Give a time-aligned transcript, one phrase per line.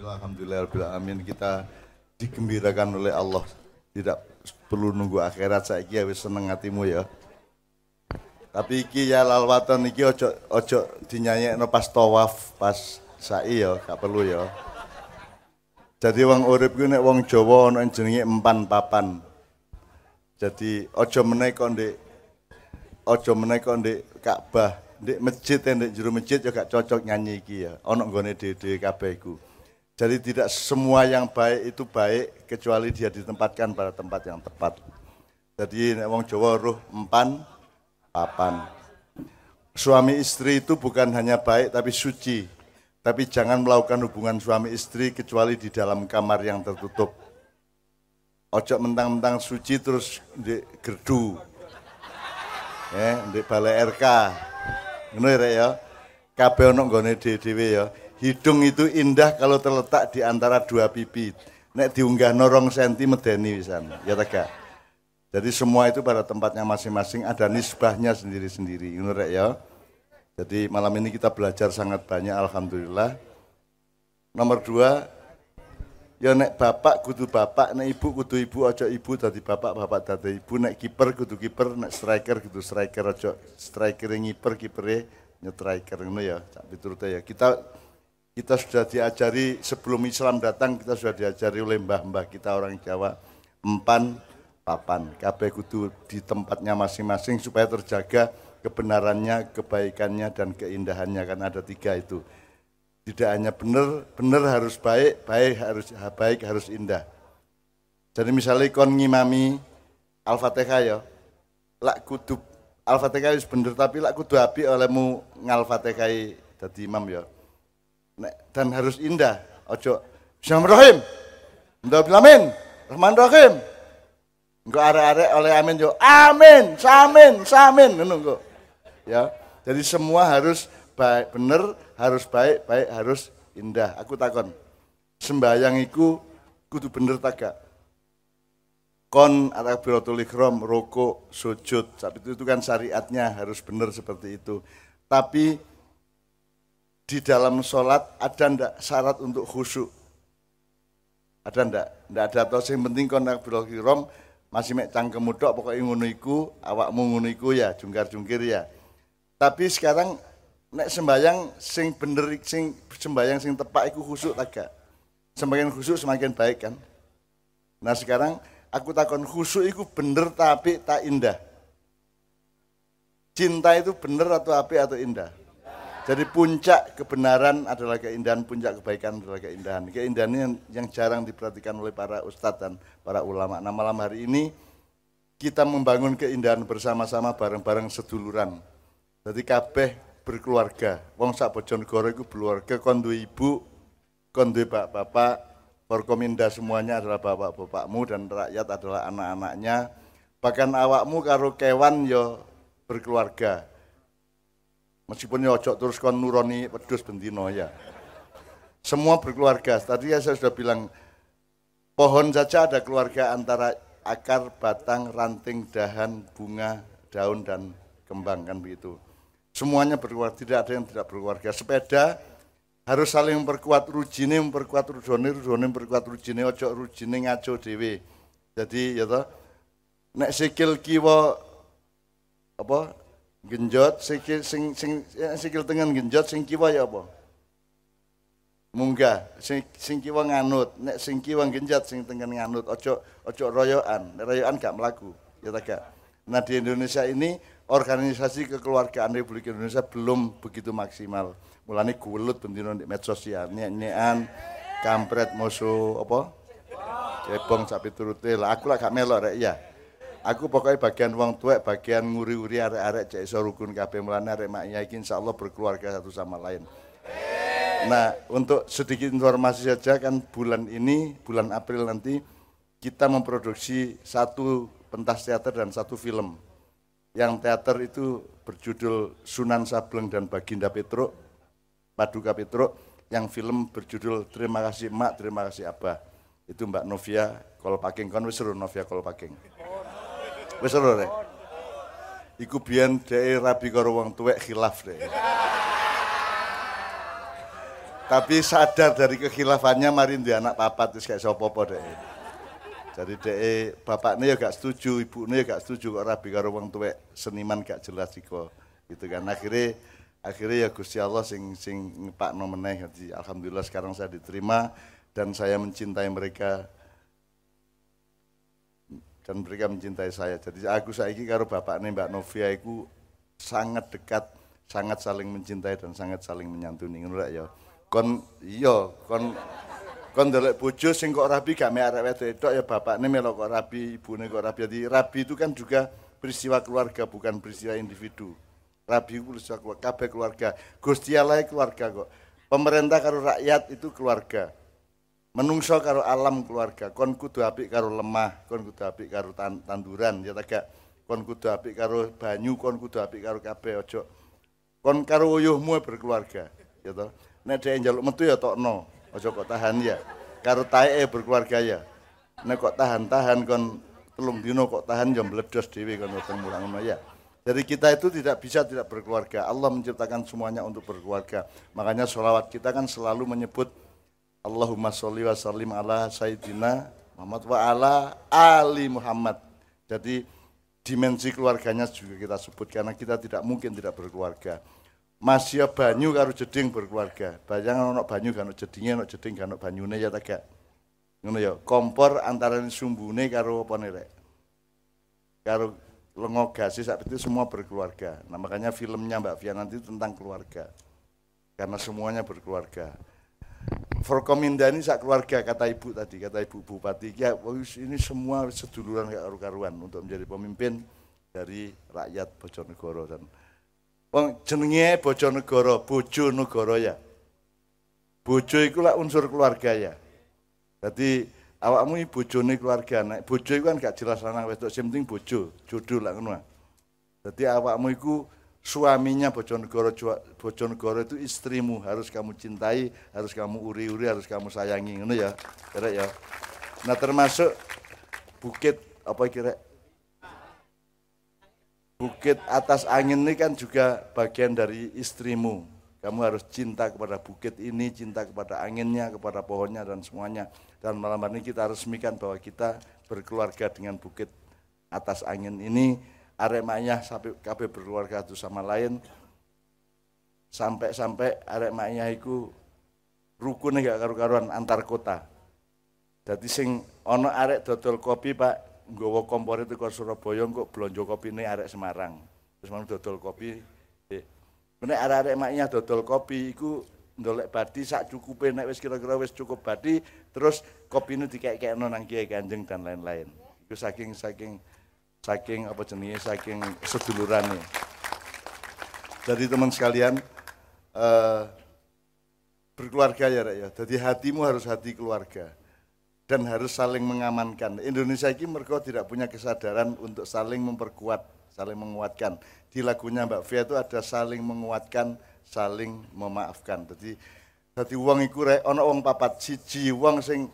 [0.00, 0.96] Bismillahirrahmanirrahim.
[0.96, 1.18] Amin.
[1.20, 1.68] Kita
[2.16, 3.44] digembirakan oleh Allah.
[3.92, 4.16] Tidak
[4.72, 7.04] perlu nunggu akhirat saya ya wis seneng hatimu ya.
[8.48, 14.24] Tapi iki ya lalwatan iki ojo ojo dinyanyekno pas tawaf, pas sa'i ya, gak perlu
[14.24, 14.48] ya.
[16.00, 19.20] Jadi wong urip ku nek wong Jawa ana jenenge empan papan.
[20.40, 21.94] Jadi ojo meneh kok ndek
[23.04, 27.76] ojo meneh kok ndek Ka'bah, ndek masjid ndek jero masjid ya cocok nyanyi iki ya.
[27.84, 29.49] Ana nggone dhewe-dhewe kabeh.
[30.00, 34.80] Jadi tidak semua yang baik itu baik kecuali dia ditempatkan pada tempat yang tepat.
[35.60, 37.44] Jadi wong Jawa roh empan
[38.08, 38.64] papan.
[39.76, 42.48] Suami istri itu bukan hanya baik tapi suci.
[43.04, 47.12] Tapi jangan melakukan hubungan suami istri kecuali di dalam kamar yang tertutup.
[48.56, 51.36] Ojo mentang-mentang suci terus di gerdu.
[52.96, 54.04] Ya, di balai RK.
[55.12, 55.76] Ngono ya.
[56.32, 57.84] Kabeh ono nggone dhewe ya
[58.20, 61.32] Hidung itu indah kalau terletak di antara dua pipi.
[61.72, 63.88] Nek diunggah norong senti medeni wisan.
[64.04, 64.52] Ya tegak.
[65.30, 68.92] Jadi semua itu pada tempatnya masing-masing ada nisbahnya sendiri-sendiri.
[68.92, 69.56] Rek ya.
[70.36, 73.16] Jadi malam ini kita belajar sangat banyak alhamdulillah.
[74.36, 75.06] Nomor dua,
[76.20, 80.38] ya nek bapak kudu bapak, nek ibu kudu ibu, ojo ibu tadi bapak, bapak tadi
[80.38, 85.08] ibu, nek kiper kudu kiper, nek striker kudu striker, ojo striker ngiper, kipernya
[85.40, 86.38] nyetriker ngono ya.
[86.40, 86.76] Tapi
[87.08, 87.20] ya.
[87.24, 87.48] Kita
[88.34, 93.18] kita sudah diajari sebelum Islam datang kita sudah diajari oleh mbah-mbah kita orang Jawa
[93.60, 94.16] empan
[94.62, 101.96] papan kabeh kudu di tempatnya masing-masing supaya terjaga kebenarannya, kebaikannya dan keindahannya kan ada tiga
[101.96, 102.20] itu.
[103.08, 107.02] Tidak hanya benar, benar harus baik, baik harus baik harus indah.
[108.12, 109.56] Jadi misalnya kon ngimami
[110.22, 110.98] Al-Fatihah ya,
[111.80, 112.36] lak kudu
[112.84, 117.24] Al-Fatihah wis bener tapi lak kudu api olehmu ngal-Fatihah dadi imam ya
[118.52, 119.40] dan harus indah.
[119.70, 120.04] Ojo
[120.40, 120.96] Bismillahirrahmanirrahim.
[121.84, 122.42] Ndak amin.
[122.90, 123.52] Rahman Rahim.
[124.66, 128.40] Engko arek-arek oleh amin yo amin, samin, samin kok.
[129.08, 129.32] Ya.
[129.64, 130.68] Jadi semua harus
[130.98, 133.96] baik bener, harus baik, baik harus indah.
[133.96, 134.52] Aku takon.
[135.20, 136.20] Sembayang iku
[136.68, 137.56] kudu bener tak
[139.10, 141.98] Kon atakbiratul ikram, rokok, sujud.
[141.98, 144.62] Saat itu, itu kan syariatnya harus benar seperti itu.
[145.10, 145.58] Tapi
[147.10, 149.90] di dalam sholat ada ndak syarat untuk khusyuk?
[151.42, 151.86] Ada ndak?
[152.06, 154.06] Ndak ada atau yang penting kon nak kirom
[154.54, 158.70] masih mek cangkem mudok pokoknya ngono iku, awakmu ngono ya, jungkar-jungkir ya.
[159.34, 160.14] Tapi sekarang
[160.70, 164.70] nek sembayang sing bener sing sembayang sing tepak iku khusyuk tak gak?
[165.34, 166.74] Semakin khusyuk semakin baik kan?
[167.82, 168.38] Nah sekarang
[168.70, 171.34] aku takon khusyuk iku bener tapi tak indah.
[173.34, 175.39] Cinta itu bener atau api atau indah?
[176.00, 179.84] Jadi puncak kebenaran adalah keindahan, puncak kebaikan adalah keindahan.
[179.92, 182.72] Keindahan yang, yang jarang diperhatikan oleh para ustadz dan
[183.04, 183.60] para ulama.
[183.60, 184.48] Nah malam hari ini
[185.36, 188.56] kita membangun keindahan bersama-sama bareng-bareng seduluran.
[189.28, 189.90] Jadi kabeh
[190.24, 191.04] berkeluarga.
[191.20, 193.60] Wong sak Bojonegoro itu berkeluarga, kondu ibu,
[194.32, 195.52] kondu bapak-bapak,
[195.90, 199.90] Forkominda semuanya adalah bapak-bapakmu dan rakyat adalah anak-anaknya.
[200.38, 202.46] Bahkan awakmu karo kewan yo
[202.86, 203.66] berkeluarga
[205.10, 207.66] Meskipun ya ojo terus kon nuroni wedus bendino ya.
[208.78, 209.82] Semua berkeluarga.
[209.82, 210.86] Tadi ya saya sudah bilang
[211.98, 213.74] pohon saja ada keluarga antara
[214.06, 217.74] akar, batang, ranting, dahan, bunga, daun dan
[218.06, 218.94] kembang kan begitu.
[219.50, 221.50] Semuanya berkeluarga, tidak ada yang tidak berkeluarga.
[221.50, 222.22] Sepeda
[222.86, 227.98] harus saling memperkuat rujine, memperkuat rujone, rujone memperkuat rujine, ojo rujine ngaco dewe.
[228.54, 229.26] Jadi ya toh,
[230.14, 231.34] nek sikil kiwa
[232.58, 232.99] apa
[233.46, 237.08] genjot sikil sing sing ya, sikil tengen genjot sing kiwa ya apa?
[238.76, 239.26] Munggah.
[239.40, 240.76] Sing sing kiwa nganut.
[240.76, 245.62] Nek sing kiwa genjot sing tengen nganut ojo ojo royoan royoan gak melaku ya tak
[245.66, 245.82] gak?
[246.28, 251.34] Nah di Indonesia ini organisasi kekeluargaan Republik Indonesia belum begitu maksimal.
[251.64, 253.48] Mulane gulut bendino di medsos ya.
[253.48, 254.28] Nyek-nyekan
[254.84, 256.20] kampret musuh apa?
[257.26, 259.69] Cebong sapi turute aku lah gak melok rek ya
[260.20, 264.84] Aku pokoknya bagian wong tua, bagian nguri-uri arek-arek cek iso rukun kabeh mulane arek maknya
[264.84, 266.60] iki insyaallah berkeluarga satu sama lain.
[267.88, 272.20] Nah, untuk sedikit informasi saja kan bulan ini, bulan April nanti
[272.76, 276.36] kita memproduksi satu pentas teater dan satu film.
[277.16, 281.16] Yang teater itu berjudul Sunan Sableng dan Baginda Petruk,
[281.96, 282.76] Paduka Petruk.
[283.10, 285.98] Yang film berjudul Terima kasih Mak, Terima kasih Abah.
[286.46, 289.49] Itu Mbak Novia Kolpaking, kan wis Novia Kolpaking.
[290.60, 291.10] Wis ora rek.
[292.40, 295.00] Iku biyen dhek rabi karo wong tuwek khilaf deh.
[298.10, 301.78] tapi sadar dari kekhilafannya mari dia anak papat terus kayak sopo-sopo deh.
[302.90, 306.98] Jadi deh bapaknya ya gak setuju, ibunya ya gak setuju kok rabi karo wong tuwek
[307.14, 308.50] seniman gak jelas iko.
[308.90, 309.78] Gitu kan akhirnya
[310.26, 312.82] akhirnya ya Gusti Allah sing sing no meneh
[313.14, 314.74] alhamdulillah sekarang saya diterima
[315.14, 316.66] dan saya mencintai mereka
[319.24, 320.36] dan mereka mencintai saya.
[320.40, 322.88] Jadi aku saiki karo bapaknya Mbak Novia itu
[323.36, 324.24] sangat dekat,
[324.68, 327.04] sangat saling mencintai dan sangat saling menyantuni.
[327.04, 327.46] Ngono ya.
[327.90, 329.34] Kon iya kon
[330.14, 333.80] kon ndelok bojo sing kok rabi gak mek arek wedok ya bapakne melok kok rabi
[333.98, 334.60] ibune kok rabi.
[334.70, 335.90] Jadi rabi itu kan juga
[336.22, 338.30] peristiwa keluarga bukan peristiwa individu.
[338.86, 340.48] Rabi itu peristiwa keluarga kabeh keluarga.
[340.78, 342.08] Gusti Allah keluarga kok.
[342.50, 344.50] Pemerintah karo rakyat itu keluarga
[345.30, 350.34] menungso karo alam keluarga kon kudu apik karo lemah kon kudu apik karo tanduran ya
[350.34, 350.66] tak
[351.06, 354.02] kon kudu apik karo banyu kon kudu apik karo kabeh aja.
[354.80, 356.50] Kon karo uyuhmu berkeluarga
[356.82, 357.14] ya toh
[357.46, 359.96] nek dhek njaluk metu ya tokno aja kok tahan ya?
[360.40, 361.78] Karo taeke berkeluarga ya?
[362.42, 363.78] Nek kok tahan-tahan kon
[364.16, 366.98] telung dino kok tahan ya meledos dhewe kon wonten mulang ya?
[367.40, 369.48] Jadi kita itu tidak bisa tidak berkeluarga.
[369.48, 371.48] Allah menciptakan semuanya untuk berkeluarga.
[371.72, 373.72] Makanya sholawat kita kan selalu menyebut
[374.40, 376.88] Allahumma sholli wa sallim ala Sayyidina
[377.20, 377.94] Muhammad wa ala
[378.32, 379.36] Ali Muhammad.
[379.84, 380.24] Jadi
[380.80, 384.64] dimensi keluarganya juga kita sebut karena kita tidak mungkin tidak berkeluarga.
[385.20, 387.36] Masya banyu karo jeding berkeluarga.
[387.44, 390.42] Bayang ono banyu kan jedinge ono jeding kan banyune ya tak gak.
[391.20, 394.08] Ngono ya, kompor antara sumbune karo apa rek.
[395.44, 395.76] Karo
[396.16, 398.24] lengo gasis itu semua berkeluarga.
[398.32, 400.72] Nah makanya filmnya Mbak Fia nanti tentang keluarga.
[401.60, 402.96] Karena semuanya berkeluarga.
[404.00, 407.12] Forkominda ini sak keluarga kata ibu tadi, kata ibu bupati.
[407.14, 407.36] Ya
[407.78, 410.80] ini semua seduluran karu-karuan untuk menjadi pemimpin
[411.30, 413.22] dari rakyat Bojonegoro dan
[414.10, 416.98] Wong jenenge Bojonegoro, Bojonegoro ya.
[418.20, 419.92] Bojo iku lah unsur keluarga ya.
[420.80, 421.24] Jadi
[421.60, 423.04] awakmu iki bojone keluarga.
[423.04, 426.40] Nek bojo kan gak jelas lanang wedok, sing penting bojo, jodoh lah ngono.
[427.20, 428.24] Jadi awakmu iku
[428.60, 429.90] suaminya Bojonegoro
[430.36, 435.32] Bojonegoro itu istrimu harus kamu cintai, harus kamu uri-uri, harus kamu sayangi ngono ya.
[435.72, 436.06] Kira ya.
[436.84, 437.52] Nah termasuk
[438.40, 439.52] bukit apa kira
[442.00, 445.68] Bukit atas angin ini kan juga bagian dari istrimu.
[446.00, 450.48] Kamu harus cinta kepada bukit ini, cinta kepada anginnya, kepada pohonnya dan semuanya.
[450.80, 454.32] Dan malam hari ini kita resmikan bahwa kita berkeluarga dengan bukit
[454.88, 456.00] atas angin ini.
[456.40, 458.96] Aremanya sampai KB berkeluarga satu sama lain.
[460.48, 462.48] Sampai-sampai aremanya itu
[463.36, 465.28] rukun gak karu-karuan antar kota.
[466.24, 471.44] Jadi sing ono arek dodol kopi Pak nggawa kompor itu ke Surabaya kok blonjo kopine
[471.44, 472.16] arek Semarang.
[472.60, 473.60] Terus mau dodol kopi.
[474.80, 476.80] Nek arek-arek maknya dodol kopi iku
[477.20, 480.00] ndolek badi sak cukupe nek wis kira-kira wis cukup badi
[480.32, 483.28] terus kopine dikek-kekno nang Kiai Kanjeng dan lain-lain.
[483.68, 484.56] Iku saking saking
[485.20, 487.60] saking apa jenenge saking sedulurane.
[489.28, 490.16] Jadi teman sekalian
[490.96, 491.44] uh,
[492.72, 493.68] berkeluarga ya Rek ya.
[493.84, 495.52] Jadi hatimu harus hati keluarga
[496.24, 497.84] dan harus saling mengamankan.
[497.84, 501.20] Indonesia ini mereka tidak punya kesadaran untuk saling memperkuat,
[501.52, 502.40] saling menguatkan.
[502.72, 506.88] Di lagunya Mbak Fia itu ada saling menguatkan, saling memaafkan.
[506.96, 507.18] Jadi
[507.76, 510.48] jadi uang iku rek ana wong papat siji wong sing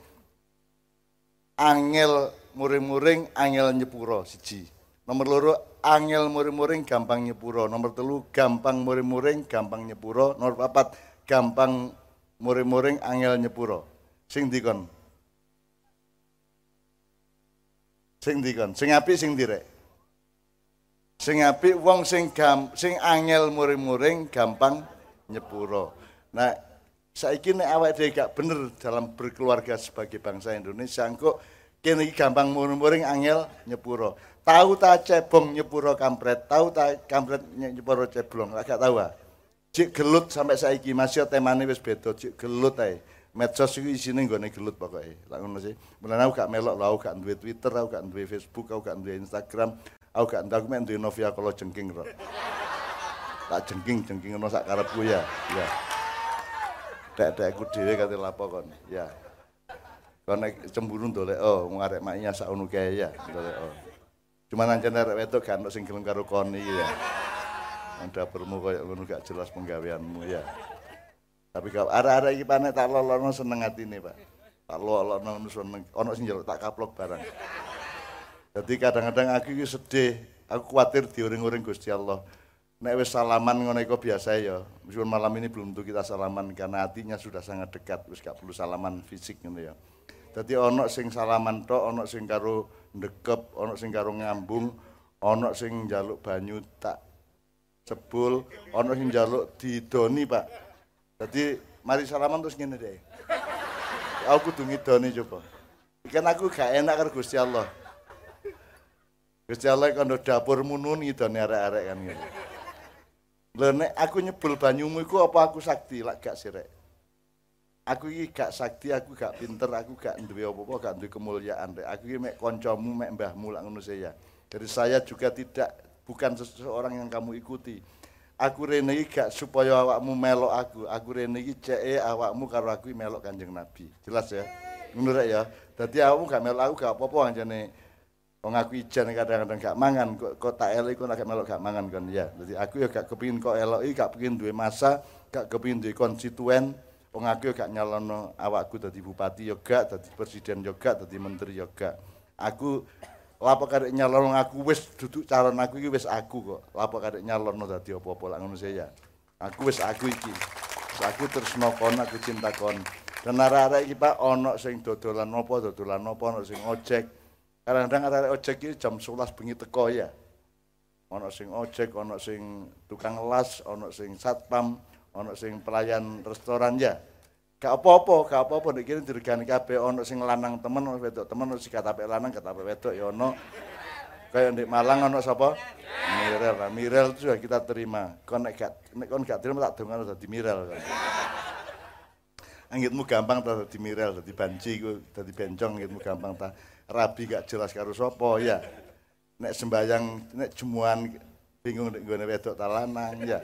[1.57, 4.65] angel muring-muring angel nyepuro siji.
[5.07, 7.69] Nomor loro angel muring-muring gampang nyepuro.
[7.69, 10.35] Nomor telu gampang muring-muring gampang nyepuro.
[10.41, 10.97] Nomor papat
[11.29, 11.93] gampang
[12.41, 13.85] muring-muring angel nyepuro.
[14.27, 14.97] Sing dikon
[18.27, 18.75] Sing ndi kon?
[18.75, 19.63] Sing apik sing direk.
[21.15, 24.83] Sing apik wong sing gam, sing angel muring-muring gampang
[25.31, 25.95] nyepuro.
[26.35, 26.51] Nah,
[27.15, 31.39] saiki nek awak dhewe gak bener dalam berkeluarga sebagai bangsa Indonesia kok
[31.87, 34.19] kene iki gampang muring-muring angel nyepuro.
[34.43, 39.15] Tahu ta cebong nyepuro kampret, tahu ta kampret nyepuro ceblong, gak tahu ah.
[39.71, 42.99] Cik gelut sampai saiki masih temane wis beda, cik gelut ae.
[43.37, 45.77] Medsos itu isinya nggone gelut pokoknya lah ngono sih.
[46.01, 48.97] Mulane aku gak melok lah aku gak duwe Twitter aku gak duwe Facebook aku gak
[48.97, 49.77] duwe Instagram
[50.17, 52.09] aku gak aku mek duwe Novia kalau jengking kok
[53.53, 55.21] tak jengking jengking ngono sak karepku ya.
[55.53, 55.67] Ya.
[57.13, 59.05] Dek aku dhewe kate lapo kon ya
[60.27, 60.43] kon
[60.75, 63.75] cemburu ndolek oh ngarek maknya sak ngono kae ya ndolek oh
[64.51, 66.89] cuma ancen arek wedok gak ono sing gelem karo kon iki ya
[67.97, 70.43] Anda bermu koyo ngono gak jelas penggaweanmu ya
[71.57, 74.13] tapi kalau arah-arah iki panek tak lolono seneng atine, Pak.
[74.69, 77.23] Tak lolono seneng ono sing njaluk tak kaplok barang.
[78.61, 80.21] Jadi kadang-kadang aku iki sedih,
[80.53, 82.21] aku khawatir diuring-uring Gusti Allah.
[82.77, 84.61] nek wis salaman ngono iku biasa ya.
[84.85, 88.53] Meskipun malam ini belum tentu kita salaman karena hatinya sudah sangat dekat, wis gak perlu
[88.53, 89.73] salaman fisik ngono ya.
[90.37, 94.69] Dadi ana sing salaman tok, ana sing karo ndekep, ana sing karo ngambung,
[95.25, 97.01] ana sing njaluk banyu tak
[97.89, 98.45] cebul,
[98.77, 100.45] ana sing njaluk didoni, Pak.
[101.17, 101.57] Dadi
[101.89, 103.01] mari salaman terus ngene deh.
[104.29, 105.41] Aku kudu ngidoni coba.
[106.05, 107.65] Ikan aku gak enak karo Gusti Allah.
[109.49, 112.27] Gusti Allah kono dapurmu nun ngidoni arek-arek kan ngene.
[113.57, 116.76] Lho aku nyebul banyumu iku apa aku sakti lak gak sirek.
[117.87, 121.71] Aku iki gak sakti, aku gak pinter, aku gak duwe apa-apa, gak duwe kemuliaan.
[121.87, 124.11] Aku iki mek kancamu, mek mbahmu lak ngono saya.
[124.51, 125.71] Jadi saya juga tidak
[126.03, 127.79] bukan seseorang yang kamu ikuti.
[128.35, 130.81] Aku rene iki gak supaya awakmu melok aku.
[130.91, 133.87] Aku rene iki ceke awakmu karo aku melok Kanjeng Nabi.
[134.03, 134.43] Jelas ya?
[134.91, 135.43] Ngono rek ya.
[135.79, 137.61] Dadi awakmu gak melok aku gak apa-apa anjane
[138.43, 141.91] Wong aku ijan kadang-kadang gak mangan, kok, kok tak elok iku nek melok gak mangan
[141.91, 142.31] kan ya.
[142.35, 145.03] Jadi aku ya gak kepingin kok eloki, gak kepingin duwe masa,
[145.35, 146.75] gak kepingin duwe konstituen.
[147.17, 151.97] Wong aku gak nyalono awakku dadi bupati gak, dadi presiden gak, dadi menteri gak.
[152.37, 152.85] Aku
[153.41, 156.77] lapo karek nyalono aku wis duduk calon aku iki wis aku kok.
[156.77, 158.93] Lapo karek nyalono dadi apa-apa lak ngono ya.
[159.41, 160.29] Aku wis aku iki.
[160.93, 162.77] Wis aku tresno kon, aku cinta kon.
[163.25, 164.21] Dan arek-arek iki Pak
[164.61, 167.09] sing dodolan apa, dodolan apa, ana sing ojek,
[167.65, 170.13] Kadang-kadang arek ojek iki jam 11 bengi teko ya.
[171.09, 174.77] Ana sing ojek, ana sing tukang las, ana sing satpam,
[175.17, 177.01] ana sing pelayan restoran ya.
[177.57, 179.45] Gak apa-apa, gak apa-apa nek kene
[179.81, 183.33] ana sing lanang temen, ana wedok temen, ana sing katapek lanang, katapek wedok ya ana.
[184.37, 185.57] Kayak di Malang ana sapa?
[186.07, 186.55] Mirel.
[186.61, 188.21] Nah, Mirel itu juga kita terima.
[188.29, 190.77] Kon nek gak nek kon gak terima tak dongano dadi Mirel.
[192.69, 196.53] Anggitmu gampang ta dadi Mirel, dadi banci ku, dadi bencong anggitmu gampang ta
[196.93, 198.61] rabi gak jelas karo sapa ya.
[199.41, 200.05] Nek sembayang
[200.37, 201.09] nek jemuan
[201.65, 203.41] bingung nek nggone wedok ta lanang ya.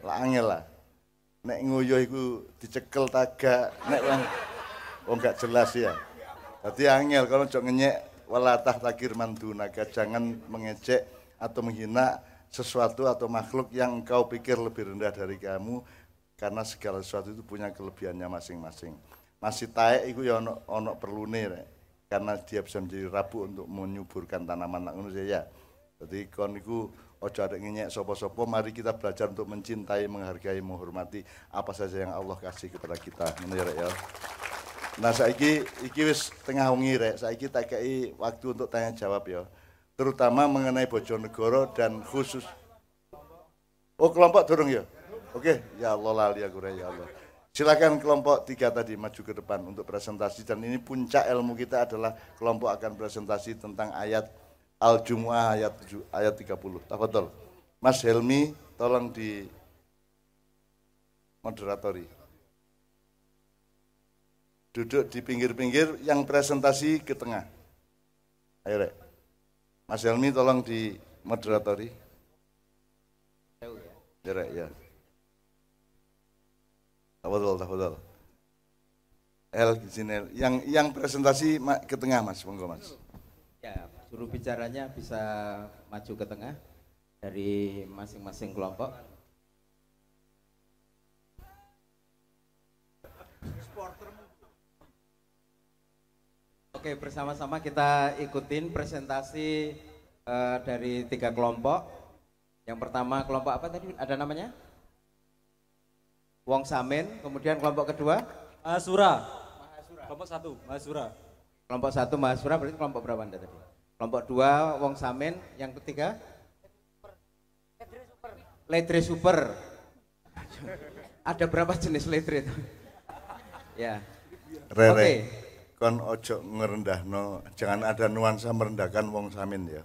[0.00, 0.62] Lah angel lah.
[1.40, 4.22] Nek nguyuh iku dicekel taga, nek wong
[5.08, 5.96] wong gak jelas ya.
[6.60, 7.96] Dadi angel kalau cok ngenyek
[8.28, 11.08] walatah takir mandunaga jangan mengejek
[11.40, 12.20] atau menghina
[12.52, 15.80] sesuatu atau makhluk yang kau pikir lebih rendah dari kamu
[16.36, 18.92] karena segala sesuatu itu punya kelebihannya masing-masing.
[19.40, 21.64] Masih taek iku ya ono ono perlune
[22.12, 25.48] karena dia bisa menjadi rabu untuk menyuburkan tanaman ngono ya.
[26.04, 31.20] Jadi kon niku ojo ada ngenyek sopo-sopo, mari kita belajar untuk mencintai, menghargai, menghormati
[31.52, 33.28] apa saja yang Allah kasih kepada kita.
[33.44, 33.88] Ngono ya, ya.
[34.98, 39.44] Nah, saiki iki wis tengah wengi rek, saiki tak kei waktu untuk tanya jawab ya.
[39.94, 42.42] Terutama mengenai Bojonegoro dan khusus
[44.00, 44.80] Oh, kelompok dorong ya?
[45.36, 47.04] Oke, ya Allah lali aku ya Allah.
[47.52, 52.16] Silakan kelompok tiga tadi maju ke depan untuk presentasi dan ini puncak ilmu kita adalah
[52.40, 54.32] kelompok akan presentasi tentang ayat
[54.80, 56.88] Al-Jumu'ah ayat 7, ayat 30.
[56.88, 57.28] Tafadhol.
[57.84, 59.44] Mas Helmi tolong di
[61.44, 62.08] moderatori.
[64.72, 67.44] Duduk di pinggir-pinggir yang presentasi ke tengah.
[68.64, 68.92] Ayo rek.
[69.84, 70.96] Mas Helmi tolong di
[71.28, 71.92] moderatori.
[74.24, 74.66] Ya rek ya.
[77.20, 77.94] Tafadhol, tafadhol.
[79.52, 79.76] El.
[80.32, 82.96] Yang yang presentasi ke tengah Mas, monggo Mas.
[83.60, 83.76] Ya,
[84.10, 85.22] juru bicaranya bisa
[85.86, 86.54] maju ke tengah
[87.22, 88.90] dari masing-masing kelompok.
[96.74, 99.78] Oke, bersama-sama kita ikutin presentasi
[100.26, 101.86] uh, dari tiga kelompok.
[102.66, 103.94] Yang pertama kelompok apa tadi?
[103.94, 104.50] Ada namanya?
[106.48, 108.26] Wong Samin, kemudian kelompok kedua
[108.66, 109.22] Mahasura.
[110.08, 111.14] Kelompok satu Mahasura.
[111.70, 113.69] Kelompok satu Mahasura berarti kelompok berapa anda tadi?
[114.00, 116.16] Kelompok dua Wong Samin, yang ketiga
[118.64, 119.52] Ledre Super.
[121.20, 122.54] Ada berapa jenis ledre itu?
[123.76, 124.00] ya.
[124.72, 124.96] Rere.
[124.96, 125.16] Okay.
[125.76, 129.84] Kon ojo ngerendahno, jangan ada nuansa merendahkan Wong Samin ya.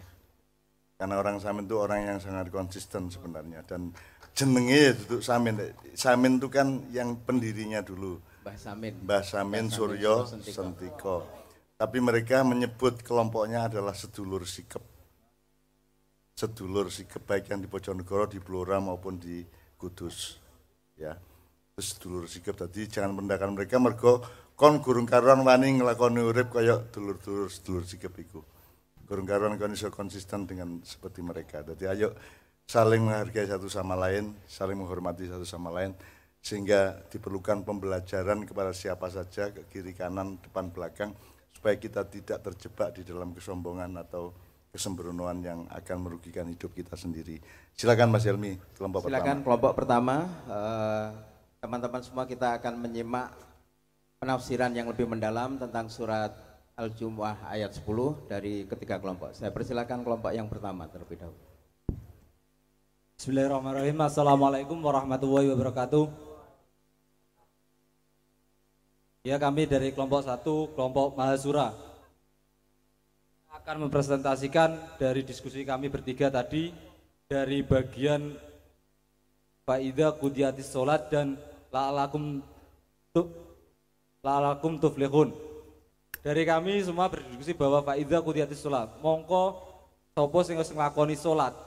[0.96, 3.92] Karena orang Samin itu orang yang sangat konsisten sebenarnya dan
[4.32, 5.60] jenenge duduk Samin.
[5.92, 8.24] Samin itu kan yang pendirinya dulu.
[8.48, 8.96] Mbah Samin.
[9.04, 10.56] Mbah Samin, Suryo Sentiko.
[10.56, 11.16] Sentiko.
[11.76, 14.80] Tapi mereka menyebut kelompoknya adalah sedulur sikep.
[16.32, 19.44] Sedulur sikep baik yang di Bojonegoro, di Blora maupun di
[19.76, 20.40] Kudus.
[20.96, 21.20] Ya.
[21.76, 24.24] Sedulur sikep tadi jangan merendahkan mereka mergo
[24.56, 28.40] kon gurung karuan wani ngelakoni urip kaya dulur-dulur sedulur sikep iku.
[29.04, 31.60] Gurung karuan kon iso konsisten dengan seperti mereka.
[31.68, 32.16] Jadi ayo
[32.64, 35.92] saling menghargai satu sama lain, saling menghormati satu sama lain,
[36.40, 41.12] sehingga diperlukan pembelajaran kepada siapa saja, ke kiri kanan, depan belakang,
[41.66, 44.30] supaya kita tidak terjebak di dalam kesombongan atau
[44.70, 47.42] kesembronoan yang akan merugikan hidup kita sendiri.
[47.74, 49.46] Silakan Mas Helmi, kelompok Silakan pertama.
[49.50, 50.16] kelompok pertama.
[50.46, 51.08] Eh,
[51.66, 53.34] Teman-teman semua kita akan menyimak
[54.22, 56.38] penafsiran yang lebih mendalam tentang surat
[56.78, 59.34] Al-Jumu'ah ayat 10 dari ketiga kelompok.
[59.34, 61.42] Saya persilakan kelompok yang pertama terlebih dahulu.
[63.18, 63.98] Bismillahirrahmanirrahim.
[64.06, 66.25] Assalamualaikum warahmatullahi wabarakatuh.
[69.26, 71.74] Ya kami dari kelompok satu, kelompok Mahasura
[73.50, 76.70] akan mempresentasikan dari diskusi kami bertiga tadi
[77.26, 78.38] dari bagian
[79.66, 81.42] Faidah kudiatis sholat dan
[81.74, 82.46] la'alakum
[83.10, 83.26] tu
[84.22, 85.34] la'alakum tuflihun.
[86.22, 88.94] Dari kami semua berdiskusi bahwa Faidah kudiatis sholat.
[89.02, 89.58] Mongko
[90.14, 91.58] sopo sing wis nglakoni sholat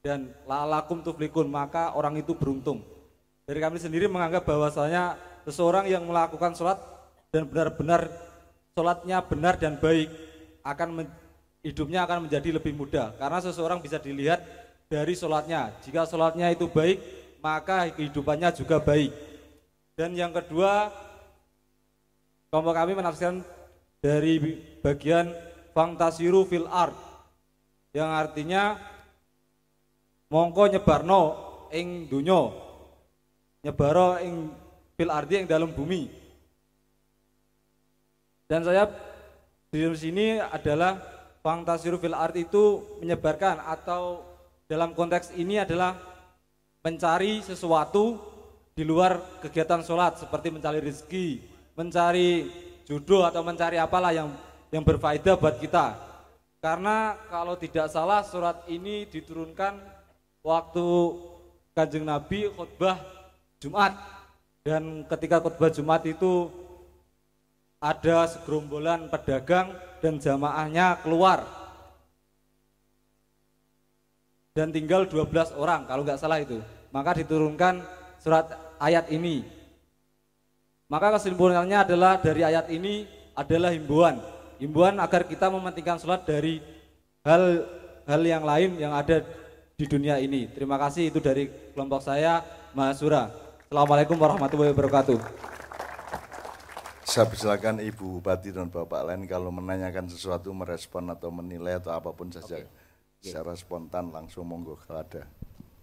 [0.00, 2.80] dan la'alakum tuflihun maka orang itu beruntung.
[3.44, 6.93] Dari kami sendiri menganggap bahwasanya seseorang yang melakukan sholat
[7.34, 8.06] dan benar-benar
[8.78, 10.06] sholatnya benar dan baik
[10.62, 11.10] akan
[11.66, 14.38] hidupnya akan menjadi lebih mudah karena seseorang bisa dilihat
[14.86, 15.74] dari sholatnya.
[15.82, 17.02] Jika sholatnya itu baik,
[17.42, 19.10] maka kehidupannya juga baik.
[19.98, 20.94] Dan yang kedua,
[22.54, 23.42] kelompok kami menafsirkan
[23.98, 24.38] dari
[24.78, 25.34] bagian
[25.74, 26.94] fantasiru fil art
[27.90, 28.78] yang artinya
[30.30, 31.22] mongko nyebarno
[31.74, 32.54] ing dunyo
[33.66, 34.54] nyebaro ing
[34.94, 36.23] fil ardi ing dalam bumi
[38.54, 38.86] dan saya
[39.74, 41.02] di sini adalah
[41.42, 44.22] fantasiru fil art itu menyebarkan atau
[44.70, 45.98] dalam konteks ini adalah
[46.86, 48.14] mencari sesuatu
[48.78, 51.42] di luar kegiatan sholat seperti mencari rezeki,
[51.74, 52.46] mencari
[52.86, 54.30] jodoh atau mencari apalah yang
[54.70, 55.98] yang berfaedah buat kita.
[56.62, 59.82] Karena kalau tidak salah surat ini diturunkan
[60.46, 60.86] waktu
[61.74, 63.02] kanjeng Nabi khutbah
[63.58, 63.98] Jumat
[64.62, 66.62] dan ketika khutbah Jumat itu
[67.84, 71.44] ada segerombolan pedagang dan jamaahnya keluar.
[74.56, 76.64] Dan tinggal 12 orang kalau nggak salah itu.
[76.88, 77.84] Maka diturunkan
[78.24, 78.48] surat
[78.80, 79.44] ayat ini.
[80.88, 84.22] Maka kesimpulannya adalah dari ayat ini adalah himbauan
[84.62, 86.62] himbauan agar kita mementingkan sholat dari
[87.26, 87.66] hal
[88.06, 89.20] hal yang lain yang ada
[89.74, 90.46] di dunia ini.
[90.54, 92.40] Terima kasih itu dari kelompok saya
[92.74, 93.30] Mahasura
[93.66, 95.53] Assalamualaikum warahmatullahi wabarakatuh
[97.04, 102.08] Saya persilakan Ibu Bupati dan Bapak lain kalau menanyakan sesuatu, merespon atau menilai atau apa
[102.16, 102.64] pun saja
[103.20, 105.28] secara spontan langsung monggo kalau ada.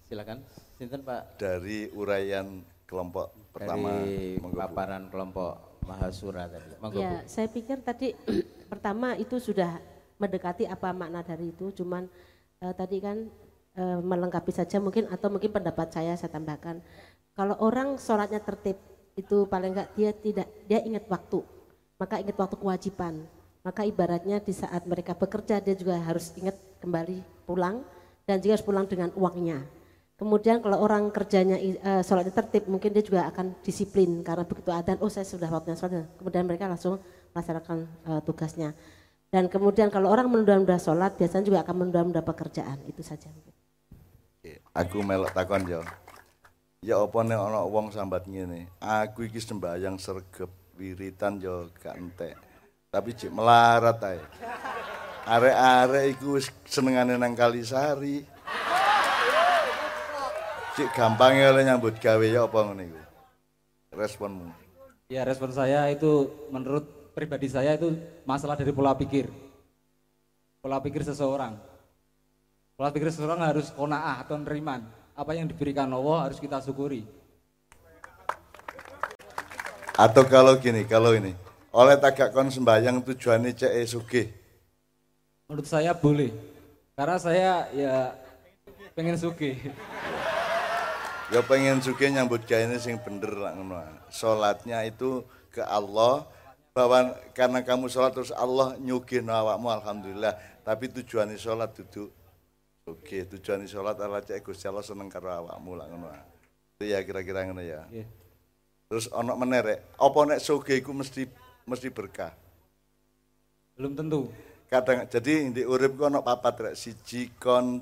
[0.09, 0.41] Silakan.
[0.81, 4.61] Sinten Pak Dari uraian kelompok pertama, dari monggo Bu.
[4.65, 5.51] paparan kelompok
[5.85, 6.73] Mahasura tadi.
[6.81, 7.05] Monggo Bu.
[7.05, 8.17] Ya, saya pikir tadi
[8.71, 9.77] pertama itu sudah
[10.17, 12.09] mendekati apa makna dari itu, cuman
[12.65, 13.29] eh, tadi kan
[13.77, 16.81] eh, melengkapi saja mungkin atau mungkin pendapat saya saya tambahkan.
[17.37, 21.43] Kalau orang sholatnya tertib itu paling enggak dia tidak dia ingat waktu,
[21.99, 23.25] maka ingat waktu kewajiban.
[23.61, 27.85] Maka ibaratnya di saat mereka bekerja dia juga harus ingat kembali pulang
[28.25, 29.61] dan juga harus pulang dengan uangnya.
[30.17, 35.01] Kemudian kalau orang kerjanya eh, sholatnya tertib, mungkin dia juga akan disiplin karena begitu adzan,
[35.01, 36.05] oh saya sudah waktunya sholat.
[36.21, 37.01] Kemudian mereka langsung
[37.33, 38.69] melaksanakan eh, tugasnya.
[39.33, 42.83] Dan kemudian kalau orang menunda-nunda sholat, biasanya juga akan menunda-nunda pekerjaan.
[42.85, 43.31] Itu saja.
[44.77, 45.81] Aku melok takon yo.
[46.81, 48.65] Ya apa nek ana wong sambat ngene.
[48.81, 50.49] Aku iki sembayang sregep
[50.81, 52.33] wiritan yo gak entek.
[52.89, 54.17] Tapi cek melarat ae.
[55.29, 58.25] Arek-arek iku senengane nang Kalisari.
[60.73, 63.01] Cek gampang oleh nyambut gawe ya apa ngene iku.
[63.93, 64.49] Responmu.
[65.05, 67.93] Ya respon saya itu menurut pribadi saya itu
[68.25, 69.29] masalah dari pola pikir.
[70.65, 71.61] Pola pikir seseorang.
[72.73, 75.00] Pola pikir seseorang harus kona'ah atau neriman.
[75.15, 77.03] Apa yang diberikan Allah harus kita syukuri.
[79.99, 81.35] Atau kalau gini, kalau ini
[81.71, 84.27] oleh tagak kon sembayang tujuannya cek sugih.
[85.47, 86.31] Menurut saya boleh.
[86.99, 88.11] Karena saya ya
[88.91, 89.55] pengen sugih.
[91.31, 93.79] Ya pengen juga nyambut gawe ini sing bener lah ngono.
[94.11, 96.27] Salatnya itu ke Allah
[96.75, 100.35] bahwa karena kamu sholat terus Allah nyugih awakmu alhamdulillah.
[100.67, 102.11] Tapi tujuannya sholat duduk
[102.91, 106.11] Oke, tujuan sholat Allah cek Gusti Allah seneng karo awakmu lah ngono.
[106.75, 107.87] Itu ya kira-kira ngono ya.
[107.87, 108.07] Nggih.
[108.91, 111.23] Terus ono meneh rek, apa nek sugih iku mesti
[111.63, 112.35] mesti berkah.
[113.79, 114.27] Belum tentu.
[114.67, 117.79] Kadang jadi di urip ku ono papat rek siji kon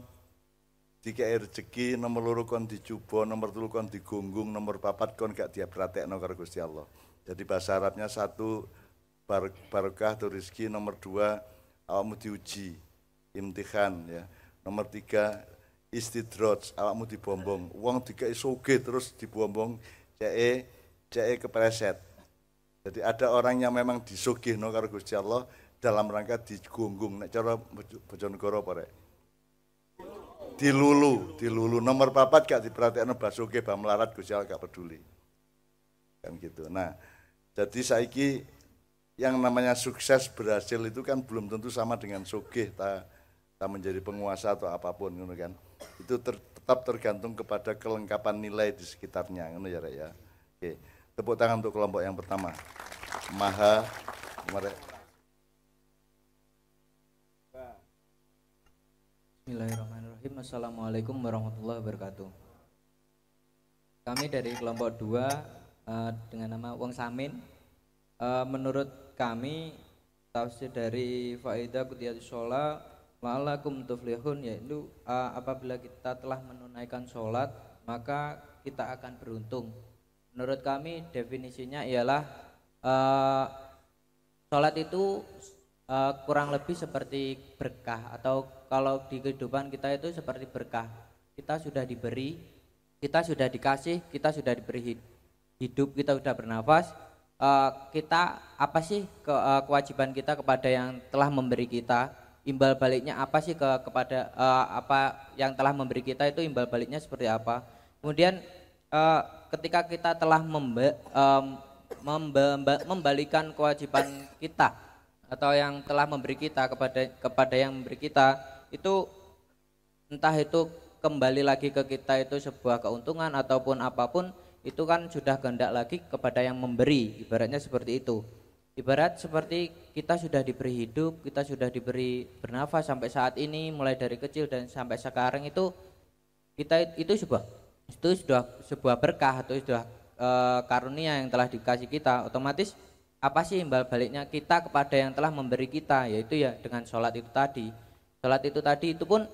[1.02, 5.66] dikei rezeki, nomor loro kon dicoba, nomor telu kon digunggung, nomor papat kon gak dia
[5.66, 6.86] pratekno karo Gusti Allah.
[7.26, 8.70] Jadi bahasa Arabnya satu
[9.26, 11.42] bar- barokah atau rezeki, nomor dua
[11.90, 12.78] awakmu diuji,
[13.34, 14.30] imtihan ya.
[14.70, 15.42] Nomor tiga
[15.90, 17.74] istidroj, awakmu dibombong.
[17.74, 19.82] Uang dikei soge terus dibombong,
[20.22, 20.70] cee
[21.10, 21.98] cee kepreset.
[22.86, 25.50] Jadi ada orang yang memang disugihno karo Gusti Allah,
[25.82, 27.58] dalam rangka digunggung nek cara
[28.06, 28.90] Bojonegoro apa rek?
[30.60, 35.00] Dilulu, dilulu nomor papat gak diperhatikan Basuki Bang Melarat Gus gak peduli.
[36.20, 36.68] Kan gitu.
[36.68, 36.94] Nah,
[37.56, 38.44] jadi saiki
[39.16, 42.76] yang namanya sukses berhasil itu kan belum tentu sama dengan sugih
[43.60, 45.52] ta menjadi penguasa atau apa pun gitu kan.
[46.00, 50.10] Itu ter, tetap tergantung kepada kelengkapan nilai di sekitarnya gitu ya rek ya.
[50.56, 50.80] Oke.
[51.20, 52.56] Tepuk tangan untuk kelompok yang pertama.
[53.36, 53.84] Maha
[54.56, 54.80] mereka
[59.44, 60.34] Bismillahirrahmanirrahim.
[60.40, 62.30] Assalamualaikum warahmatullahi wabarakatuh.
[64.08, 67.34] Kami dari kelompok 2 uh, eh, dengan nama Wong Samin.
[68.22, 69.76] Uh, menurut kami
[70.32, 77.52] tafsir dari faidah kutiyatus sholat la'alakum tuflihun yaitu uh, apabila kita telah menunaikan sholat
[77.84, 79.72] maka kita akan beruntung.
[80.32, 82.22] Menurut kami definisinya ialah
[82.86, 83.46] uh,
[84.48, 85.26] sholat itu
[85.90, 90.88] uh, kurang lebih seperti berkah atau kalau di kehidupan kita itu seperti berkah.
[91.34, 92.38] Kita sudah diberi,
[93.00, 95.00] kita sudah dikasih, kita sudah diberi
[95.58, 96.94] hidup, kita sudah bernafas.
[97.40, 102.12] Uh, kita apa sih ke, uh, kewajiban kita kepada yang telah memberi kita?
[102.48, 106.98] Imbal baliknya apa sih ke kepada uh, apa yang telah memberi kita itu imbal baliknya
[106.98, 107.62] seperti apa?
[108.00, 108.40] Kemudian
[108.90, 109.22] uh,
[109.54, 111.60] ketika kita telah membe, um,
[112.02, 114.08] membe, membalikan kewajiban
[114.40, 114.72] kita
[115.30, 118.40] atau yang telah memberi kita kepada kepada yang memberi kita
[118.74, 119.06] itu
[120.10, 120.66] entah itu
[121.06, 124.34] kembali lagi ke kita itu sebuah keuntungan ataupun apa pun
[124.66, 128.26] itu kan sudah kehendak lagi kepada yang memberi ibaratnya seperti itu
[128.80, 134.16] ibarat seperti kita sudah diberi hidup kita sudah diberi bernafas sampai saat ini mulai dari
[134.16, 135.76] kecil dan sampai sekarang itu
[136.56, 137.44] kita itu sebuah
[137.90, 139.84] itu sudah sebuah berkah atau sudah
[140.20, 140.28] e,
[140.70, 142.28] karunia yang telah dikasih kita.
[142.30, 142.78] Otomatis
[143.20, 146.06] apa sih imbal baliknya kita kepada yang telah memberi kita?
[146.08, 147.72] Yaitu ya dengan sholat itu tadi.
[148.22, 149.26] Sholat itu tadi itu pun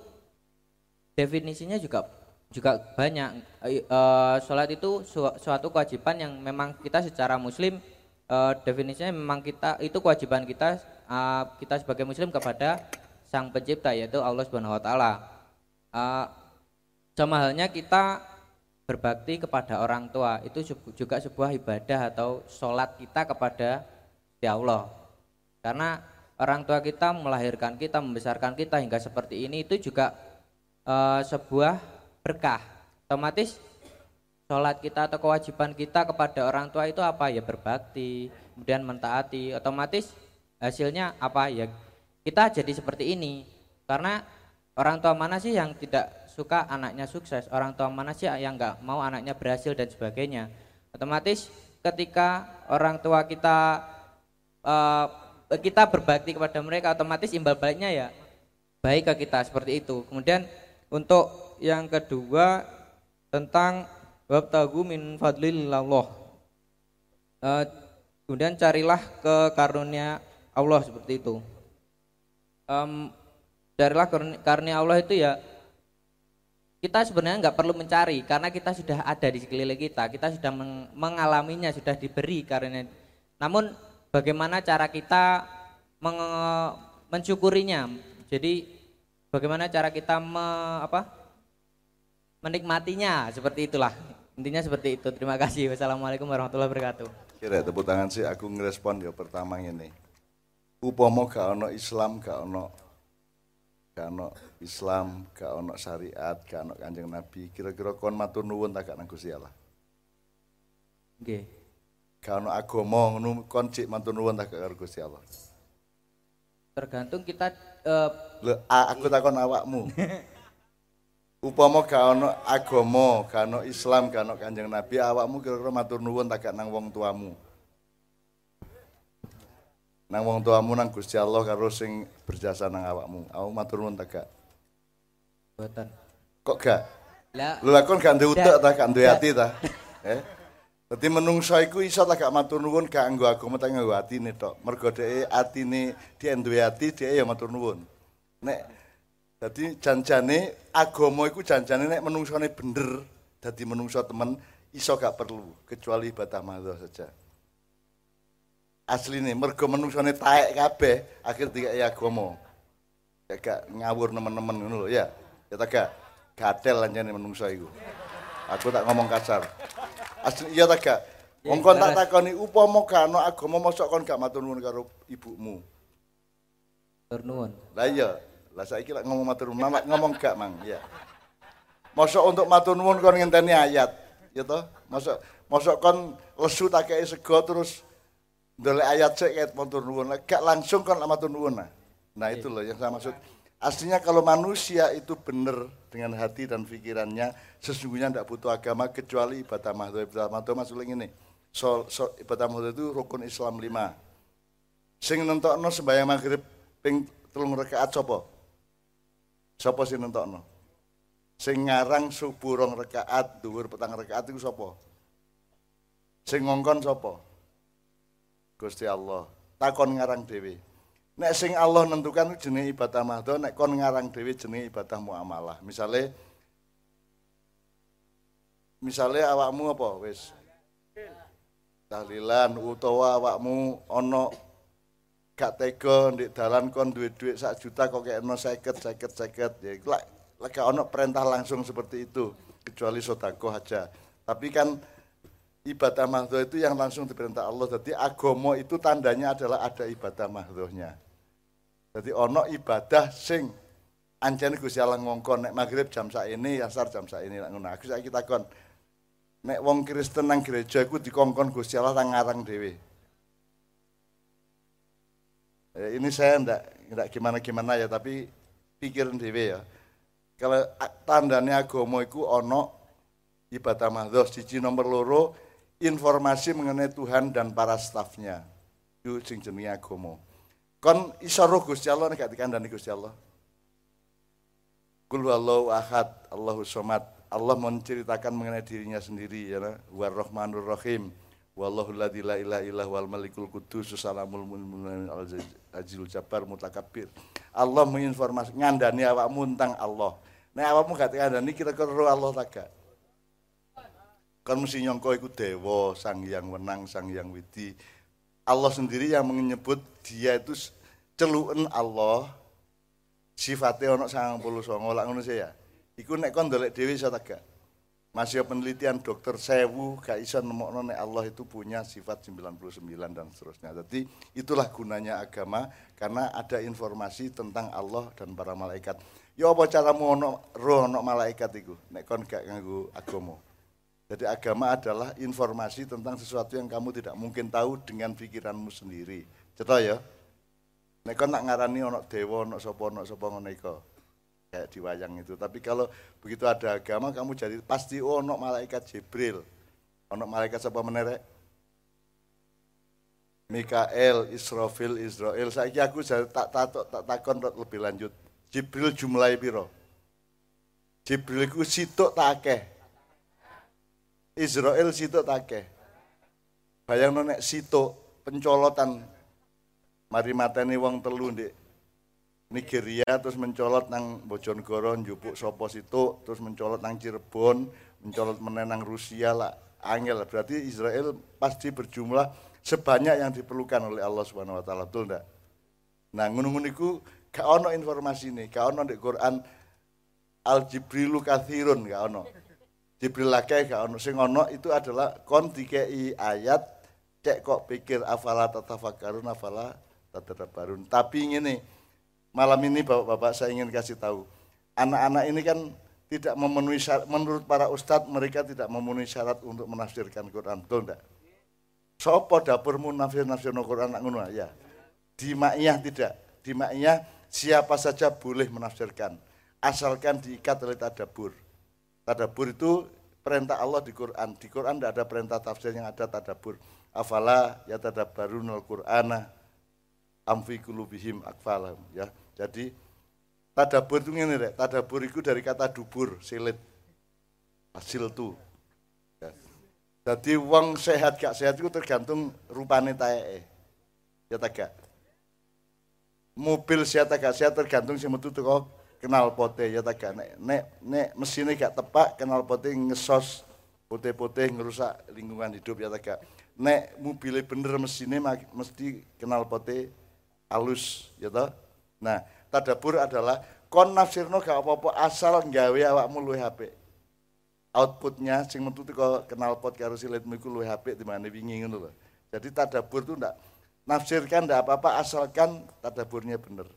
[1.18, 2.08] definisinya juga
[2.54, 3.30] juga banyak.
[3.66, 4.00] E,
[4.46, 7.76] sholat itu su, suatu kewajiban yang memang kita secara muslim
[8.26, 8.36] e,
[8.66, 11.18] definisinya memang kita itu kewajiban kita e,
[11.62, 12.82] kita sebagai muslim kepada
[13.26, 15.12] sang pencipta yaitu Allah Subhanahu Wa Taala.
[15.90, 16.02] E,
[17.16, 18.20] sama halnya kita
[18.86, 20.62] berbakti kepada orang tua itu
[20.94, 23.82] juga sebuah ibadah atau sholat kita kepada
[24.38, 24.86] ya Allah.
[25.58, 25.98] Karena
[26.38, 30.14] orang tua kita melahirkan kita membesarkan kita hingga seperti ini itu juga
[30.86, 31.82] uh, sebuah
[32.22, 32.62] berkah.
[33.06, 33.58] Otomatis
[34.46, 37.30] sholat kita atau kewajiban kita kepada orang tua itu apa?
[37.34, 39.52] Ya berbakti kemudian mentaati.
[39.58, 40.14] Otomatis
[40.62, 41.50] hasilnya apa?
[41.50, 41.66] Ya
[42.22, 43.42] kita jadi seperti ini.
[43.86, 44.22] Karena
[44.78, 47.50] orang tua mana sih yang tidak suka anaknya sukses?
[47.50, 50.46] Orang tua mana sih yang nggak mau anaknya berhasil dan sebagainya?
[50.94, 51.50] Otomatis
[51.82, 53.82] ketika orang tua kita
[54.62, 55.06] uh,
[55.58, 58.08] kita berbakti kepada mereka otomatis imbal baliknya ya
[58.82, 60.06] baik ke kita seperti itu.
[60.06, 60.46] Kemudian
[60.90, 62.62] untuk yang kedua
[63.30, 63.86] tentang
[64.26, 67.64] wabtagu min fadlillah uh,
[68.26, 70.18] kemudian carilah ke karunia
[70.54, 71.38] Allah seperti itu
[72.66, 73.10] um,
[73.78, 74.06] carilah
[74.42, 75.38] karunia Allah itu ya
[76.86, 80.52] kita sebenarnya nggak perlu mencari karena kita sudah ada di sekeliling kita, kita sudah
[80.94, 82.86] mengalaminya, sudah diberi karena
[83.42, 83.74] namun
[84.12, 85.44] bagaimana cara kita
[87.10, 87.90] mensyukurinya.
[88.30, 88.68] Jadi
[89.32, 90.46] bagaimana cara kita me,
[90.84, 91.26] apa?
[92.44, 93.90] menikmatinya seperti itulah.
[94.36, 95.08] Intinya seperti itu.
[95.16, 95.72] Terima kasih.
[95.72, 97.08] Wassalamualaikum warahmatullahi wabarakatuh.
[97.40, 99.88] Kira tepuk tangan sih aku ngerespon ya pertama ini.
[100.84, 102.68] Upomo gak ono Islam gak ono
[103.96, 104.28] gak ono
[104.60, 109.08] Islam, gak ono syariat, gak ono Kanjeng Nabi, kira-kira kon matur nuwun tak gak nang
[109.08, 109.48] Gusti Allah.
[111.16, 111.48] Nggih.
[112.20, 115.24] Gak ono agama ngono kon cik matur nuwun tak karo Gusti Allah.
[116.76, 117.56] Tergantung kita
[117.88, 118.12] uh,
[118.44, 119.88] Lho, aku takon awakmu.
[121.46, 126.26] Upama gak ono agama, gak ono Islam, gak ono Kanjeng Nabi, awakmu kira-kira matur nuwun
[126.26, 127.38] tak nang wong tuamu
[130.06, 133.26] nang wong tuamu nang Gusti Allah karo sing berjasa nang awakmu.
[133.30, 134.26] Aku matur nuwun tak gak?
[135.58, 135.86] Mboten.
[136.46, 136.80] Kok gak?
[137.34, 139.48] Lah, lha kon gak duwe utek ta, gak duwe ati ta?
[140.06, 140.22] Eh?
[140.86, 144.62] Dadi menungso iku iso tak gak matur nuwun gak nggo agama tak nggo atine tok.
[144.62, 147.82] Mergo dhek atine dia duwe ati, dhek ya matur nuwun.
[148.46, 148.75] Nek
[149.36, 153.04] dadi janjane agama iku janjane nek menungsone bener
[153.36, 154.40] dadi menungso temen
[154.72, 157.08] iso gak perlu kecuali ibadah mahdoh saja.
[158.88, 162.32] Asli nih mergo menungsone taek kabeh akhir tiga ya agama
[163.28, 165.04] gak ngawur teman-teman ngono lho ya.
[165.52, 165.88] Ya tak gak
[166.32, 167.68] gatel anjane menungso iku.
[168.56, 169.44] Aku tak ngomong kasar.
[170.24, 171.00] Asli iya tak gak?
[171.44, 175.60] Wong kon tak takoni upama gak ana agama mosok kon gak matur nuwun karo ibumu.
[177.06, 177.54] Turnuun.
[177.78, 178.18] Lah iya,
[178.56, 180.56] lah saiki lek ngomong matur nuwun, ngomong gak, Mang.
[180.64, 180.80] Iya.
[181.92, 183.92] Mosok untuk matur nuwun kon ngenteni ayat,
[184.32, 184.64] ya toh?
[184.88, 185.20] Mosok
[185.52, 187.84] mosok kon lesu tak kei sego terus
[188.56, 190.08] ndolek ayat sik ket matur nuwun.
[190.24, 191.68] Gak langsung kon matur nuwun nah.
[192.16, 193.12] Nah itu loh yang saya maksud.
[193.56, 199.72] Aslinya kalau manusia itu benar dengan hati dan pikirannya, sesungguhnya tidak butuh agama kecuali ibadah
[199.72, 200.04] mahdoh.
[200.04, 201.08] Ibadah mahdoh maksudnya ini,
[201.48, 203.96] so, so, ibadah mahdoh itu rukun Islam lima.
[205.00, 206.44] Sing nentokno sembahyang maghrib
[206.84, 208.35] ping telung rakaat sapa?
[209.56, 210.44] Sapa sing nentokno?
[211.36, 214.72] Sing ngarang subuh rong rakaat, dhuwur petang rakaat iku sapa?
[216.24, 217.20] Sing ngongkon sapa?
[218.56, 219.28] Gusti Allah.
[219.60, 220.56] Takon ngarang dhewe.
[221.16, 225.60] Nek sing Allah nentukan jenenge ibadah mahdo, nek kon ngarang dhewe jenenge ibadah muamalah.
[225.64, 226.12] Misale
[228.80, 230.36] misale awakmu apa wis
[231.88, 234.28] tahlilan utawa awakmu ana
[235.36, 239.72] gak tega ndek dalan kon duwe dhuwit sak juta kok kekno 50 50 50 ya
[239.76, 240.04] iku lek
[240.40, 242.32] lek gak ana perintah langsung seperti itu
[242.64, 243.82] kecuali sedekah aja.
[244.26, 244.80] Tapi kan
[245.62, 247.68] ibadah mahdoh itu yang langsung diperintah Allah.
[247.78, 250.98] Jadi agama itu tandanya adalah ada ibadah mahdohnya.
[251.94, 253.52] Jadi ono ibadah sing
[254.24, 257.68] ancen Gusti Allah ngongkon nek maghrib jam ini, asar jam ini nek ngono.
[257.70, 258.42] Aku saiki takon.
[259.46, 262.95] Nek wong Kristen nang gereja iku dikongkon Gusti Allah nang ngarang dhewe.
[265.76, 268.24] Eh, ini saya ndak ndak gimana-gimana ya, tapi
[268.80, 269.60] pikirin dhewe ya.
[270.40, 270.64] Kalau
[271.04, 272.72] tandanya agama iku ono
[273.52, 275.22] ibadah mahdoh siji nomor loro
[275.80, 278.44] informasi mengenai Tuhan dan para stafnya.
[279.00, 280.16] Itu sing jenenge agama.
[280.80, 283.12] Kon iso roh Gusti Allah nek dikandani Gusti Allah.
[285.06, 287.04] Kul wallahu ahad, Allahu somad.
[287.26, 289.60] Allah menceritakan mengenai dirinya sendiri ya
[289.92, 291.12] War Rahmanur Rahim.
[291.56, 295.24] Wallahu la ilaha illa wal malikul kudus salamul mu'min al
[295.72, 297.08] azil jabbar mutakabbir.
[297.56, 300.20] Allah menginformasi ngandani awakmu tentang Allah.
[300.52, 302.68] Nek awakmu gak ngandani kira-kira roh Allah tak gak?
[304.44, 307.72] Kan mesti nyongko iku dewa, sang yang menang, sang yang widi.
[308.44, 310.52] Allah sendiri yang menyebut dia itu
[311.16, 312.28] celuken Allah
[313.32, 315.56] sifatnya ono sangang puluh songo lak ngono ya.
[315.96, 317.55] Iku nek kon dolek dewi iso gak?
[318.16, 323.76] Masih penelitian dokter sewu gak iso nemokno Allah itu punya sifat 99 dan seterusnya.
[323.76, 328.96] Jadi itulah gunanya agama karena ada informasi tentang Allah dan para malaikat.
[329.36, 333.36] Ya apa caramu ono roh ono malaikat iku nek kon gak nganggo agama.
[334.08, 339.28] Jadi agama adalah informasi tentang sesuatu yang kamu tidak mungkin tahu dengan pikiranmu sendiri.
[339.60, 340.00] Cetok ya.
[341.04, 343.95] Nek nak ngarani ono dewa, ono sapa, ono sapa ngono iku.
[344.56, 345.36] Kayak di wayang itu.
[345.36, 345.84] Tapi kalau
[346.24, 349.44] begitu ada agama kamu jadi pasti oh, ono malaikat Jibril.
[350.08, 351.20] Ono malaikat sapa menerek?
[353.52, 355.52] Mikael, Israfil, Israel.
[355.52, 358.12] Saiki aku tak tak tak, tak takon lebih lanjut.
[358.48, 359.68] Jibril jumlahe piro?
[361.04, 361.44] Jibril
[362.16, 362.60] tak akeh.
[364.40, 365.68] Israel situ take.
[366.88, 367.92] Bayang nek situ
[368.24, 369.04] pencolotan
[370.08, 371.48] mari mateni wong telu di
[372.46, 377.66] Nigeria terus mencolot nang Bojonegoro njupuk sopo situ terus mencolot nang Cirebon
[378.06, 379.50] mencolot menenang Rusia lah
[379.82, 380.22] angel.
[380.30, 382.30] Berarti Israel pasti berjumlah
[382.62, 385.24] sebanyak yang diperlukan oleh Allah Subhanahu wa taala betul ndak?
[386.14, 387.02] Nah ngono-ngono iku
[387.34, 389.34] gak ono informasi ini gak ono di Quran
[390.46, 392.22] al jibrilu kathirun gak ono.
[393.02, 393.98] Jibril lagi gak ono.
[393.98, 396.62] Sing ono itu adalah kon dikei ayat
[397.26, 399.74] cek kok pikir afala tatafakkarun afala
[400.14, 400.86] tatadabbarun.
[400.86, 401.58] Tapi ini
[402.36, 404.28] malam ini Bapak-bapak saya ingin kasih tahu.
[404.76, 405.58] Anak-anak ini kan
[406.12, 411.00] tidak memenuhi syarat, menurut para ustadz mereka tidak memenuhi syarat untuk menafsirkan Quran, betul enggak?
[411.96, 414.52] Sopo dapurmu nafsir nafsir Quran nak ngono ya.
[415.16, 416.12] Di tidak.
[416.44, 416.52] Di
[417.32, 419.16] siapa saja boleh menafsirkan
[419.64, 421.32] asalkan diikat oleh tadabur.
[422.06, 422.86] Tadabur itu
[423.24, 424.38] perintah Allah di Quran.
[424.38, 426.60] Di Quran tidak ada perintah tafsir yang ada tadabur.
[426.94, 429.26] Afala ya tadabbarun al-Qur'ana
[430.28, 432.06] amfi kulubihim akfalam ya.
[432.36, 432.68] Jadi
[433.56, 434.52] tadabur itu ini deh.
[434.52, 436.60] Tadabur itu dari kata dubur, silit.
[437.72, 438.36] Hasil tu.
[439.20, 439.32] Ya.
[440.04, 443.40] Jadi uang sehat gak sehat itu tergantung rupane tae.
[444.28, 444.72] Ya tak gak?
[446.36, 448.68] Mobil sehat gak sehat tergantung si metu tuh
[449.00, 453.44] kenal pote ya tak nek nek nek mesinnya gak tepak kenal pote ngesos
[453.86, 456.24] putih-putih ngerusak lingkungan hidup ya tak
[456.56, 458.18] nek mobilnya bener mesinnya
[458.50, 459.92] mesti kenal pote
[460.48, 461.52] halus ya toh
[462.02, 463.40] nah tadabur adalah
[463.72, 466.72] kon nafsirno gak apa-apa asal nggawe awakmu luwe HP
[467.76, 471.88] outputnya sing metu kok kenal pot karo silitmu iku luwe HP di mana wingi ngono
[471.88, 471.90] lho
[472.32, 473.34] jadi tadabur itu ndak
[473.88, 476.68] nafsirkan ndak apa-apa asalkan tadaburnya bener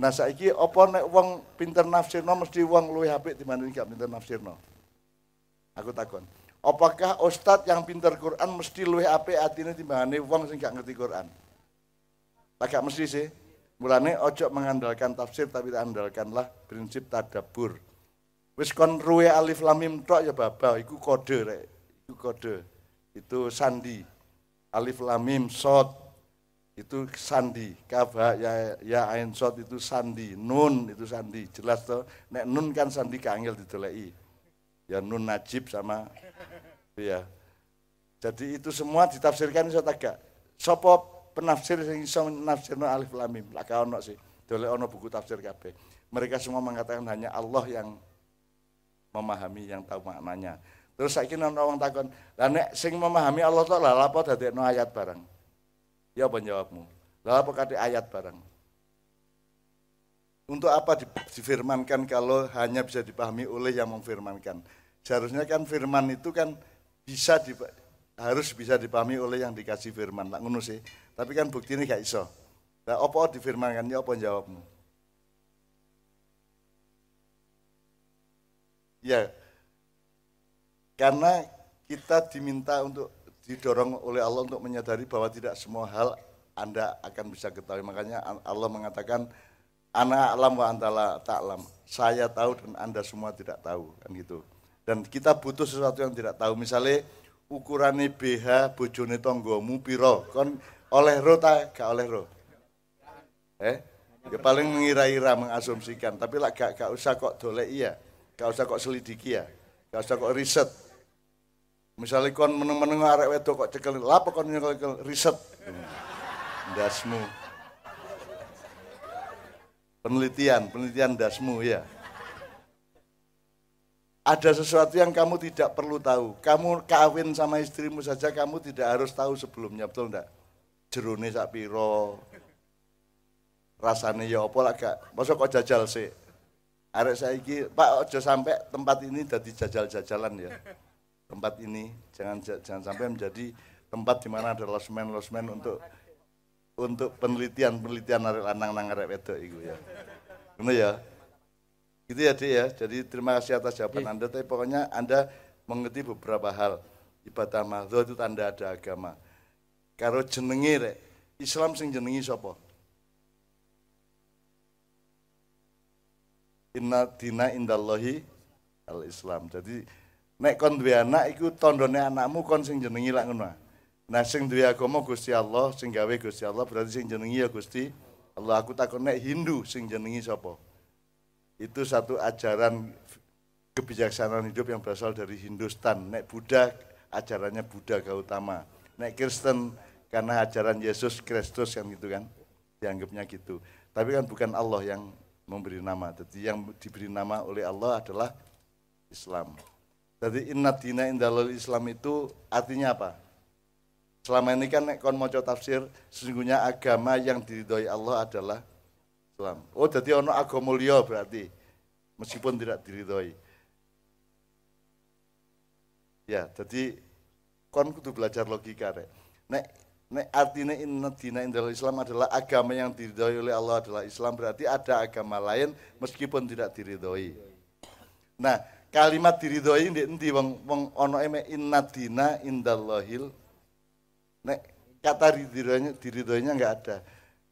[0.00, 4.56] Nah saiki apa nek wong pinter nafsirno mesti wong luwih apik dibanding gak pinter nafsirno?
[5.76, 6.24] Aku takon.
[6.64, 11.28] Apakah ustadz yang pinter Quran mesti luwih apik atine timbangane wong sing gak ngerti Quran?
[12.56, 13.26] Tak mesti sih.
[13.80, 17.80] Mulane ojo mengandalkan tafsir tapi andalkanlah prinsip tadabur.
[18.52, 21.62] Wis kon ruwe alif lam mim tok ya baba, iku kode rek.
[22.04, 22.60] Iku kode.
[23.16, 24.04] Itu sandi.
[24.76, 25.88] Alif lam mim sod
[26.76, 27.72] itu sandi.
[27.88, 30.36] Kaf ya ya ain sod itu sandi.
[30.36, 31.48] Nun itu sandi.
[31.48, 32.04] Jelas toh.
[32.28, 34.12] Nek nun kan sandi kangil ditoleki.
[34.92, 36.04] Ya nun najib sama
[37.00, 37.24] ya.
[38.20, 40.20] Jadi itu semua ditafsirkan iso tagak.
[40.60, 43.46] Sopo penafsir yang iso nafsirno alif lam mim.
[43.54, 44.16] Lah ono sih.
[44.46, 45.72] Dole ono buku tafsir kabeh.
[46.10, 47.88] Mereka semua mengatakan hanya Allah yang
[49.14, 50.58] memahami yang tahu maknanya.
[50.98, 54.20] Terus saya kira orang takon, lah nek sing memahami Allah tuh lah apa
[54.52, 55.22] no ayat bareng.
[56.12, 56.84] Ya apa jawabmu?
[57.24, 57.40] Lah
[57.80, 58.36] ayat bareng?
[60.50, 60.98] Untuk apa
[61.30, 64.60] difirmankan kalau hanya bisa dipahami oleh yang memfirmankan?
[65.00, 66.58] Seharusnya kan firman itu kan
[67.06, 67.38] bisa
[68.18, 70.28] harus bisa dipahami oleh yang dikasih firman.
[70.28, 70.82] Lah ngono sih.
[71.20, 72.24] Tapi kan bukti ini gak iso.
[72.88, 74.64] Nah, apa difirmankannya apa jawabmu?
[79.04, 79.28] Ya,
[80.96, 81.44] karena
[81.84, 83.12] kita diminta untuk
[83.44, 86.16] didorong oleh Allah untuk menyadari bahwa tidak semua hal
[86.56, 87.84] Anda akan bisa ketahui.
[87.84, 89.28] Makanya Allah mengatakan,
[89.92, 91.60] anak alam wa antala ta'lam.
[91.84, 93.92] Saya tahu dan Anda semua tidak tahu.
[94.00, 94.40] kan gitu.
[94.88, 96.56] Dan kita butuh sesuatu yang tidak tahu.
[96.56, 97.04] Misalnya
[97.50, 100.24] ukurannya BH bojone tonggomu piro.
[100.32, 100.56] Kon
[100.90, 102.26] oleh roh tak gak oleh roh?
[103.62, 103.76] Eh?
[104.30, 107.96] Ya paling mengira-ira mengasumsikan, tapi lah gak, gak usah kok dolek iya,
[108.36, 109.48] gak usah kok selidiki ya,
[109.88, 110.68] gak usah kok riset.
[111.96, 115.36] Misalnya kon meneng-meneng arek wedok kok cekel, apa kon nyekel riset?
[116.76, 117.20] Dasmu.
[120.00, 121.84] Penelitian, penelitian dasmu ya.
[124.24, 126.36] Ada sesuatu yang kamu tidak perlu tahu.
[126.40, 130.39] Kamu kawin sama istrimu saja kamu tidak harus tahu sebelumnya, betul enggak?
[130.90, 132.18] Jerone sak pira?
[133.80, 136.12] Rasane ya apa lah gak masa kok jajal sih
[136.92, 140.50] arek saiki Pak aja sampai tempat ini jadi jajal-jajalan ya.
[141.30, 143.54] Tempat ini jangan jangan sampai menjadi
[143.88, 145.78] tempat di mana ada losmen losmen untuk
[146.76, 149.76] untuk penelitian penelitian arek lanang nang arek wedok iku ya.
[150.60, 150.90] Benar ya?
[152.10, 152.66] Gitu ya Dik ya.
[152.74, 154.26] Jadi terima kasih atas jawaban Anda.
[154.26, 155.30] Tapi pokoknya Anda
[155.64, 156.82] mengerti beberapa hal.
[157.22, 159.14] Ibadah mahdoh itu tanda ada agama
[160.00, 160.96] karo jenenge rek.
[161.36, 162.56] Islam sing jenengi sapa?
[166.72, 168.24] Inna dina indallahi
[168.88, 169.52] al-Islam.
[169.52, 169.84] Jadi
[170.40, 173.52] nek kon duwe anak iku tandane anakmu kon sing jenengi lak ngono.
[174.10, 177.92] Nah sing duwe agama Gusti Allah, sing gawe Gusti Allah berarti sing jenengi ya Gusti
[178.36, 178.64] Allah.
[178.64, 180.56] Aku takon nek Hindu sing jenengi sapa?
[181.60, 182.88] Itu satu ajaran
[183.76, 186.08] kebijaksanaan hidup yang berasal dari Hindustan.
[186.08, 186.72] Nek Buddha
[187.12, 188.64] ajarannya Buddha Gautama.
[189.00, 189.72] Nek Kristen
[190.10, 192.26] karena ajaran Yesus Kristus kan gitu kan
[192.82, 193.62] dianggapnya gitu.
[193.94, 195.02] Tapi kan bukan Allah yang
[195.46, 196.10] memberi nama.
[196.14, 198.30] Jadi yang diberi nama oleh Allah adalah
[199.10, 199.54] Islam.
[200.20, 203.10] Jadi inna dina indalul Islam itu artinya apa?
[204.20, 205.80] Selama ini kan kon mau tafsir
[206.12, 208.58] sesungguhnya agama yang diridhoi Allah adalah
[209.32, 209.64] Islam.
[209.72, 211.48] Oh jadi ono agama berarti
[212.20, 213.32] meskipun tidak diridhoi.
[216.28, 217.00] Ya jadi
[217.72, 219.08] kon kudu belajar logika rek.
[219.48, 219.72] Nek
[220.10, 224.66] Nek artinya inna dina indal Islam adalah agama yang diridhoi oleh Allah adalah Islam berarti
[224.66, 225.70] ada agama lain
[226.02, 227.30] meskipun tidak diridhoi.
[228.42, 228.58] Nah,
[228.90, 233.30] kalimat diridhoi di endi wong wong ono eme inna dina indallahil
[234.42, 234.60] nek
[234.98, 236.96] kata diridhoinya diridhoinya enggak ada.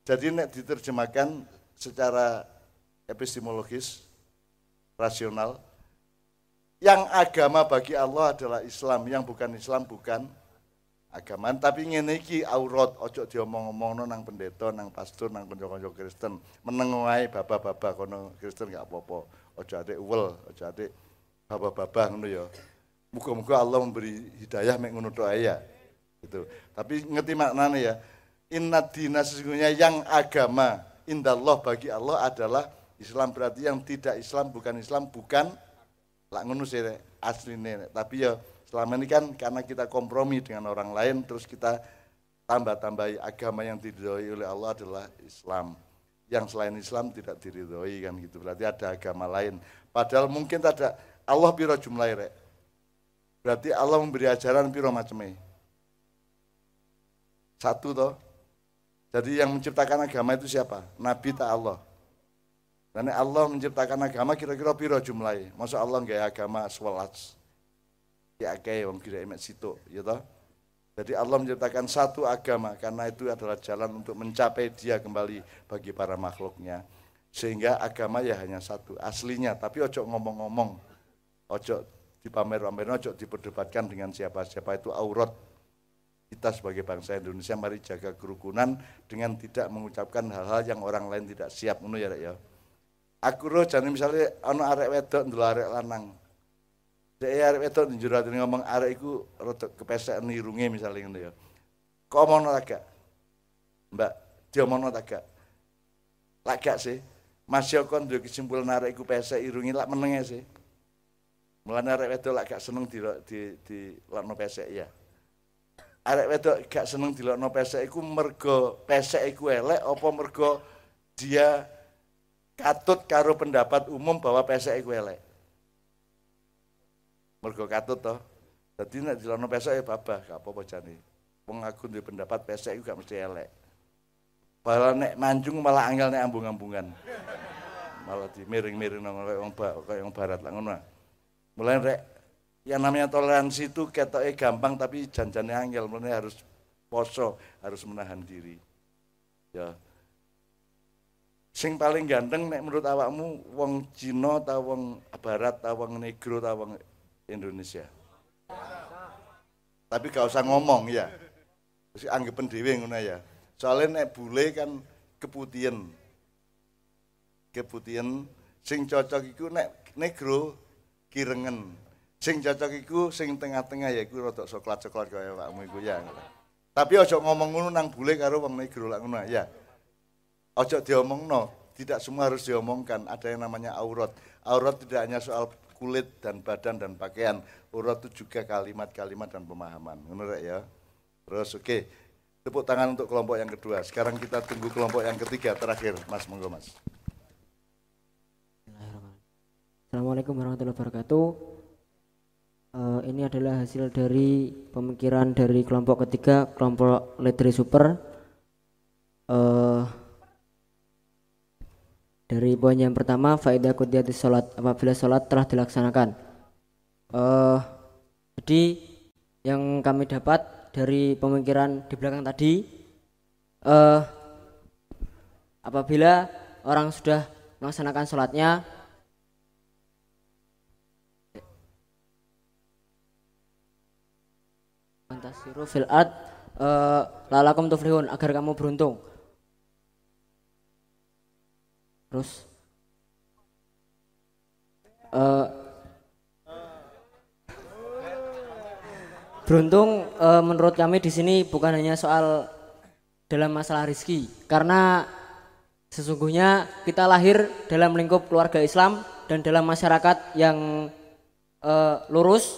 [0.02, 1.46] Jadi nek diterjemahkan
[1.78, 2.42] secara
[3.06, 4.02] epistemologis
[4.98, 5.62] rasional
[6.82, 10.26] yang agama bagi Allah adalah Islam, yang bukan Islam bukan
[11.12, 11.56] agaman.
[11.56, 16.40] Tapi ngene iki aurat ojo diomong-omongno nang pendeta nang pastor nang kanca-kanca Kristen.
[16.64, 19.18] Meneng wae baba-baba kono Kristen gak apa-apa.
[19.58, 20.92] Ojo ade uwel ojo ade
[21.48, 22.44] baba-baba ngono ya.
[23.08, 25.56] Muga-muga Allah memberi hidayah mek ngono tok ya.
[26.20, 26.44] Gitu.
[26.76, 27.94] Tapi ngerti maknanya ya.
[28.48, 32.64] Inna dina sesungguhnya yang agama indallah bagi Allah adalah
[32.96, 33.32] Islam.
[33.32, 35.52] Berarti yang tidak Islam bukan Islam bukan.
[36.28, 36.84] Lak ngono sih
[37.24, 38.38] asline tapi ya
[38.68, 41.80] Selama ini kan karena kita kompromi dengan orang lain, terus kita
[42.44, 45.72] tambah-tambahi agama yang diridhoi oleh Allah adalah Islam.
[46.28, 48.44] Yang selain Islam tidak diridhoi kan gitu.
[48.44, 49.56] Berarti ada agama lain.
[49.88, 52.32] Padahal mungkin ada Allah piro jumlah rek.
[53.40, 55.32] Berarti Allah memberi ajaran piro macamnya.
[57.56, 58.12] Satu toh.
[59.08, 60.84] Jadi yang menciptakan agama itu siapa?
[61.00, 61.80] Nabi tak Allah.
[62.92, 65.56] Dan Allah menciptakan agama kira-kira piro jumlahnya.
[65.56, 67.37] Masa Allah nggak agama sewelas.
[68.38, 70.22] Ya akeh wong kira emek situ, ya toh.
[70.94, 76.14] Jadi Allah menciptakan satu agama karena itu adalah jalan untuk mencapai dia kembali bagi para
[76.14, 76.86] makhluknya.
[77.34, 79.58] Sehingga agama ya hanya satu, aslinya.
[79.58, 80.70] Tapi ojo ngomong-ngomong,
[81.50, 81.76] ojo
[82.22, 85.34] dipamer-pamer, ojo diperdebatkan dengan siapa-siapa itu aurat.
[86.30, 88.78] Kita sebagai bangsa Indonesia mari jaga kerukunan
[89.10, 91.82] dengan tidak mengucapkan hal-hal yang orang lain tidak siap.
[91.82, 92.34] Ngono ya, Rek, ya.
[93.18, 96.04] Aku roh jane misalnya ana arek wedok ndelok arek lanang,
[97.18, 101.30] Dek arek wedok njero atine ngomong arek iku rada kepesek nirunge misalnya ngono ya.
[102.06, 102.82] Kok omongno ta gak?
[103.90, 104.12] Mbak,
[104.54, 105.24] diomongno ta gak?
[106.46, 107.02] Lak gak sih?
[107.50, 110.42] Mas yo kon duwe kesimpulan arek iku pesek irunge lak menenge sih.
[111.66, 113.78] Mulane arek wedok lak gak seneng di di di
[114.14, 114.86] lakno pesek ya.
[116.06, 120.62] Arek wedok gak seneng dilokno pesek iku mergo pesek iku elek apa mergo
[121.18, 121.66] dia
[122.54, 125.27] katut karo pendapat umum bahwa pesek iku elek
[127.42, 128.18] mergo katut toh.
[128.78, 130.94] Dadi nek dilono pesek ya babah, gak apa-apa jane.
[131.50, 133.48] Wong aku pendapat pesek iku gak mesti elek.
[134.62, 136.86] Malah nek manjung malah angel nek ambung-ambungan.
[138.06, 140.76] Malah di miring-miring nang kaya wong kaya wong barat lah ngono.
[141.58, 142.00] Mulai rek
[142.68, 146.36] yang namanya toleransi itu ketoknya gampang tapi janjane angel mulai harus
[146.86, 148.60] poso, harus menahan diri.
[149.56, 149.72] Ya.
[151.50, 156.54] Sing paling ganteng nek menurut awakmu wong Cina ta wong barat ta wong negro ta
[156.54, 156.78] wong
[157.28, 157.84] Indonesia.
[159.88, 161.08] Tapi gak usah ngomong ya.
[161.92, 163.20] Terus anggap pendewe ngono ya.
[163.60, 164.80] Soalnya nek bule kan
[165.20, 165.88] keputihan.
[167.52, 168.24] Keputihan
[168.64, 170.56] sing cocok iku nek negro
[171.08, 171.72] kirengen.
[172.20, 176.04] Sing cocok iku sing tengah-tengah ya iku rada coklat-coklat kaya pakmu iku ya.
[176.76, 179.48] Tapi ojo ngomong ngono nang bule karo wong negro lak ngono ya.
[180.58, 183.06] Ojo diomongno, tidak semua harus diomongkan.
[183.06, 184.10] Ada yang namanya aurat.
[184.42, 187.38] Aurat tidak hanya soal kulit dan badan dan pakaian.
[187.70, 190.02] Urat itu juga kalimat-kalimat dan pemahaman.
[190.10, 190.66] Menurut ya.
[191.24, 191.64] Terus oke.
[191.64, 191.80] Okay.
[192.42, 193.84] Tepuk tangan untuk kelompok yang kedua.
[193.84, 195.94] Sekarang kita tunggu kelompok yang ketiga terakhir.
[196.08, 196.72] Mas monggo Mas.
[199.88, 201.26] Assalamualaikum warahmatullahi wabarakatuh.
[202.76, 207.96] Uh, ini adalah hasil dari pemikiran dari kelompok ketiga, kelompok Ledri Super.
[209.28, 209.88] Uh,
[212.28, 216.12] dari poin yang pertama, faedah kudiyati sholat apabila sholat telah dilaksanakan.
[217.08, 217.56] Uh,
[218.36, 218.76] jadi
[219.48, 220.44] yang kami dapat
[220.76, 222.68] dari pemikiran di belakang tadi,
[223.64, 224.04] uh,
[225.64, 226.28] apabila
[226.68, 227.24] orang sudah
[227.64, 228.60] melaksanakan sholatnya,
[235.08, 236.12] fantasiru fil ad
[236.60, 239.00] uh, lalakum tuflihun agar kamu beruntung
[242.08, 242.48] terus
[245.12, 245.48] uh,
[249.48, 252.48] beruntung uh, menurut kami di sini bukan hanya soal
[253.28, 255.04] dalam masalah rizki karena
[255.88, 260.88] sesungguhnya kita lahir dalam lingkup keluarga Islam dan dalam masyarakat yang
[261.64, 262.56] uh, lurus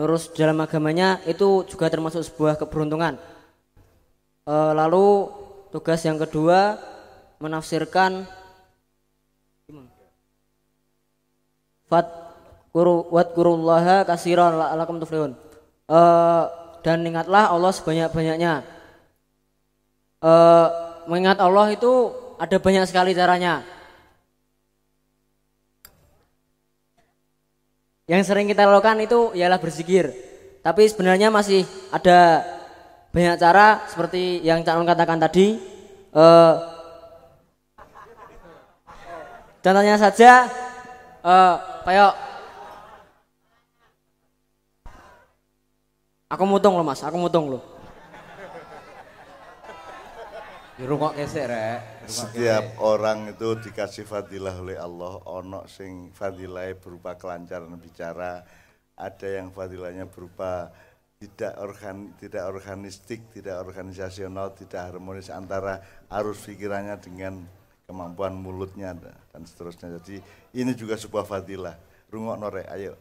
[0.00, 3.20] lurus dalam agamanya itu juga termasuk sebuah keberuntungan.
[4.42, 5.28] Uh, lalu
[5.70, 6.80] tugas yang kedua
[7.42, 8.22] menafsirkan
[11.90, 12.06] fat
[12.70, 15.34] kuru wat kurullaha kasiron la'alakum tuflihun.
[15.90, 16.46] Uh,
[16.86, 18.62] dan ingatlah Allah sebanyak-banyaknya.
[20.22, 20.66] Uh,
[21.10, 23.66] mengingat Allah itu ada banyak sekali caranya.
[28.06, 30.14] Yang sering kita lakukan itu ialah berzikir.
[30.62, 32.46] Tapi sebenarnya masih ada
[33.10, 35.58] banyak cara seperti yang Cak katakan tadi.
[36.12, 36.71] Uh,
[39.62, 40.50] Contohnya saja
[41.22, 41.54] uh,
[41.86, 42.12] kayak
[46.26, 47.62] aku mutung loh mas, aku mutung loh.
[50.74, 51.78] Di rumah kesek rek.
[52.10, 55.22] Setiap orang itu dikasih fadilah oleh Allah.
[55.30, 58.42] Ono sing fadilah berupa kelancaran bicara,
[58.98, 60.74] ada yang fadilahnya berupa
[61.22, 65.78] tidak organ tidak organistik, tidak organisasional, tidak harmonis antara
[66.10, 68.94] arus pikirannya dengan kemampuan mulutnya
[69.32, 70.00] dan seterusnya.
[70.00, 70.22] Jadi
[70.56, 71.76] ini juga sebuah fadilah.
[72.12, 72.96] Rungok norek, ayo.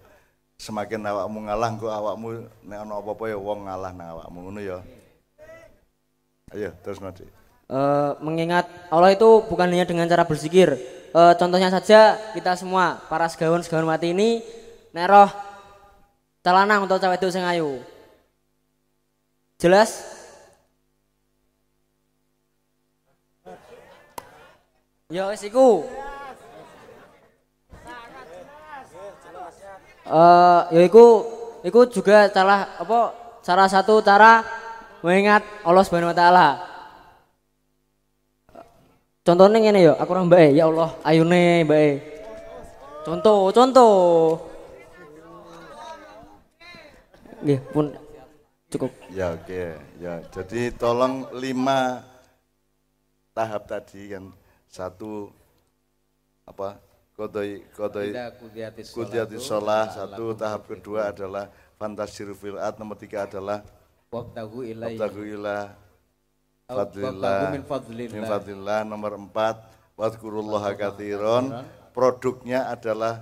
[0.62, 2.28] Semakin awakmu ngalah, kok awakmu
[2.70, 4.78] nek ono apa-apa ya wong ngalah nang awakmu ngono ya.
[6.54, 7.26] Ayo terus nanti.
[7.72, 10.76] Uh, mengingat Allah itu bukan hanya dengan cara berzikir.
[11.16, 14.44] Uh, contohnya saja kita semua para segawan segawan mati ini
[14.92, 15.32] neroh
[16.44, 17.80] celanang untuk cawe itu sing ayu.
[19.56, 20.11] Jelas?
[25.12, 25.84] Ya wis iku.
[30.08, 31.06] Eh ya iku
[31.68, 33.12] iku juga salah apa
[33.44, 34.42] salah satu cara
[35.04, 36.48] mengingat Allah Subhanahu wa taala.
[39.22, 42.02] Contohnya ngene yo, aku ora mbake, ya Allah, ayune mbake.
[43.06, 43.94] Contoh, contoh.
[47.46, 47.94] Nggih, pun
[48.74, 48.90] cukup.
[49.14, 49.78] Ya oke, okay.
[50.02, 50.26] ya.
[50.34, 52.02] Jadi tolong lima
[53.38, 54.41] tahap tadi yang
[54.72, 55.28] satu
[56.48, 56.80] apa
[57.14, 59.92] kodoi kodoi Idza qudiyatis kudiati sholah.
[59.92, 63.62] la'allakum satu tahap kedua adalah fantasiru fil art nomor tiga adalah
[64.10, 64.96] wabtagu ilaihi.
[64.98, 65.58] Wabtagu ila
[66.72, 67.40] Au- fadlillah.
[67.52, 67.64] min
[68.24, 68.80] fadlillah.
[68.88, 69.60] nomor empat
[70.00, 71.52] wadkurullaha kathiron
[71.92, 73.20] produknya adalah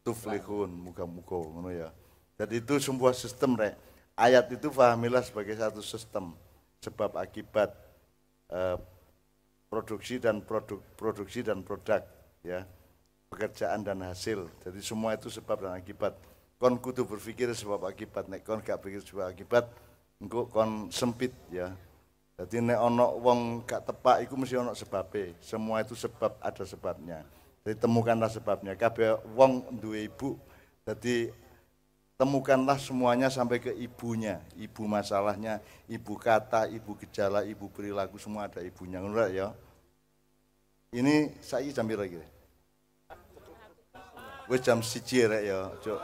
[0.00, 0.72] tuflihun.
[0.72, 1.92] Muka-muka ngono ya.
[2.40, 3.76] Jadi itu sebuah sistem rek.
[4.18, 6.32] Ayat itu pahamilah sebagai satu sistem
[6.82, 7.70] sebab akibat
[8.50, 8.76] eh,
[9.68, 12.04] produksi dan produk produksi dan produk
[12.44, 12.64] ya.
[13.28, 14.48] Pekerjaan dan hasil.
[14.64, 16.16] Jadi semua itu sebab dan akibat.
[16.56, 18.24] Kon kudu berpikir sebab akibat.
[18.24, 19.68] Nek kon gak pikir sebab akibat
[20.18, 21.76] engko kon sempit ya.
[22.40, 27.20] Jadi nek ono wong gak tepak iku mesti ono sebabnya semua itu sebab ada sebabnya.
[27.62, 28.72] Jadi temukanlah sebabnya.
[28.80, 30.40] Kabeh wong duwe ibu
[30.88, 31.28] jadi
[32.18, 34.42] temukanlah semuanya sampai ke ibunya.
[34.58, 38.98] Ibu masalahnya ibu kata ibu gejala ibu perilaku semua ada ibunya.
[38.98, 39.54] Rek, ya.
[40.90, 42.18] Ini saya jam piro iki?
[44.50, 46.00] Wis jam siji rek ya cuk.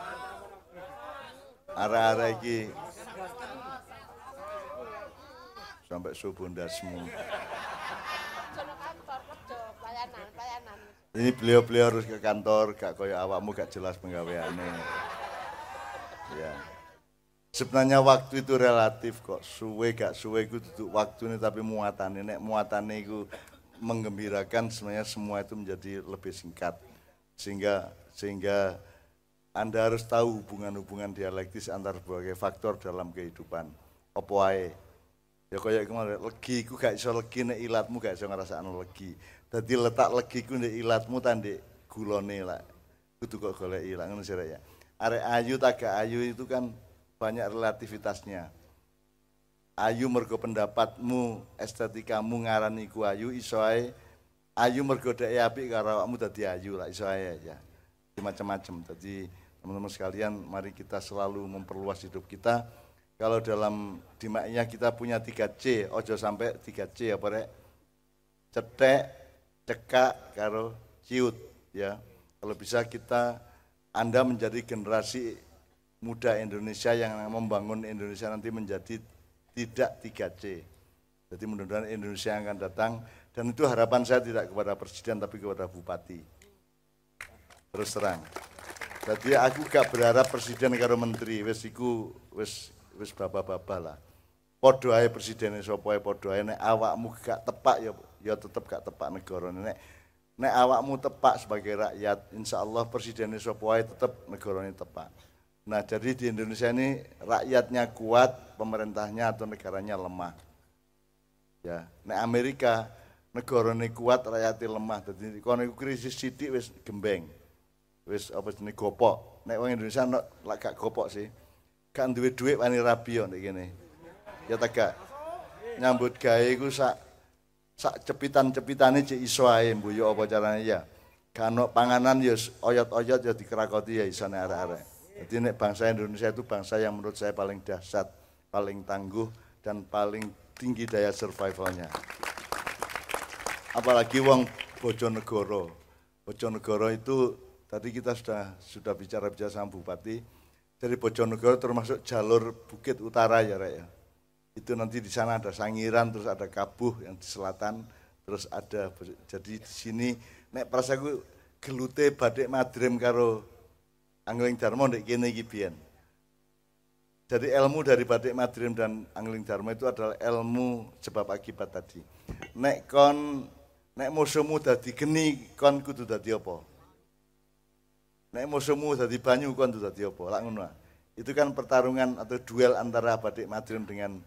[1.75, 2.71] Arah-arah iki
[5.91, 7.11] sampai subuh ndasmu.
[11.15, 14.71] Ini beliau-beliau harus ke kantor gak koyo awakmu gak jelas penggaweane
[16.39, 16.53] ya.
[17.55, 19.43] Sebenarnya waktu itu relatif kok.
[19.47, 23.31] Suwe gak suwe itu duduk waktu ini tapi muatannya nek muatannya itu
[23.79, 26.75] menggembirakan sebenarnya semua itu menjadi lebih singkat.
[27.39, 28.79] Sehingga sehingga
[29.55, 33.71] anda harus tahu hubungan-hubungan dialektis antar berbagai faktor dalam kehidupan.
[34.19, 34.75] Opo ae
[35.55, 39.15] ya kaya kemarin legi ku gak iso legi nek ilatmu gak iso ngrasakno legi.
[39.47, 42.59] Dadi letak legi ku nek ilatmu tandek gulone lah
[43.25, 44.61] kudu kok golek ilang ngono ya
[45.05, 46.73] arek ayu tak gak ayu itu kan
[47.21, 48.49] banyak relativitasnya.
[49.77, 53.93] Ayu mergo pendapatmu estetikamu ngarani ku ayu iso ae.
[54.57, 58.87] Ayu mergo dhek apik karo awakmu dadi ayu lah ya Jadi macam-macam.
[58.95, 59.27] Jadi
[59.61, 62.65] teman-teman sekalian mari kita selalu memperluas hidup kita.
[63.19, 67.47] Kalau dalam dimaknya kita punya 3C ojo sampai 3C apa rek?
[68.55, 69.03] Cetek
[69.67, 70.71] cekak karo
[71.03, 71.35] ciut
[71.75, 71.99] ya.
[72.39, 73.43] Kalau bisa kita
[73.95, 75.39] anda menjadi generasi
[76.03, 79.01] muda Indonesia yang membangun Indonesia nanti menjadi
[79.55, 80.75] tidak 3C
[81.35, 82.93] jadi mudah-mudahan Indonesia yang akan datang
[83.35, 86.23] dan itu harapan saya tidak kepada presiden tapi kepada bupati.
[87.75, 88.23] Terus terang.
[89.03, 93.99] Jadi aku gak berharap presiden karo menteri wis iku wis wis baba-baba lah.
[94.63, 96.47] Padha presiden sapa padha ae.
[96.47, 97.91] Nek awakmu gak tepak ya
[98.23, 99.51] ya tetep gak tepak negara.
[99.51, 99.77] Nek
[100.35, 105.11] nek awakmu tepak sebagai rakyat insya Allah presiden sapa ae tetep negarane tepak.
[105.65, 110.35] Nah jadi di Indonesia ini rakyatnya kuat pemerintahnya atau negaranya lemah.
[111.63, 112.91] Ya nek Amerika
[113.31, 115.01] negarane kuat rakyatnya lemah.
[115.07, 117.31] Jadi iku krisis sithik wis gembeng.
[118.05, 119.47] Wis apa jenenge gopok.
[119.47, 121.31] Nek wong Indonesia nek lak gak gopok sih.
[121.95, 123.67] Gak duwe dhuwit wani rabi nek kene.
[124.51, 124.93] Ya tak gak
[125.79, 127.04] nyambut gawe iku sak
[127.75, 130.63] sak cepitan-cepitane cek iso ae mbuyu apa carane?
[130.63, 130.87] Ya
[131.43, 134.85] ono panganan ya oyot-oyot ya dikerakoti ya isone arek-arek.
[135.15, 138.07] Jadi nek bangsa Indonesia itu bangsa yang menurut saya paling dahsyat
[138.51, 139.27] paling tangguh
[139.59, 141.91] dan paling tinggi daya survivalnya.
[143.75, 144.47] Apalagi wong
[144.79, 145.75] Bojonegoro.
[146.23, 147.35] Bojonegoro itu
[147.67, 150.23] tadi kita sudah sudah bicara bicara sama bupati.
[150.79, 153.87] Dari Bojonegoro termasuk jalur Bukit Utara ya Rek ya
[154.55, 157.83] itu nanti di sana ada Sangiran terus ada Kabuh yang di selatan
[158.23, 158.87] terus ada
[159.27, 160.15] jadi di sini
[160.55, 161.19] nek prasaku
[161.59, 163.43] gelute Badik Madrem karo
[164.25, 165.75] Angling Darmo ndek kene iki biyen
[167.25, 172.05] jadi ilmu dari Badik Madrim dan Angling Dharma itu adalah ilmu sebab akibat tadi.
[172.61, 173.49] Nek kon
[173.97, 176.61] nek musuhmu dadi geni kon kudu dadi apa?
[178.37, 180.23] Nek musuhmu dadi banyu kon kudu dadi apa?
[180.37, 180.61] Lak ngono.
[180.69, 180.73] ah.
[181.17, 184.21] Itu kan pertarungan atau duel antara Badik Madrim dengan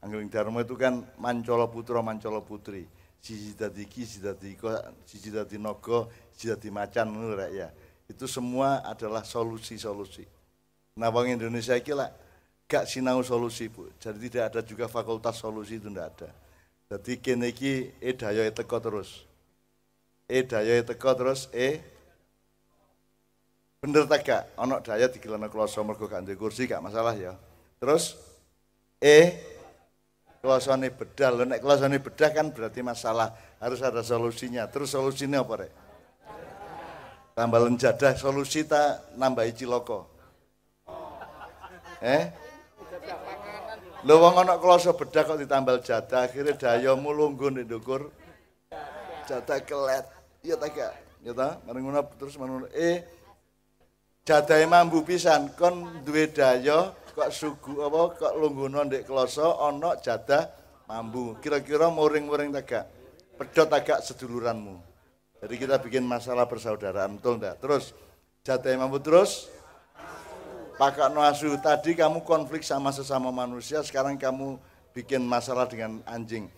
[0.00, 2.88] Angling Dharma itu kan Mancolo Putra Mancolo Putri.
[3.20, 4.72] Siji dadi ki, siji dadi ko,
[5.04, 7.68] siji dadi naga, siji dadi macan rek ya.
[8.08, 10.24] Itu semua adalah solusi-solusi.
[10.96, 12.08] Nah, Bank Indonesia iki lah
[12.64, 13.92] gak sinau solusi, Bu.
[14.00, 16.30] Jadi tidak ada juga fakultas solusi itu tidak ada.
[16.96, 19.28] Jadi kene iki e daya teko terus.
[20.24, 22.00] E daya teko terus e
[23.80, 24.42] Bener tak gak?
[24.60, 27.36] Ono daya di kelana kloso mergo gak kursi gak masalah ya.
[27.80, 28.16] Terus
[29.00, 29.32] E
[30.40, 31.30] klosone bedah.
[31.36, 33.30] Lho nek klosone bedah kan berarti masalah,
[33.60, 34.66] harus ada solusinya.
[34.66, 35.72] Terus solusinya apa rek?
[37.36, 40.08] Tambah lenjadah solusi ta nambahi ciloko.
[42.00, 42.22] Eh?
[44.04, 48.08] Lho wong ana kloso bedah kok ditambal jadah, akhirnya dayamu lungguh nek ndukur.
[49.28, 50.04] Jadah kelet.
[50.40, 50.92] Ya ta gak?
[51.20, 51.60] Ya ta?
[51.68, 52.64] Mari ngono terus ngono.
[52.72, 53.04] Eh
[54.24, 60.48] jadahe mambu pisan kon duwe daya kok sugu apa kok lungguhno ndek kloso ana jadah
[60.90, 61.38] mambu.
[61.38, 62.84] Kira-kira muring-muring ta gak?
[63.38, 64.76] Pedot agak seduluranmu.
[65.40, 67.56] Jadi kita bikin masalah persaudaraan, betul enggak?
[67.62, 67.96] Terus
[68.44, 69.48] jatah mampu terus
[70.76, 71.56] pakai asu.
[71.56, 74.60] Tadi kamu konflik sama sesama manusia, sekarang kamu
[74.92, 76.50] bikin masalah dengan anjing.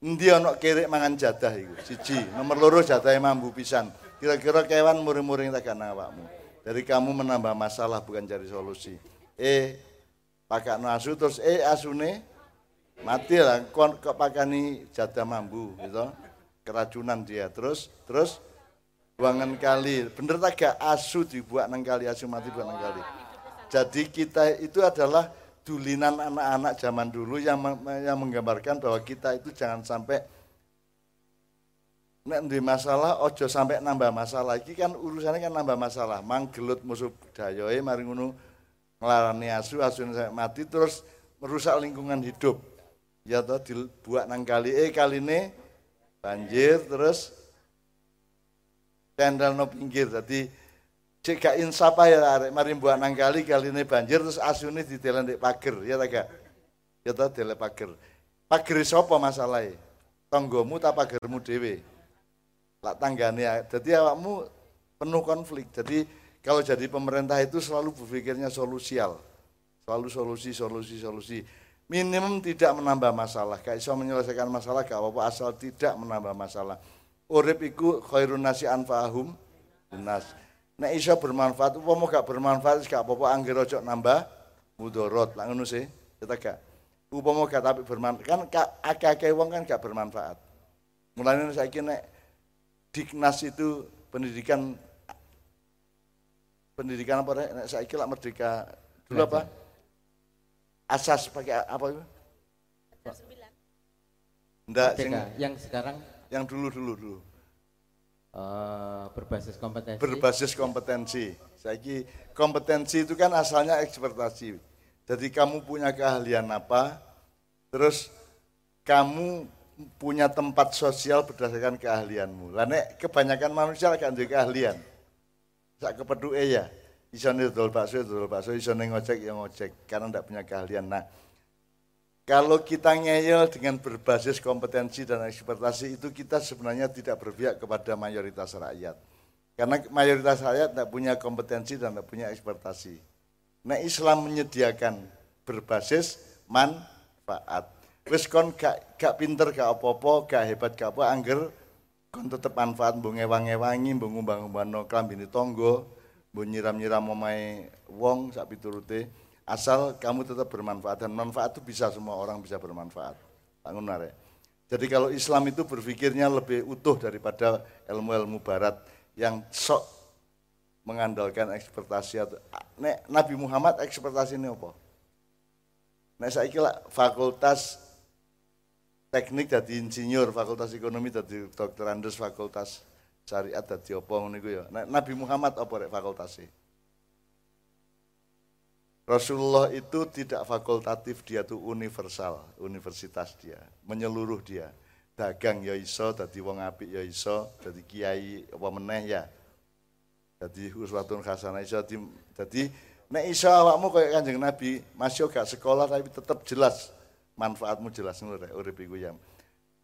[0.00, 1.74] Endi ana kerek mangan jadah iku?
[1.84, 3.92] Siji, nomor loro jatah mambu pisan.
[4.16, 6.24] Kira-kira kewan muring-muring tak awakmu.
[6.62, 8.94] Dari kamu menambah masalah bukan cari solusi.
[9.34, 9.91] Eh,
[10.52, 12.20] pakai asu terus eh asune
[13.00, 16.12] mati lah kok pakani jadah mambu gitu.
[16.60, 17.48] Keracunan dia.
[17.48, 18.36] Terus terus
[19.16, 20.12] buangan kali.
[20.12, 23.02] Bener tak gak asu dibuat nang kali asu mati buat nang kali?
[23.72, 25.32] Jadi kita itu adalah
[25.64, 27.56] dulinan anak-anak zaman dulu yang
[28.04, 30.20] yang menggambarkan bahwa kita itu jangan sampai
[32.22, 34.60] nek di masalah ojo sampai nambah masalah.
[34.60, 36.20] Iki kan urusannya kan nambah masalah.
[36.20, 38.04] Manggelut musuh dayoe mari
[39.02, 41.02] ngelarani asu asu sampai mati terus
[41.42, 42.62] merusak lingkungan hidup.
[43.26, 45.50] Ya toh dibuat nang kali eh kali ini
[46.22, 47.34] banjir terus
[49.18, 50.06] tendal no pinggir.
[50.06, 50.46] Jadi
[51.26, 52.54] cek gak insapa ya arek.
[52.54, 55.82] Mari buat nang kali kali ini banjir terus asune ditelan di pager.
[55.82, 56.26] Ya tak gak?
[57.02, 57.90] Ya tak dele pager.
[58.46, 59.74] Pager sapa masalahnya
[60.30, 61.84] tonggomu tak pagermu dewe
[62.80, 64.48] lak tanggane jadi awakmu
[64.96, 65.66] penuh konflik.
[65.74, 66.06] Jadi
[66.42, 69.16] kalau jadi pemerintah itu selalu berpikirnya solusial
[69.86, 71.38] selalu solusi solusi solusi
[71.92, 73.60] minimum tidak menambah masalah.
[73.60, 76.80] Gak bisa menyelesaikan masalah gak apa-apa asal tidak menambah masalah.
[77.28, 79.36] Urip iku khairun nasi anfa'ahum
[80.00, 80.24] nas.
[80.80, 84.18] Nek iso bermanfaat, upama gak bermanfaat gak apa-apa anggere nambah
[84.80, 85.36] mudorot.
[85.36, 85.84] Lah sih,
[86.16, 86.58] kita gak.
[87.12, 88.40] Upama gak tapi bermanfaat kan
[88.80, 90.40] akeh-akeh wong kan gak bermanfaat.
[91.12, 92.08] Mulane saiki nek
[92.92, 94.76] Diknas itu pendidikan
[96.72, 98.66] pendidikan apa nek saiki lak merdeka
[99.08, 99.40] dulu apa?
[100.92, 102.02] asas pakai apa itu?
[104.68, 105.96] Enggak, sing, yang sekarang
[106.30, 107.18] yang dulu dulu dulu.
[108.32, 110.00] Uh, berbasis kompetensi.
[110.00, 111.26] Berbasis kompetensi.
[111.60, 111.76] Saya
[112.32, 114.56] kompetensi itu kan asalnya ekspertasi.
[115.04, 116.96] Jadi kamu punya keahlian apa,
[117.68, 118.08] terus
[118.86, 119.44] kamu
[120.00, 122.54] punya tempat sosial berdasarkan keahlianmu.
[122.54, 122.64] Lah
[122.96, 124.76] kebanyakan manusia akan jadi keahlian.
[125.82, 126.70] Sak kepeduke ya
[127.10, 130.86] iso dodol bakso dodol bakso iso ngojek ya ngojek karena tidak punya keahlian.
[130.86, 131.02] Nah
[132.22, 138.54] kalau kita ngeyel dengan berbasis kompetensi dan ekspertasi itu kita sebenarnya tidak berpihak kepada mayoritas
[138.54, 138.94] rakyat.
[139.58, 143.12] Karena mayoritas rakyat tidak punya kompetensi dan tidak punya ekspertasi
[143.62, 145.06] nah Islam menyediakan
[145.46, 146.18] berbasis
[146.50, 147.70] manfaat.
[148.02, 151.40] Wis kon gak, gak pinter gak apa-apa gak hebat gak apa angger
[152.12, 155.88] kon tetep manfaat mbok ngewang-ngewangi mbok ngumbang-ngumbangno klambine tonggo
[156.28, 159.08] mbok nyiram-nyiram omahe wong sak piturute
[159.48, 163.16] asal kamu tetap bermanfaat dan manfaat itu bisa semua orang bisa bermanfaat.
[163.64, 164.12] Bangun nare.
[164.68, 168.76] Jadi kalau Islam itu berpikirnya lebih utuh daripada ilmu-ilmu barat
[169.16, 169.80] yang sok
[170.84, 172.36] mengandalkan ekspertasi atau
[172.76, 174.76] nek Nabi Muhammad ekspertasi ini apa?
[176.20, 177.80] Nek saya fakultas
[179.12, 182.80] teknik jadi insinyur, fakultas ekonomi jadi dokter Andes, fakultas
[183.28, 184.64] syariat dadi apa ngono iku ya.
[184.72, 186.48] Nabi Muhammad apa rek fakultasi?
[189.04, 194.72] Rasulullah itu tidak fakultatif, dia tuh universal, universitas dia, menyeluruh dia.
[195.12, 199.28] Dagang ya iso, dadi wong apik ya iso, dadi kiai apa meneh ya.
[200.40, 201.84] Dadi uswatun hasanah iso
[202.32, 202.64] dadi
[203.12, 206.88] nek iso awakmu kaya Kanjeng Nabi, masih gak sekolah tapi tetap jelas
[207.36, 209.12] manfaatmu jelas ngono rek urip iku ya.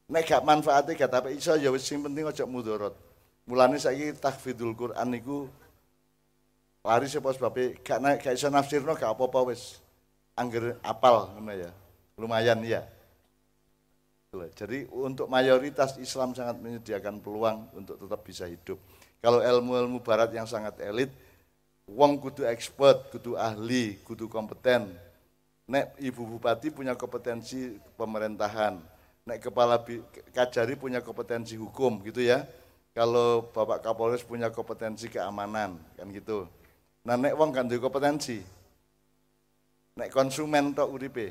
[0.08, 2.96] Nek gak manfaatnya gak tapi iso ya wis sing penting aja mudarat.
[3.48, 5.48] Mulane saiki tahfidzul Quran niku
[6.84, 9.80] lari sapa sebabe gak gak iso nafsirno gak apa-apa wis.
[10.38, 11.70] Angger apal ngono ya.
[12.16, 12.82] Lumayan ya.
[14.28, 18.76] Jadi untuk mayoritas Islam sangat menyediakan peluang untuk tetap bisa hidup.
[19.24, 21.10] Kalau ilmu-ilmu barat yang sangat elit,
[21.88, 24.92] wong kudu expert, kudu ahli, kudu kompeten.
[25.68, 28.80] Nek ibu bupati punya kompetensi pemerintahan,
[29.28, 29.76] nek kepala
[30.32, 32.48] kajari punya kompetensi hukum gitu ya
[32.96, 36.48] kalau Bapak Kapolres punya kompetensi keamanan kan gitu.
[37.04, 38.40] Nah nek wong kan kompetensi.
[40.00, 41.30] Nek konsumen tok uripe.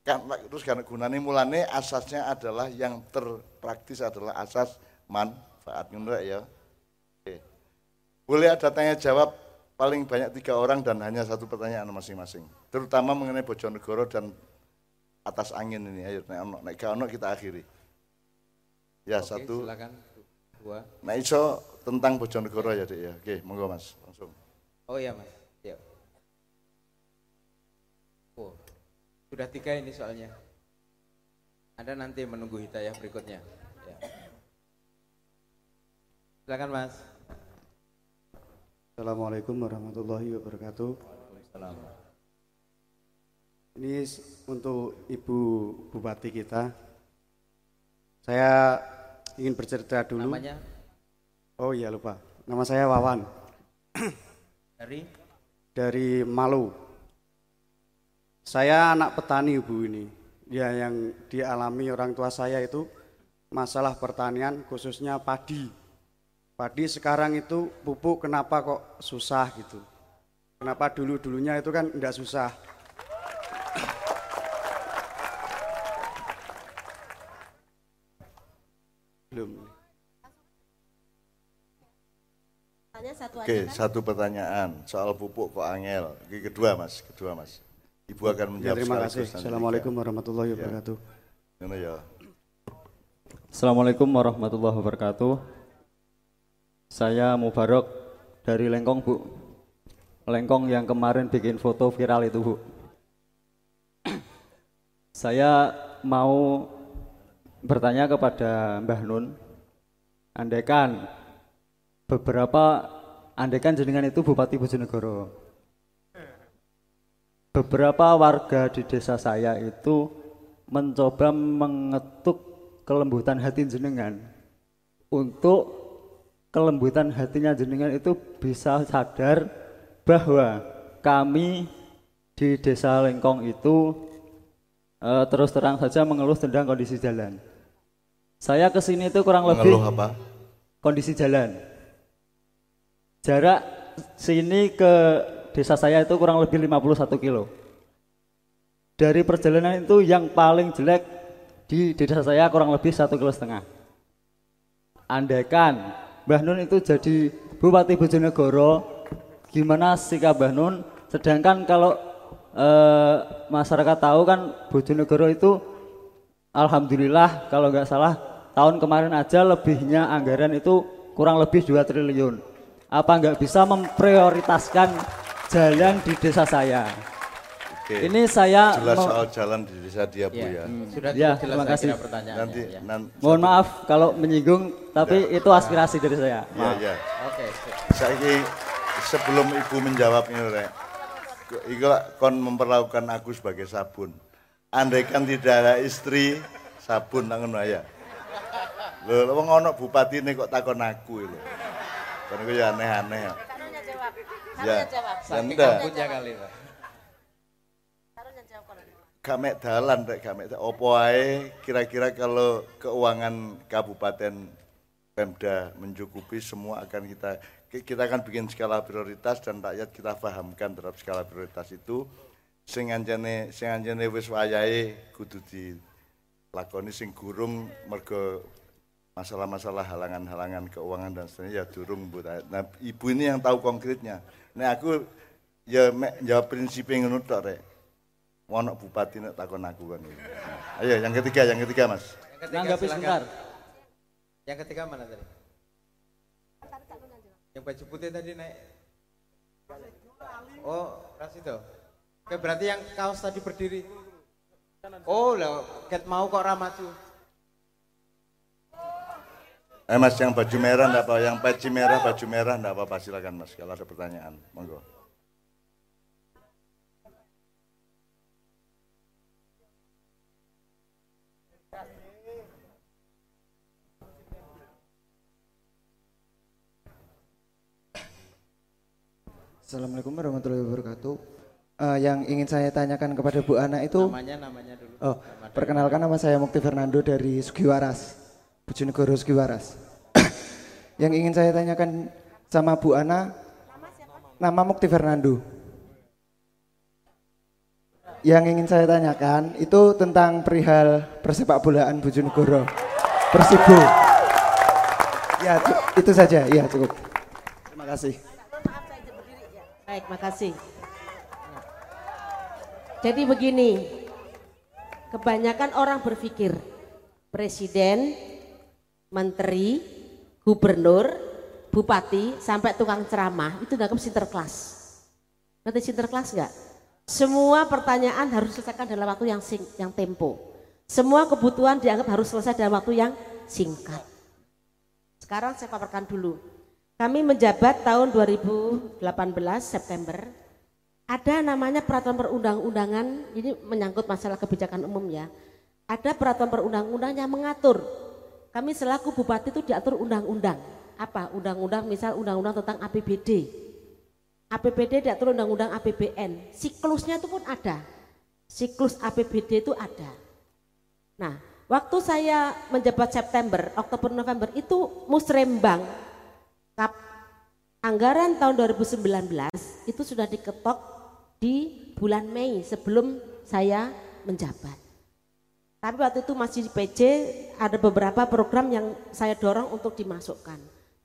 [0.00, 6.40] Kan terus kan gunane mulane asasnya adalah yang terpraktis adalah asas manfaat ngono ya.
[7.20, 7.38] Oke.
[8.24, 9.36] Boleh ada tanya jawab
[9.80, 12.44] paling banyak tiga orang dan hanya satu pertanyaan masing-masing.
[12.68, 14.28] Terutama mengenai Bojonegoro dan
[15.24, 16.04] atas angin ini.
[16.04, 17.64] Ayo nek ono gak ono kita akhiri.
[19.08, 19.64] Ya Oke, satu.
[19.64, 19.96] silakan
[20.60, 20.84] dua.
[21.00, 23.12] Nah iso tentang Bojonegoro ya dek ya.
[23.16, 24.28] Oke, monggo mas langsung.
[24.84, 25.32] Oh iya mas.
[25.64, 25.80] Ya.
[28.36, 28.52] Oh,
[29.32, 30.28] sudah tiga ini soalnya.
[31.80, 33.40] Anda nanti menunggu hidayah berikutnya.
[33.88, 33.96] Ya.
[36.44, 36.92] Silakan mas.
[39.00, 40.92] Assalamualaikum warahmatullahi wabarakatuh.
[41.48, 41.72] Salam.
[43.80, 44.04] Ini
[44.44, 45.38] untuk Ibu
[45.88, 46.68] Bupati kita.
[48.20, 48.76] Saya
[49.40, 50.20] ingin bercerita dulu.
[50.28, 50.60] Namanya
[51.56, 52.20] Oh iya lupa.
[52.44, 53.24] Nama saya Wawan
[54.84, 55.00] dari
[55.72, 56.68] dari Malu.
[58.44, 60.04] Saya anak petani Ibu ini.
[60.52, 62.84] Ya yang dialami orang tua saya itu
[63.48, 65.79] masalah pertanian khususnya padi.
[66.60, 69.80] Padi sekarang itu pupuk kenapa kok susah gitu.
[70.60, 72.52] Kenapa dulu-dulunya itu kan enggak susah.
[79.32, 79.64] Belum.
[83.16, 83.72] Satu Oke, aja kan?
[83.72, 86.12] satu pertanyaan soal pupuk kok angel.
[86.28, 87.64] Oke, kedua mas, kedua mas.
[88.12, 89.26] Ibu akan Ya, menjawab terima sekaligus kasih.
[89.40, 90.96] Assalamualaikum warahmatullahi wabarakatuh.
[91.64, 91.96] Ngono ya.
[93.48, 95.59] Assalamualaikum warahmatullahi wabarakatuh.
[96.90, 97.86] Saya Mubarok
[98.42, 99.14] dari Lengkong, Bu.
[100.26, 102.54] Lengkong yang kemarin bikin foto viral itu, Bu.
[105.14, 105.70] Saya
[106.02, 106.66] mau
[107.62, 109.24] bertanya kepada Mbah Nun.
[110.34, 111.06] Andaikan
[112.10, 112.90] beberapa
[113.38, 115.30] andaikan jenengan itu Bupati Bojonegoro.
[117.54, 120.10] Beberapa warga di desa saya itu
[120.66, 122.38] mencoba mengetuk
[122.82, 124.22] kelembutan hati jenengan
[125.10, 125.79] untuk
[126.50, 129.46] kelembutan hatinya jenengan itu bisa sadar
[130.02, 130.62] bahwa
[131.00, 131.70] kami
[132.34, 133.94] di desa Lengkong itu
[134.98, 137.38] eh, terus terang saja mengeluh tentang kondisi jalan.
[138.40, 140.08] Saya ke sini itu kurang lebih Mengeluh apa?
[140.82, 141.54] kondisi jalan.
[143.20, 143.60] Jarak
[144.16, 144.92] sini ke
[145.52, 147.46] desa saya itu kurang lebih 51 kilo.
[148.96, 151.04] Dari perjalanan itu yang paling jelek
[151.68, 153.62] di desa saya kurang lebih satu kilo setengah.
[155.04, 155.92] Andaikan
[156.30, 157.26] Mbah Nun itu jadi
[157.58, 159.02] Bupati Bojonegoro,
[159.50, 160.86] gimana sikap Mbah Nun?
[161.10, 161.98] Sedangkan kalau
[162.54, 163.16] eh,
[163.50, 165.58] masyarakat tahu kan Bojonegoro itu
[166.54, 168.14] Alhamdulillah kalau nggak salah
[168.54, 170.86] tahun kemarin aja lebihnya anggaran itu
[171.18, 172.38] kurang lebih 2 triliun.
[172.86, 174.86] Apa nggak bisa memprioritaskan
[175.50, 176.86] jalan di desa saya?
[177.90, 178.06] Oke.
[178.06, 180.64] Ini saya jelas mau- soal jalan di desa dia Bu Ya, ya.
[180.94, 181.88] sudah Ya, jelas terima saya kasih.
[182.38, 182.80] Nanti ya.
[182.86, 184.62] nan- mohon maaf kalau menyinggung,
[184.94, 186.46] tapi itu aspirasi dari saya.
[186.46, 186.78] Ya, Maaf.
[186.78, 186.94] ya.
[187.26, 187.74] Oke, sip.
[187.90, 188.34] Saiki
[189.04, 190.70] sebelum Ibu menjawab ini rek.
[191.66, 191.90] Iku
[192.22, 194.14] kon memperlakukan aku sebagai sabun.
[194.70, 196.38] Andaikan tidak ada istri,
[196.78, 197.82] sabun nang ngono ya.
[199.02, 201.38] Lho, wong ono bupati ini kok takon aku lho.
[202.30, 203.34] Kan ya aneh-aneh ya.
[204.62, 204.86] Ya.
[204.86, 205.16] Jawab.
[205.26, 206.59] Saking kabutnya kali Pak.
[209.36, 214.34] Mek dalan rek, gak mek da- opo ae kira-kira kalau keuangan kabupaten
[215.10, 217.30] Pemda mencukupi semua akan kita
[217.70, 222.06] kita akan bikin skala prioritas dan rakyat kita pahamkan terhadap skala prioritas itu
[222.64, 228.42] sing anjene sing anjene wis wayahe kudu dilakoni sing gurung mergo
[229.18, 232.22] masalah-masalah halangan-halangan keuangan dan seterusnya ya durung Bu.
[232.24, 234.22] Nah, ibu ini yang tahu konkretnya.
[234.56, 235.04] Nah, aku
[235.66, 237.69] ya mek jawab prinsipnya ngono tok rek.
[238.50, 240.02] Ono bupati nek takon aku kan.
[240.02, 242.02] Nah, Ayo yang ketiga, yang ketiga Mas.
[242.34, 242.98] Yang ketiga, Nanggapi silakan.
[242.98, 243.22] sebentar.
[244.42, 245.24] Yang ketiga mana tadi?
[247.54, 248.56] Yang baju putih tadi naik.
[250.66, 251.56] Oh, ras itu.
[252.26, 253.86] Oke, berarti yang kaos tadi berdiri.
[255.06, 256.90] Oh, lah, ket mau kok ramaju.
[259.90, 263.42] Eh Mas yang baju merah enggak apa, yang peci merah baju merah enggak apa-apa silakan
[263.42, 264.38] Mas kalau ada pertanyaan.
[264.54, 264.99] Monggo.
[279.70, 281.14] Assalamualaikum warahmatullahi wabarakatuh.
[281.78, 284.98] Eh, yang ingin saya tanyakan kepada Bu Ana itu, Namanya namanya dulu.
[284.98, 285.14] oh,
[285.54, 288.18] perkenalkan nama saya Mukti Fernando dari Sugiwaras,
[288.66, 289.78] Bojonegoro Sugiwaras.
[291.02, 292.10] yang ingin saya tanyakan
[292.50, 293.30] sama Bu Ana,
[294.42, 295.38] Nama Mukti Fernando.
[298.26, 302.66] Yang ingin saya tanyakan itu tentang perihal persepak bolaan Bojonegoro.
[303.30, 303.78] Persibo.
[305.46, 305.62] Ya,
[305.94, 306.50] itu saja.
[306.50, 306.90] Ya, cukup.
[307.70, 308.29] Terima kasih.
[309.90, 310.54] Baik, makasih.
[313.02, 313.90] Jadi begini,
[315.10, 316.54] kebanyakan orang berpikir
[317.34, 318.14] presiden,
[319.10, 319.82] menteri,
[320.46, 321.10] gubernur,
[321.74, 324.54] bupati, sampai tukang ceramah itu dianggap sinterklas.
[325.66, 326.54] Nanti sinterklas enggak?
[327.10, 330.54] Semua pertanyaan harus diselesaikan dalam waktu yang sing, yang tempo.
[330.86, 333.10] Semua kebutuhan dianggap harus selesai dalam waktu yang
[333.50, 334.06] singkat.
[335.18, 336.59] Sekarang saya paparkan dulu.
[337.00, 339.00] Kami menjabat tahun 2018
[339.64, 340.20] September.
[341.08, 345.24] Ada namanya peraturan perundang-undangan, ini menyangkut masalah kebijakan umum ya.
[345.88, 347.80] Ada peraturan perundang-undang yang mengatur.
[348.52, 350.60] Kami selaku bupati itu diatur undang-undang.
[351.00, 351.32] Apa?
[351.32, 353.48] Undang-undang misal undang-undang tentang APBD.
[354.52, 356.52] APBD diatur undang-undang APBN.
[356.52, 357.80] Siklusnya itu pun ada.
[358.44, 360.12] Siklus APBD itu ada.
[361.16, 366.09] Nah, waktu saya menjabat September, Oktober, November itu musrembang
[366.80, 366.96] kap
[367.84, 369.04] anggaran tahun 2019
[369.84, 370.80] itu sudah diketok
[371.36, 373.92] di bulan Mei sebelum saya
[374.24, 374.80] menjabat.
[375.76, 377.00] Tapi waktu itu masih di PJ
[377.60, 380.56] ada beberapa program yang saya dorong untuk dimasukkan.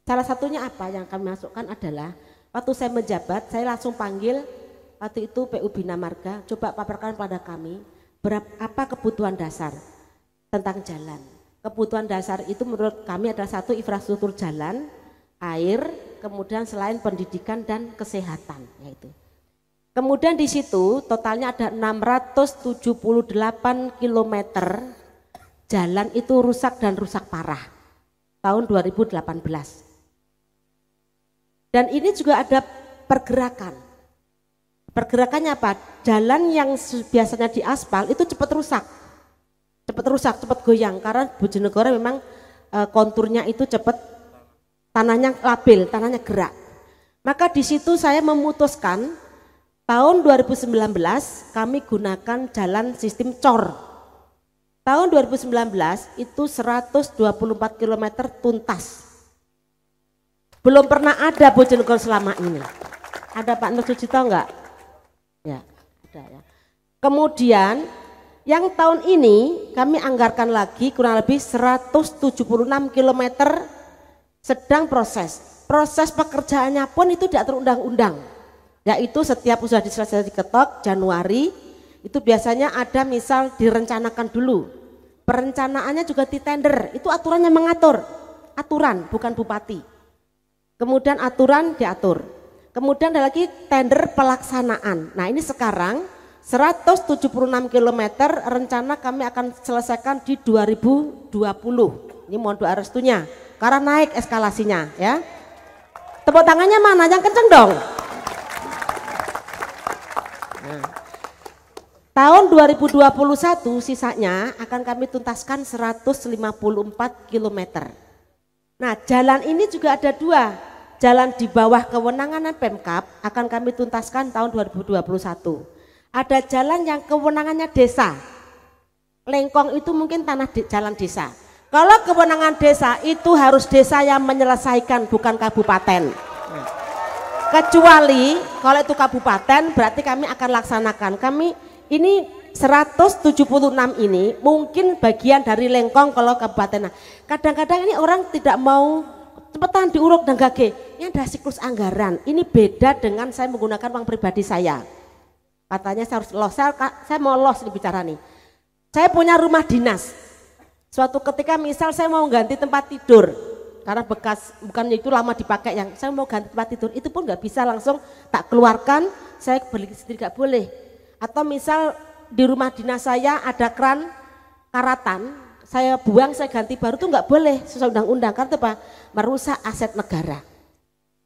[0.07, 2.15] Salah satunya apa yang kami masukkan adalah
[2.55, 4.47] waktu saya menjabat saya langsung panggil
[4.95, 7.83] waktu itu PU Bina Marga coba paparkan pada kami
[8.23, 9.75] berapa apa kebutuhan dasar
[10.47, 11.19] tentang jalan.
[11.59, 14.87] Kebutuhan dasar itu menurut kami adalah satu infrastruktur jalan,
[15.53, 15.85] air,
[16.23, 19.13] kemudian selain pendidikan dan kesehatan yaitu.
[19.95, 22.99] Kemudian di situ totalnya ada 678
[23.95, 24.35] km
[25.71, 27.63] jalan itu rusak dan rusak parah
[28.43, 29.15] tahun 2018.
[31.71, 32.59] Dan ini juga ada
[33.07, 33.73] pergerakan.
[34.95, 35.75] Pergerakannya apa?
[36.03, 36.75] Jalan yang
[37.11, 38.83] biasanya di aspal itu cepat rusak.
[39.87, 42.19] Cepat rusak, cepat goyang karena Bojonegoro memang
[42.71, 44.14] eh, konturnya itu cepat
[44.95, 46.55] tanahnya labil, tanahnya gerak.
[47.19, 49.11] Maka di situ saya memutuskan
[49.83, 50.71] tahun 2019
[51.51, 53.75] kami gunakan jalan sistem cor.
[54.85, 55.51] Tahun 2019
[56.21, 57.17] itu 124
[57.75, 58.05] km
[58.39, 59.03] tuntas.
[60.61, 62.61] Belum pernah ada Bojonegoro selama ini.
[63.35, 64.47] Ada Pak Nur Sucito enggak?
[65.41, 65.65] Ya,
[66.05, 66.41] ada ya.
[67.01, 67.85] Kemudian
[68.45, 72.45] yang tahun ini kami anggarkan lagi kurang lebih 176
[72.93, 73.21] km
[74.45, 75.65] sedang proses.
[75.65, 78.21] Proses pekerjaannya pun itu diatur undang-undang.
[78.85, 81.49] Yaitu setiap usaha diselesaikan diketok Januari
[82.05, 84.69] itu biasanya ada misal direncanakan dulu.
[85.25, 87.97] Perencanaannya juga di tender, itu aturannya mengatur.
[88.53, 89.81] Aturan, bukan bupati.
[90.77, 92.21] Kemudian aturan diatur.
[92.69, 95.17] Kemudian ada lagi tender pelaksanaan.
[95.17, 96.05] Nah ini sekarang
[96.45, 97.33] 176
[97.73, 98.01] km
[98.45, 101.33] rencana kami akan selesaikan di 2020.
[102.29, 103.25] Ini mohon doa restunya.
[103.55, 105.23] Karena naik eskalasinya ya.
[106.25, 107.05] Tepuk tangannya mana?
[107.05, 107.71] Yang kenceng dong.
[110.65, 110.85] Nah,
[112.17, 113.05] tahun 2021
[113.79, 116.33] sisanya akan kami tuntaskan 154
[117.29, 117.59] km.
[118.75, 120.51] Nah jalan ini juga ada dua.
[120.95, 124.99] Jalan di bawah kewenangan Pemkap akan kami tuntaskan tahun 2021.
[126.15, 128.15] Ada jalan yang kewenangannya desa.
[129.27, 131.44] Lengkong itu mungkin tanah de- jalan desa.
[131.73, 136.13] Kalau kewenangan desa itu harus desa yang menyelesaikan bukan kabupaten.
[137.51, 141.13] Kecuali kalau itu kabupaten berarti kami akan laksanakan.
[141.19, 141.55] Kami
[141.91, 143.35] ini 176
[143.99, 146.87] ini mungkin bagian dari lengkong kalau kabupaten.
[146.87, 146.93] Nah,
[147.25, 149.01] Kadang-kadang ini orang tidak mau
[149.49, 150.71] cepetan diuruk dan gage.
[151.01, 152.21] Ini ada siklus anggaran.
[152.21, 154.85] Ini beda dengan saya menggunakan uang pribadi saya.
[155.65, 156.53] Katanya saya harus los.
[156.53, 158.19] Saya, saya mau los nih bicara nih.
[158.93, 160.24] Saya punya rumah dinas.
[160.95, 163.35] Suatu ketika misal saya mau ganti tempat tidur
[163.83, 167.43] karena bekas bukan itu lama dipakai yang saya mau ganti tempat tidur itu pun nggak
[167.43, 167.99] bisa langsung
[168.31, 170.71] tak keluarkan saya beli nggak boleh.
[171.19, 171.91] Atau misal
[172.31, 174.07] di rumah dinas saya ada keran
[174.71, 175.35] karatan
[175.67, 178.71] saya buang saya ganti baru tuh nggak boleh sesuai undang-undang karena apa?
[179.11, 180.39] Merusak aset negara.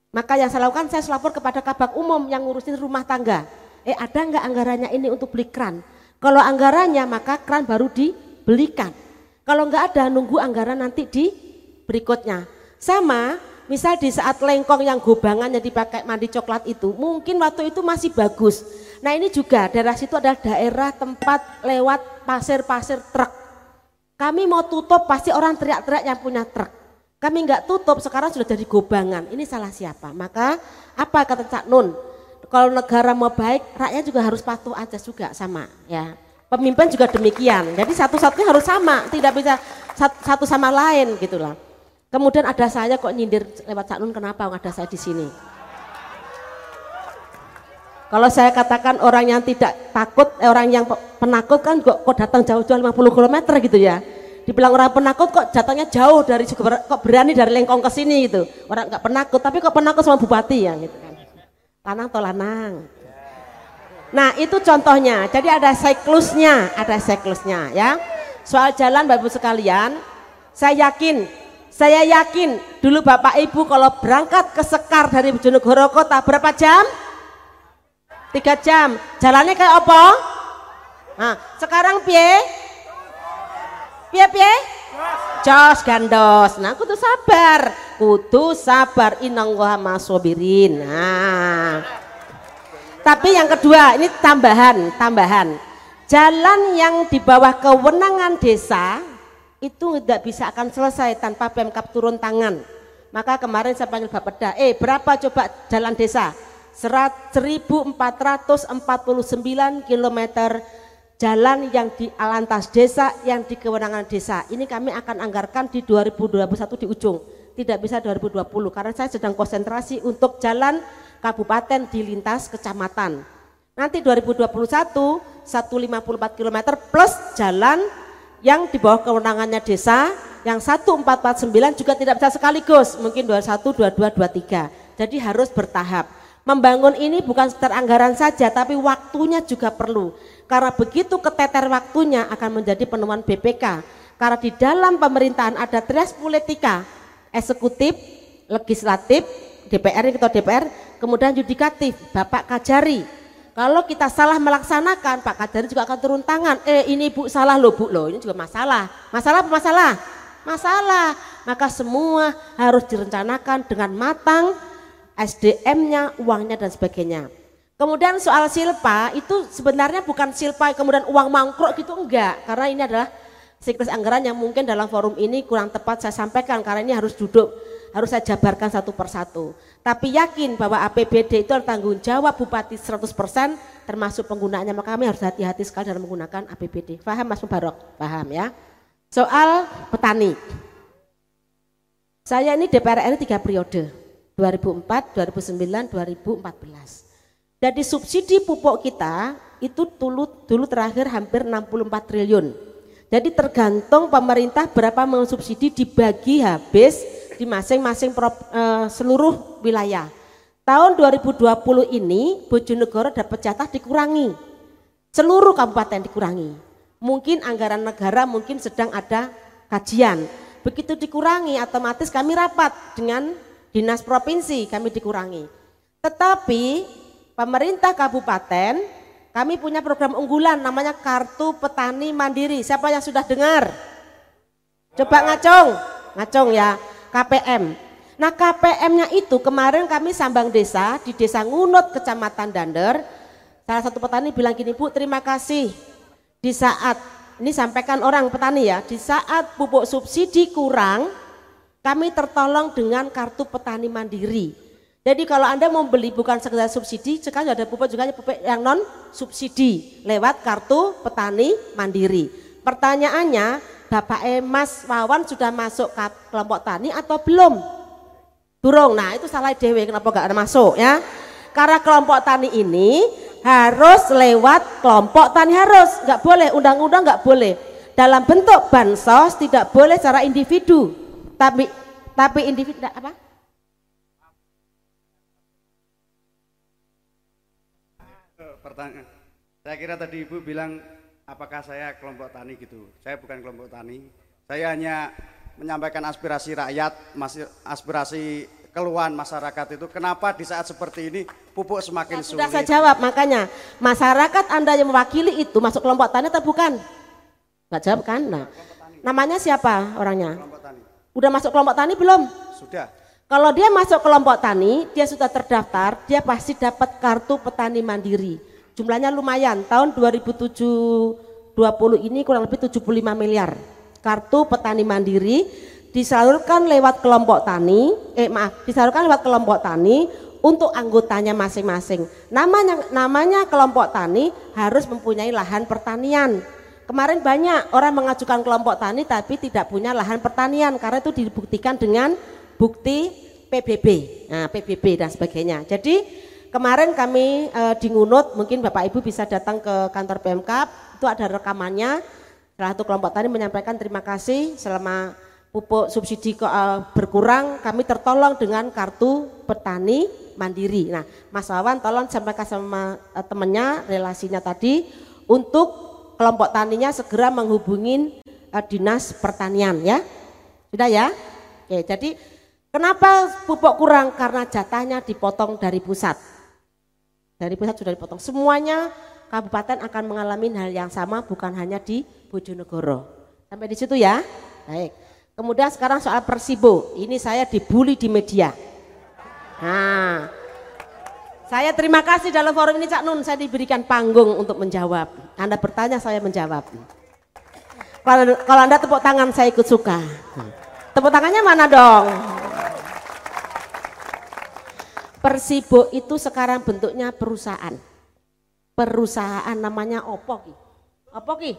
[0.10, 3.46] Maka yang saya lakukan saya lapor kepada kabak umum yang ngurusin rumah tangga.
[3.86, 5.86] Eh ada nggak anggarannya ini untuk beli keran?
[6.18, 9.09] Kalau anggarannya maka keran baru dibelikan
[9.50, 11.34] kalau nggak ada nunggu anggaran nanti di
[11.90, 12.46] berikutnya.
[12.78, 18.14] Sama misal di saat lengkong yang gobangannya dipakai mandi coklat itu mungkin waktu itu masih
[18.14, 18.62] bagus.
[19.02, 23.34] Nah ini juga daerah situ adalah daerah tempat lewat pasir-pasir truk.
[24.22, 26.70] Kami mau tutup pasti orang teriak-teriak yang punya truk.
[27.18, 29.34] Kami nggak tutup, sekarang sudah jadi gobangan.
[29.34, 30.14] Ini salah siapa?
[30.14, 30.62] Maka
[30.94, 31.98] apa kata Cak Nun?
[32.54, 36.29] Kalau negara mau baik, rakyat juga harus patuh aja juga sama ya.
[36.50, 37.78] Pemimpin juga demikian.
[37.78, 39.62] Jadi satu-satunya harus sama, tidak bisa
[39.98, 41.54] satu sama lain gitulah.
[42.10, 45.30] Kemudian ada saya kok nyindir lewat Cak Nun, kenapa ada saya di sini?
[48.10, 50.90] Kalau saya katakan orang yang tidak takut, eh, orang yang
[51.22, 54.02] penakut kan kok, kok datang jauh-jauh 50 km gitu ya
[54.50, 58.90] dibilang orang penakut kok jatuhnya jauh dari kok berani dari lengkong ke sini gitu orang
[58.90, 61.14] nggak penakut tapi kok penakut sama bupati ya gitu kan
[61.86, 62.72] lanang atau lanang
[64.10, 68.00] nah itu contohnya jadi ada siklusnya ada siklusnya ya
[68.42, 69.98] soal jalan bapak ibu sekalian
[70.54, 71.30] saya yakin
[71.80, 76.84] saya yakin dulu bapak ibu kalau berangkat ke Sekar dari Bojonegoro kota berapa jam?
[78.36, 79.00] Tiga jam.
[79.24, 80.04] Jalannya kayak apa?
[81.16, 82.36] Nah, sekarang pie
[84.12, 84.54] Piye piye?
[85.46, 86.58] Jos gandos.
[86.58, 87.72] Nah, kudu sabar.
[88.02, 90.82] Kudu sabar innallaha masobirin.
[90.82, 92.09] Nah.
[93.10, 95.58] Tapi yang kedua, ini tambahan, tambahan.
[96.06, 99.02] Jalan yang di bawah kewenangan desa
[99.58, 102.62] itu tidak bisa akan selesai tanpa Pemkap turun tangan.
[103.10, 106.38] Maka kemarin saya panggil Bapak Peda, eh berapa coba jalan desa?
[106.78, 107.98] 1449
[109.90, 110.62] kilometer
[111.18, 116.46] jalan yang di alantas desa yang di kewenangan desa ini kami akan anggarkan di 2021
[116.80, 117.18] di ujung
[117.60, 120.80] tidak bisa 2020 karena saya sedang konsentrasi untuk jalan
[121.20, 123.24] kabupaten di lintas kecamatan.
[123.76, 124.50] Nanti 2021
[125.48, 126.58] 154 km
[126.92, 127.80] plus jalan
[128.44, 130.12] yang di bawah kewenangannya desa
[130.48, 136.12] yang 1449 juga tidak bisa sekaligus mungkin 21, 22, 23 jadi harus bertahap.
[136.44, 140.12] Membangun ini bukan sekedar anggaran saja tapi waktunya juga perlu.
[140.44, 143.80] Karena begitu keteter waktunya akan menjadi penemuan BPK.
[144.20, 146.84] Karena di dalam pemerintahan ada trias politika,
[147.32, 147.96] eksekutif,
[148.52, 149.24] legislatif,
[149.70, 150.66] DPR, ketua DPR,
[150.98, 153.06] kemudian yudikatif, Bapak Kajari.
[153.54, 156.58] Kalau kita salah melaksanakan, Pak Kajari juga akan turun tangan.
[156.66, 158.90] Eh ini Bu salah loh Bu loh, ini juga masalah.
[159.14, 159.92] Masalah apa masalah?
[160.48, 161.08] Masalah.
[161.46, 164.58] Maka semua harus direncanakan dengan matang,
[165.20, 167.28] SDM-nya, uangnya dan sebagainya.
[167.80, 172.36] Kemudian soal silpa itu sebenarnya bukan silpa kemudian uang mangkruk gitu enggak.
[172.44, 173.08] Karena ini adalah
[173.60, 177.52] siklus anggaran yang mungkin dalam forum ini kurang tepat saya sampaikan karena ini harus duduk,
[177.94, 179.58] harus saya jabarkan satu persatu.
[179.80, 183.56] Tapi yakin bahwa APBD itu tanggung jawab Bupati 100%
[183.88, 184.74] termasuk penggunaannya.
[184.76, 187.02] Maka kami harus hati-hati sekali dalam menggunakan APBD.
[187.02, 187.98] Paham Mas Mubarok?
[187.98, 188.54] Paham ya?
[189.10, 190.38] Soal petani.
[192.22, 193.90] Saya ini DPR RI tiga periode.
[194.38, 197.60] 2004, 2009, 2014.
[197.60, 202.56] Jadi subsidi pupuk kita itu dulu, dulu terakhir hampir 64 triliun.
[203.10, 207.04] Jadi tergantung pemerintah berapa mensubsidi dibagi habis
[207.40, 210.12] di masing-masing e, seluruh wilayah.
[210.68, 211.40] Tahun 2020
[211.96, 214.36] ini Bojonegoro dapat jatah dikurangi.
[215.16, 216.52] Seluruh kabupaten dikurangi.
[217.00, 219.32] Mungkin anggaran negara mungkin sedang ada
[219.72, 220.28] kajian.
[220.62, 223.32] Begitu dikurangi otomatis kami rapat dengan
[223.72, 225.48] dinas provinsi kami dikurangi.
[226.04, 226.64] Tetapi
[227.40, 228.84] pemerintah kabupaten
[229.32, 232.60] kami punya program unggulan namanya Kartu Petani Mandiri.
[232.60, 233.72] Siapa yang sudah dengar?
[235.00, 235.68] Coba ngacung,
[236.20, 236.76] ngacung ya,
[237.10, 237.74] KPM.
[238.20, 243.00] Nah KPM-nya itu kemarin kami sambang desa di desa Ngunut Kecamatan Dander.
[243.64, 245.70] Salah satu petani bilang gini, Bu terima kasih
[246.42, 246.98] di saat,
[247.38, 251.08] ini sampaikan orang petani ya, di saat pupuk subsidi kurang,
[251.86, 254.58] kami tertolong dengan kartu petani mandiri.
[255.00, 258.84] Jadi kalau Anda mau beli bukan sekedar subsidi, sekarang ada pupuk juga pupuk yang non
[259.16, 262.28] subsidi lewat kartu petani mandiri.
[262.66, 267.58] Pertanyaannya, Bapak Emas Wawan sudah masuk ke kelompok tani atau belum?
[268.62, 268.94] Durung.
[268.94, 271.02] Nah, itu salah dewe kenapa gak ada masuk ya?
[271.58, 273.02] Karena kelompok tani ini
[273.42, 277.58] harus lewat kelompok tani harus, nggak boleh undang-undang nggak boleh.
[277.98, 280.94] Dalam bentuk bansos tidak boleh secara individu,
[281.36, 281.68] tapi
[282.16, 283.12] tapi individu apa?
[288.60, 289.08] pertanyaan.
[289.64, 290.84] Saya kira tadi Ibu bilang
[291.30, 292.90] apakah saya kelompok tani gitu.
[293.06, 294.10] Saya bukan kelompok tani.
[294.50, 295.14] Saya hanya
[295.62, 296.94] menyampaikan aspirasi rakyat,
[297.62, 301.22] aspirasi keluhan masyarakat itu kenapa di saat seperti ini
[301.54, 302.42] pupuk semakin sulit.
[302.42, 303.46] Sudah saya jawab makanya
[303.78, 306.82] masyarakat Anda yang mewakili itu masuk kelompok tani atau bukan?
[307.70, 308.22] Enggak jawab kan?
[308.26, 308.46] Nah,
[309.06, 310.42] namanya siapa orangnya?
[310.42, 310.82] Kelompok tani.
[311.14, 312.22] Udah masuk kelompok tani belum?
[312.58, 312.88] Sudah.
[313.30, 318.42] Kalau dia masuk kelompok tani, dia sudah terdaftar, dia pasti dapat kartu petani mandiri.
[318.80, 321.60] Jumlahnya lumayan, tahun 2020
[322.00, 322.80] ini kurang lebih 75
[323.12, 323.60] miliar.
[324.00, 325.44] Kartu petani mandiri
[325.92, 330.08] disalurkan lewat kelompok tani, eh maaf, disalurkan lewat kelompok tani
[330.40, 332.08] untuk anggotanya masing-masing.
[332.32, 336.40] Namanya namanya kelompok tani harus mempunyai lahan pertanian.
[336.88, 342.16] Kemarin banyak orang mengajukan kelompok tani tapi tidak punya lahan pertanian karena itu dibuktikan dengan
[342.56, 343.12] bukti
[343.52, 343.88] PBB,
[344.32, 345.68] nah, PBB dan sebagainya.
[345.68, 350.68] Jadi kemarin kami e, di Ngunut, mungkin Bapak Ibu bisa datang ke kantor Pemkap,
[351.00, 352.04] itu ada rekamannya.
[352.60, 355.16] Salah satu kelompok tani menyampaikan terima kasih selama
[355.50, 360.06] pupuk subsidi ke, uh, berkurang, kami tertolong dengan kartu petani
[360.38, 360.94] mandiri.
[360.94, 364.86] Nah, Mas Wawan tolong sampaikan sama uh, temannya relasinya tadi
[365.26, 365.72] untuk
[366.20, 368.22] kelompok taninya segera menghubungi
[368.52, 370.04] uh, dinas pertanian ya.
[370.70, 371.10] Sudah ya?
[371.66, 372.10] Oke, jadi
[372.70, 374.14] kenapa pupuk kurang?
[374.14, 376.39] Karena jatahnya dipotong dari pusat.
[377.40, 378.20] Dari pusat sudah dipotong.
[378.20, 378.92] Semuanya
[379.32, 383.08] kabupaten akan mengalami hal yang sama bukan hanya di Bojonegoro.
[383.48, 384.20] Sampai di situ ya.
[384.68, 384.92] Baik.
[385.40, 388.52] Kemudian sekarang soal Persibo, ini saya dibully di media.
[389.64, 390.28] Nah,
[391.48, 395.08] saya terima kasih dalam forum ini Cak Nun, saya diberikan panggung untuk menjawab.
[395.40, 396.68] Anda bertanya, saya menjawab.
[398.04, 400.04] Kalau, kalau Anda tepuk tangan, saya ikut suka.
[400.92, 402.06] Tepuk tangannya mana dong?
[405.20, 407.76] Persibo itu sekarang bentuknya perusahaan.
[408.72, 410.54] Perusahaan namanya Opo ki?
[411.12, 411.54] Opo ki?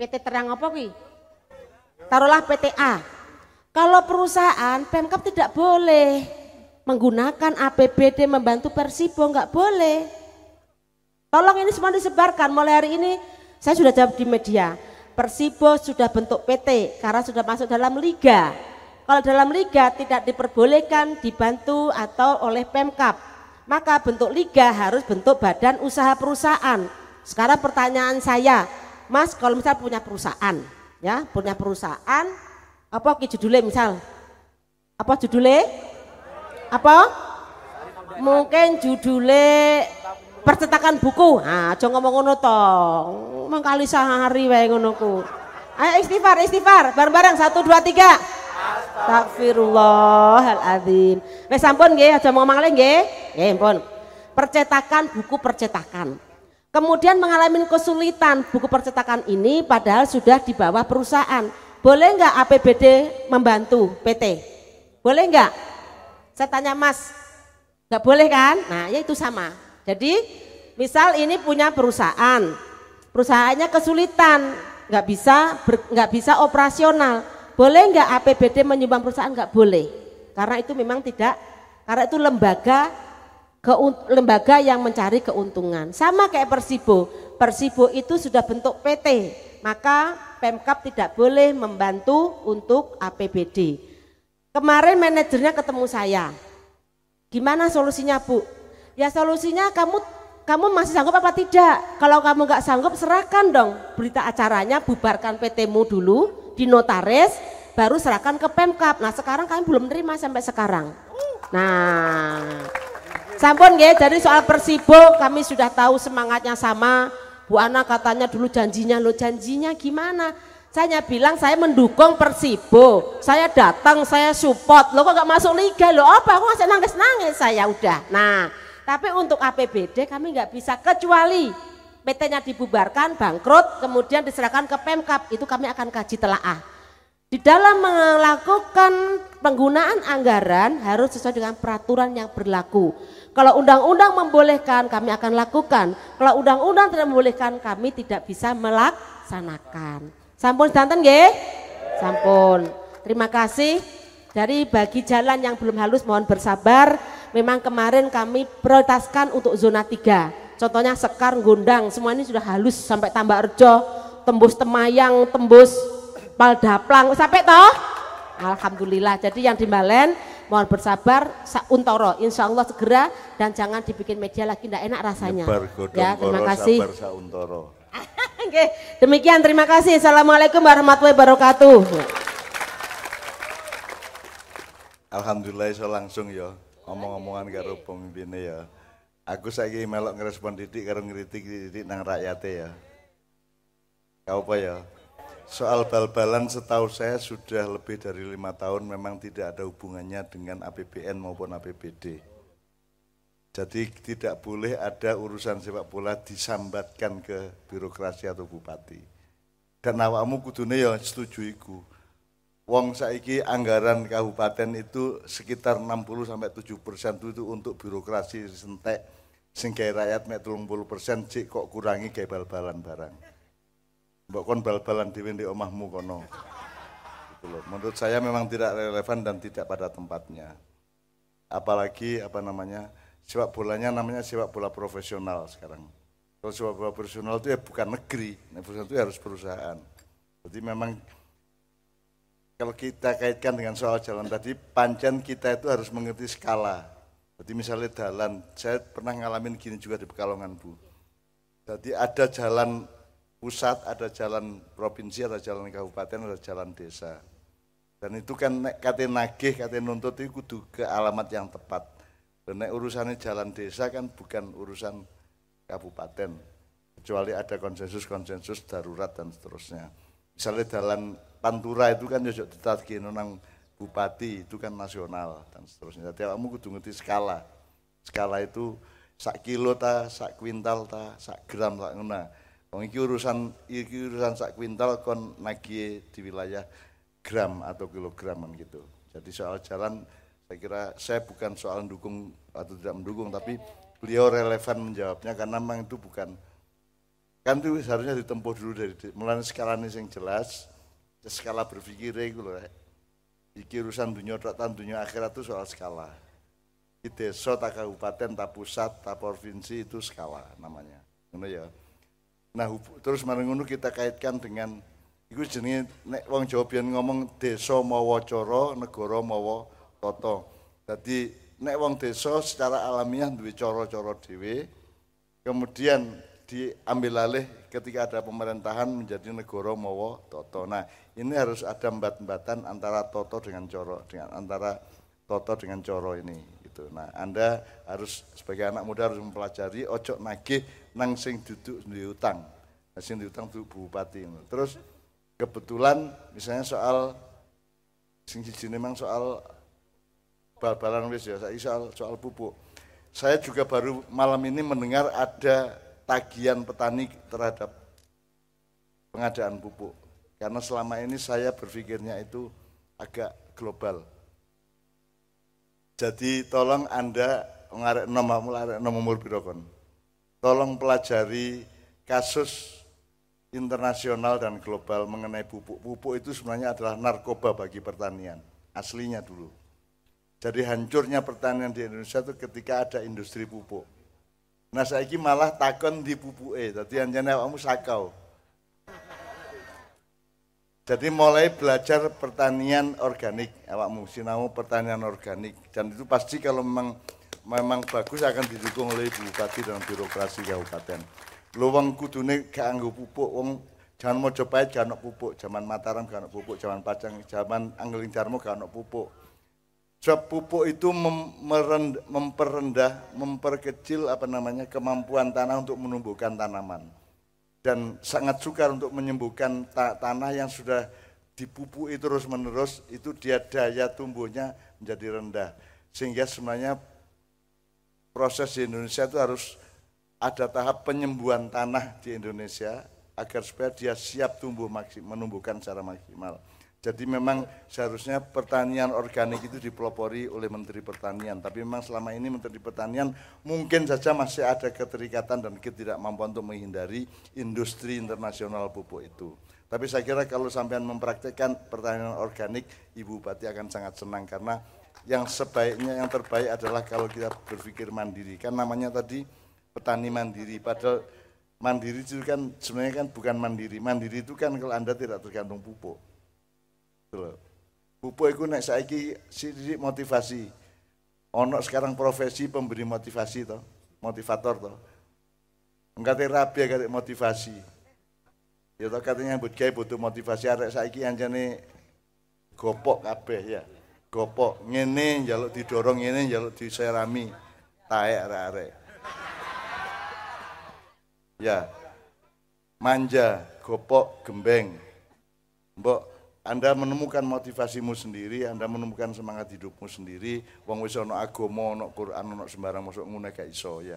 [0.00, 0.88] PT Terang Opo ki?
[2.08, 3.04] Taruhlah PTA.
[3.76, 6.24] Kalau perusahaan, Pemkap tidak boleh
[6.88, 10.08] menggunakan APBD membantu Persibo, nggak boleh.
[11.28, 13.18] Tolong ini semua disebarkan, mulai hari ini
[13.60, 14.78] saya sudah jawab di media.
[15.12, 18.73] Persibo sudah bentuk PT karena sudah masuk dalam liga.
[19.04, 23.20] Kalau dalam liga tidak diperbolehkan dibantu atau oleh Pemkap,
[23.68, 26.88] maka bentuk liga harus bentuk badan usaha perusahaan.
[27.20, 28.64] Sekarang pertanyaan saya,
[29.12, 30.56] Mas kalau misalnya punya perusahaan,
[31.04, 32.26] ya punya perusahaan,
[32.88, 34.00] apa judulnya misal?
[34.96, 35.68] Apa judulnya?
[36.72, 36.96] Apa?
[38.24, 39.84] Mungkin judulnya
[40.48, 41.44] percetakan buku.
[41.44, 42.60] Ah, aja ngomong ngono to.
[43.52, 44.96] Mengkali sehari wae ngono.
[45.74, 46.96] Ayo istighfar, istighfar.
[46.96, 48.16] Bareng-bareng satu dua tiga.
[48.54, 51.18] Astagfirullahaladzim.
[51.50, 53.04] Wes sampun nggih, aja ngomong malih nggih.
[53.34, 53.82] Nggih, pun.
[54.34, 56.18] Percetakan buku percetakan.
[56.74, 61.46] Kemudian mengalami kesulitan buku percetakan ini padahal sudah di bawah perusahaan
[61.78, 62.84] boleh nggak APBD
[63.30, 64.42] membantu PT?
[65.04, 65.52] Boleh nggak?
[66.34, 67.14] Saya tanya Mas,
[67.86, 68.58] nggak boleh kan?
[68.66, 69.54] Nah ya itu sama.
[69.86, 70.18] Jadi
[70.74, 72.42] misal ini punya perusahaan,
[73.14, 74.40] perusahaannya kesulitan,
[74.90, 75.62] nggak bisa
[75.94, 77.22] nggak bisa operasional.
[77.54, 79.30] Boleh nggak APBD menyumbang perusahaan?
[79.30, 79.86] Nggak boleh,
[80.34, 81.38] karena itu memang tidak,
[81.86, 82.90] karena itu lembaga
[83.62, 83.72] ke,
[84.10, 85.94] lembaga yang mencari keuntungan.
[85.94, 87.06] Sama kayak Persibo,
[87.38, 89.30] Persibo itu sudah bentuk PT,
[89.62, 93.80] maka Pemkap tidak boleh membantu untuk APBD.
[94.52, 96.36] Kemarin manajernya ketemu saya.
[97.32, 98.44] Gimana solusinya Bu?
[98.92, 100.04] Ya solusinya kamu
[100.44, 101.80] kamu masih sanggup apa tidak?
[101.96, 107.34] Kalau kamu nggak sanggup serahkan dong berita acaranya, bubarkan PT-mu dulu di notaris,
[107.74, 109.02] baru serahkan ke Pemkap.
[109.02, 110.94] Nah sekarang kami belum terima sampai sekarang.
[111.52, 112.66] Nah,
[113.38, 117.14] sampun ya, jadi soal Persibo kami sudah tahu semangatnya sama,
[117.46, 120.32] Bu Ana katanya dulu janjinya lo janjinya gimana?
[120.74, 124.90] Saya bilang saya mendukung Persibo, saya datang, saya support.
[124.90, 126.02] Lo kok gak masuk liga lo?
[126.02, 126.42] Apa?
[126.42, 128.02] Aku masih nangis-nangis saya udah.
[128.10, 128.50] Nah,
[128.82, 131.73] tapi untuk APBD kami nggak bisa kecuali
[132.04, 135.32] PT-nya dibubarkan, bangkrut, kemudian diserahkan ke Pemkap.
[135.32, 136.60] Itu kami akan kaji telaah.
[137.32, 138.92] Di dalam melakukan
[139.42, 142.94] penggunaan anggaran harus sesuai dengan peraturan yang berlaku.
[143.34, 145.98] Kalau undang-undang membolehkan kami akan lakukan.
[146.20, 150.12] Kalau undang-undang tidak membolehkan kami tidak bisa melaksanakan.
[150.38, 151.32] Sampun danten nggih?
[151.98, 152.70] Sampun.
[153.02, 153.82] Terima kasih.
[154.30, 157.00] Dari bagi jalan yang belum halus mohon bersabar.
[157.34, 160.43] Memang kemarin kami prioritaskan untuk zona 3.
[160.54, 163.82] Contohnya Sekar, Gondang, semua ini sudah halus sampai Tambak Rejo,
[164.22, 165.74] tembus Temayang, tembus
[166.34, 167.72] Paldaplang, sampai toh?
[168.38, 169.18] Alhamdulillah.
[169.22, 170.14] Jadi yang di Malen
[170.50, 171.30] mohon bersabar
[171.70, 172.18] untoro.
[172.18, 173.06] Insya Allah segera
[173.38, 175.46] dan jangan dibikin media lagi tidak enak rasanya.
[175.94, 176.78] Ya terima kasih.
[179.02, 179.42] demikian.
[179.42, 180.02] Terima kasih.
[180.02, 181.78] Assalamualaikum warahmatullahi wabarakatuh.
[185.14, 186.58] Alhamdulillah saya langsung ya
[186.90, 188.58] ngomong-ngomongan karo pemimpinnya ya
[189.24, 192.70] aku saiki melok ngerespon didik karo ngeritik didik nang rakyatnya ya
[194.24, 194.76] kau apa ya
[195.44, 201.20] Soal bal-balan setahu saya sudah lebih dari lima tahun memang tidak ada hubungannya dengan APBN
[201.20, 202.24] maupun APBD.
[203.54, 208.98] Jadi tidak boleh ada urusan sepak bola disambatkan ke birokrasi atau bupati.
[209.84, 211.84] Dan awakmu kudune ya setuju iku.
[212.64, 219.04] Wong saiki anggaran kabupaten itu sekitar 60 sampai 7 persen itu untuk birokrasi sentek
[219.54, 223.14] sing gawe rakyat mek 30 persen cik kok kurangi gawe bal-balan barang.
[224.26, 226.26] Mbok kon bal-balan dhewe di omahmu kono.
[227.38, 227.62] Gitu loh.
[227.70, 230.58] Menurut saya memang tidak relevan dan tidak pada tempatnya.
[231.46, 232.90] Apalagi apa namanya
[233.22, 235.86] sepak bolanya namanya sepak bola profesional sekarang.
[236.42, 239.78] Kalau sepak bola profesional itu ya bukan negeri, profesional itu harus perusahaan.
[240.44, 240.98] Jadi memang
[242.54, 246.93] kalau kita kaitkan dengan soal jalan tadi, pancen kita itu harus mengerti skala.
[247.34, 250.78] Jadi misalnya jalan, saya pernah ngalamin gini juga di Pekalongan Bu.
[251.66, 252.86] Jadi ada jalan
[253.42, 257.18] pusat, ada jalan provinsi, ada jalan kabupaten, ada jalan desa.
[257.98, 261.88] Dan itu kan kata nagih, kata nuntut itu kudu ke alamat yang tepat.
[262.44, 265.00] Dan urusannya jalan desa kan bukan urusan
[265.64, 266.36] kabupaten.
[267.00, 269.88] Kecuali ada konsensus-konsensus darurat dan seterusnya.
[270.36, 273.36] Misalnya jalan Pantura itu kan jojok ditagi nang
[273.84, 276.08] bupati itu kan nasional dan seterusnya.
[276.10, 277.44] Jadi kamu kudu ngerti skala.
[278.00, 278.80] Skala itu
[279.20, 282.32] sak kilo ta, sak kuintal ta, sak gram sak ngena.
[282.72, 286.64] Wong iki urusan iki urusan sak kuintal kon nagih di wilayah
[287.20, 288.80] gram atau kilogram gitu.
[289.12, 290.02] Jadi soal jalan
[290.44, 293.56] saya kira saya bukan soal mendukung atau tidak mendukung tapi
[294.00, 296.36] beliau relevan menjawabnya karena memang itu bukan
[297.44, 300.68] kan itu seharusnya ditempuh dulu dari mulai skala ini yang jelas
[301.24, 302.40] skala berpikir itu.
[303.54, 306.10] Iki urusan dunia dan dunia akhirat itu soal skala.
[306.98, 310.98] Di desa, tak kabupaten, tak pusat, tak provinsi itu skala namanya.
[311.30, 311.62] Ngono ya.
[312.58, 312.66] Nah,
[312.98, 314.82] terus marang kita kaitkan dengan
[315.30, 319.70] iku jenenge nek wong Jawa biyen ngomong desa mawa cara, negara mawa
[320.02, 320.42] tata.
[320.86, 321.30] Dadi
[321.62, 324.66] nek wong desa secara alamiah duwe cara-cara dhewe.
[325.46, 326.18] Kemudian
[326.50, 330.62] diambil alih ketika ada pemerintahan menjadi negara mawa toto.
[330.62, 330.86] Nah,
[331.18, 334.78] ini harus ada embat-embatan antara toto dengan coro, dengan antara
[335.26, 336.86] toto dengan coro ini gitu.
[336.94, 340.62] Nah, Anda harus sebagai anak muda harus mempelajari ojo nagih
[340.94, 342.46] nang sing duduk di utang.
[342.94, 344.22] Nah, sing diutang itu bupati.
[344.46, 344.78] Terus
[345.34, 347.18] kebetulan misalnya soal
[348.22, 349.42] sing siji memang soal
[350.62, 352.54] bal-balan wis ya, soal soal pupuk.
[353.10, 357.72] Saya juga baru malam ini mendengar ada tagihan petani terhadap
[359.12, 359.92] pengadaan pupuk.
[360.40, 362.52] Karena selama ini saya berpikirnya itu
[363.00, 364.04] agak global.
[365.94, 369.62] Jadi tolong Anda ngarek nomor arek nomor birokon.
[370.42, 371.64] Tolong pelajari
[372.04, 372.82] kasus
[373.54, 375.78] internasional dan global mengenai pupuk.
[375.80, 378.42] Pupuk itu sebenarnya adalah narkoba bagi pertanian,
[378.74, 379.48] aslinya dulu.
[380.42, 383.86] Jadi hancurnya pertanian di Indonesia itu ketika ada industri pupuk.
[384.74, 388.10] Nah saiki malah takon di pupuke, dadi anjane awakmu sakau.
[390.82, 396.98] Jadi mulai belajar pertanian organik, awakmu sinau pertanian organik dan itu pasti kalau memang
[397.46, 400.98] memang bagus akan didukung oleh Bupati dan birokrasi kabupaten.
[401.54, 403.62] Lu wong kudune gak anggo pupuk, wong
[403.94, 408.58] jangan mau coba gak pupuk, zaman Mataram gak pupuk, zaman Pajang, zaman Anggeling Darmo gak
[408.74, 409.23] pupuk.
[410.04, 410.92] Sebab pupuk itu
[412.12, 416.92] memperendah, memperkecil apa namanya kemampuan tanah untuk menumbuhkan tanaman.
[417.64, 420.92] Dan sangat sukar untuk menyembuhkan ta tanah yang sudah
[421.32, 425.50] dipupuk itu terus menerus, itu dia daya tumbuhnya menjadi rendah.
[425.88, 426.76] Sehingga sebenarnya
[428.12, 429.56] proses di Indonesia itu harus
[430.20, 432.84] ada tahap penyembuhan tanah di Indonesia
[433.16, 436.36] agar supaya dia siap tumbuh maksimal, menumbuhkan secara maksimal.
[436.84, 441.40] Jadi memang seharusnya pertanian organik itu dipelopori oleh Menteri Pertanian.
[441.40, 443.08] Tapi memang selama ini Menteri Pertanian
[443.40, 447.08] mungkin saja masih ada keterikatan dan ketidakmampuan untuk menghindari
[447.40, 449.32] industri internasional pupuk itu.
[449.64, 454.60] Tapi saya kira kalau sampean mempraktekkan pertanian organik, Ibu Bupati akan sangat senang karena
[455.08, 458.36] yang sebaiknya, yang terbaik adalah kalau kita berpikir mandiri.
[458.36, 459.24] Kan namanya tadi
[459.72, 461.00] petani mandiri, padahal
[461.64, 463.80] mandiri itu kan sebenarnya kan bukan mandiri.
[463.80, 466.12] Mandiri itu kan kalau Anda tidak tergantung pupuk
[467.14, 467.38] Gitu
[468.02, 470.44] Pupuk itu nek saiki sidik motivasi.
[471.32, 473.64] Ono sekarang profesi pemberi motivasi toh,
[474.04, 474.76] motivator toh.
[475.96, 477.56] Enggak rapi ya motivasi.
[478.76, 481.64] Ya toh katanya buat kayak butuh motivasi arek saiki anjane
[482.52, 483.62] gopok kabeh ya.
[484.12, 487.32] Gopok ngene njaluk didorong ngene njaluk diserami.
[487.88, 488.72] Taek arek-arek.
[491.40, 491.72] Ya.
[492.84, 494.76] Manja, gopok, gembeng.
[495.80, 496.13] Mbok
[496.44, 500.44] anda menemukan motivasimu sendiri, Anda menemukan semangat hidupmu sendiri.
[500.68, 503.96] Wong wis ana agama, ana Quran, ana sembarang masuk ngene gak iso ya.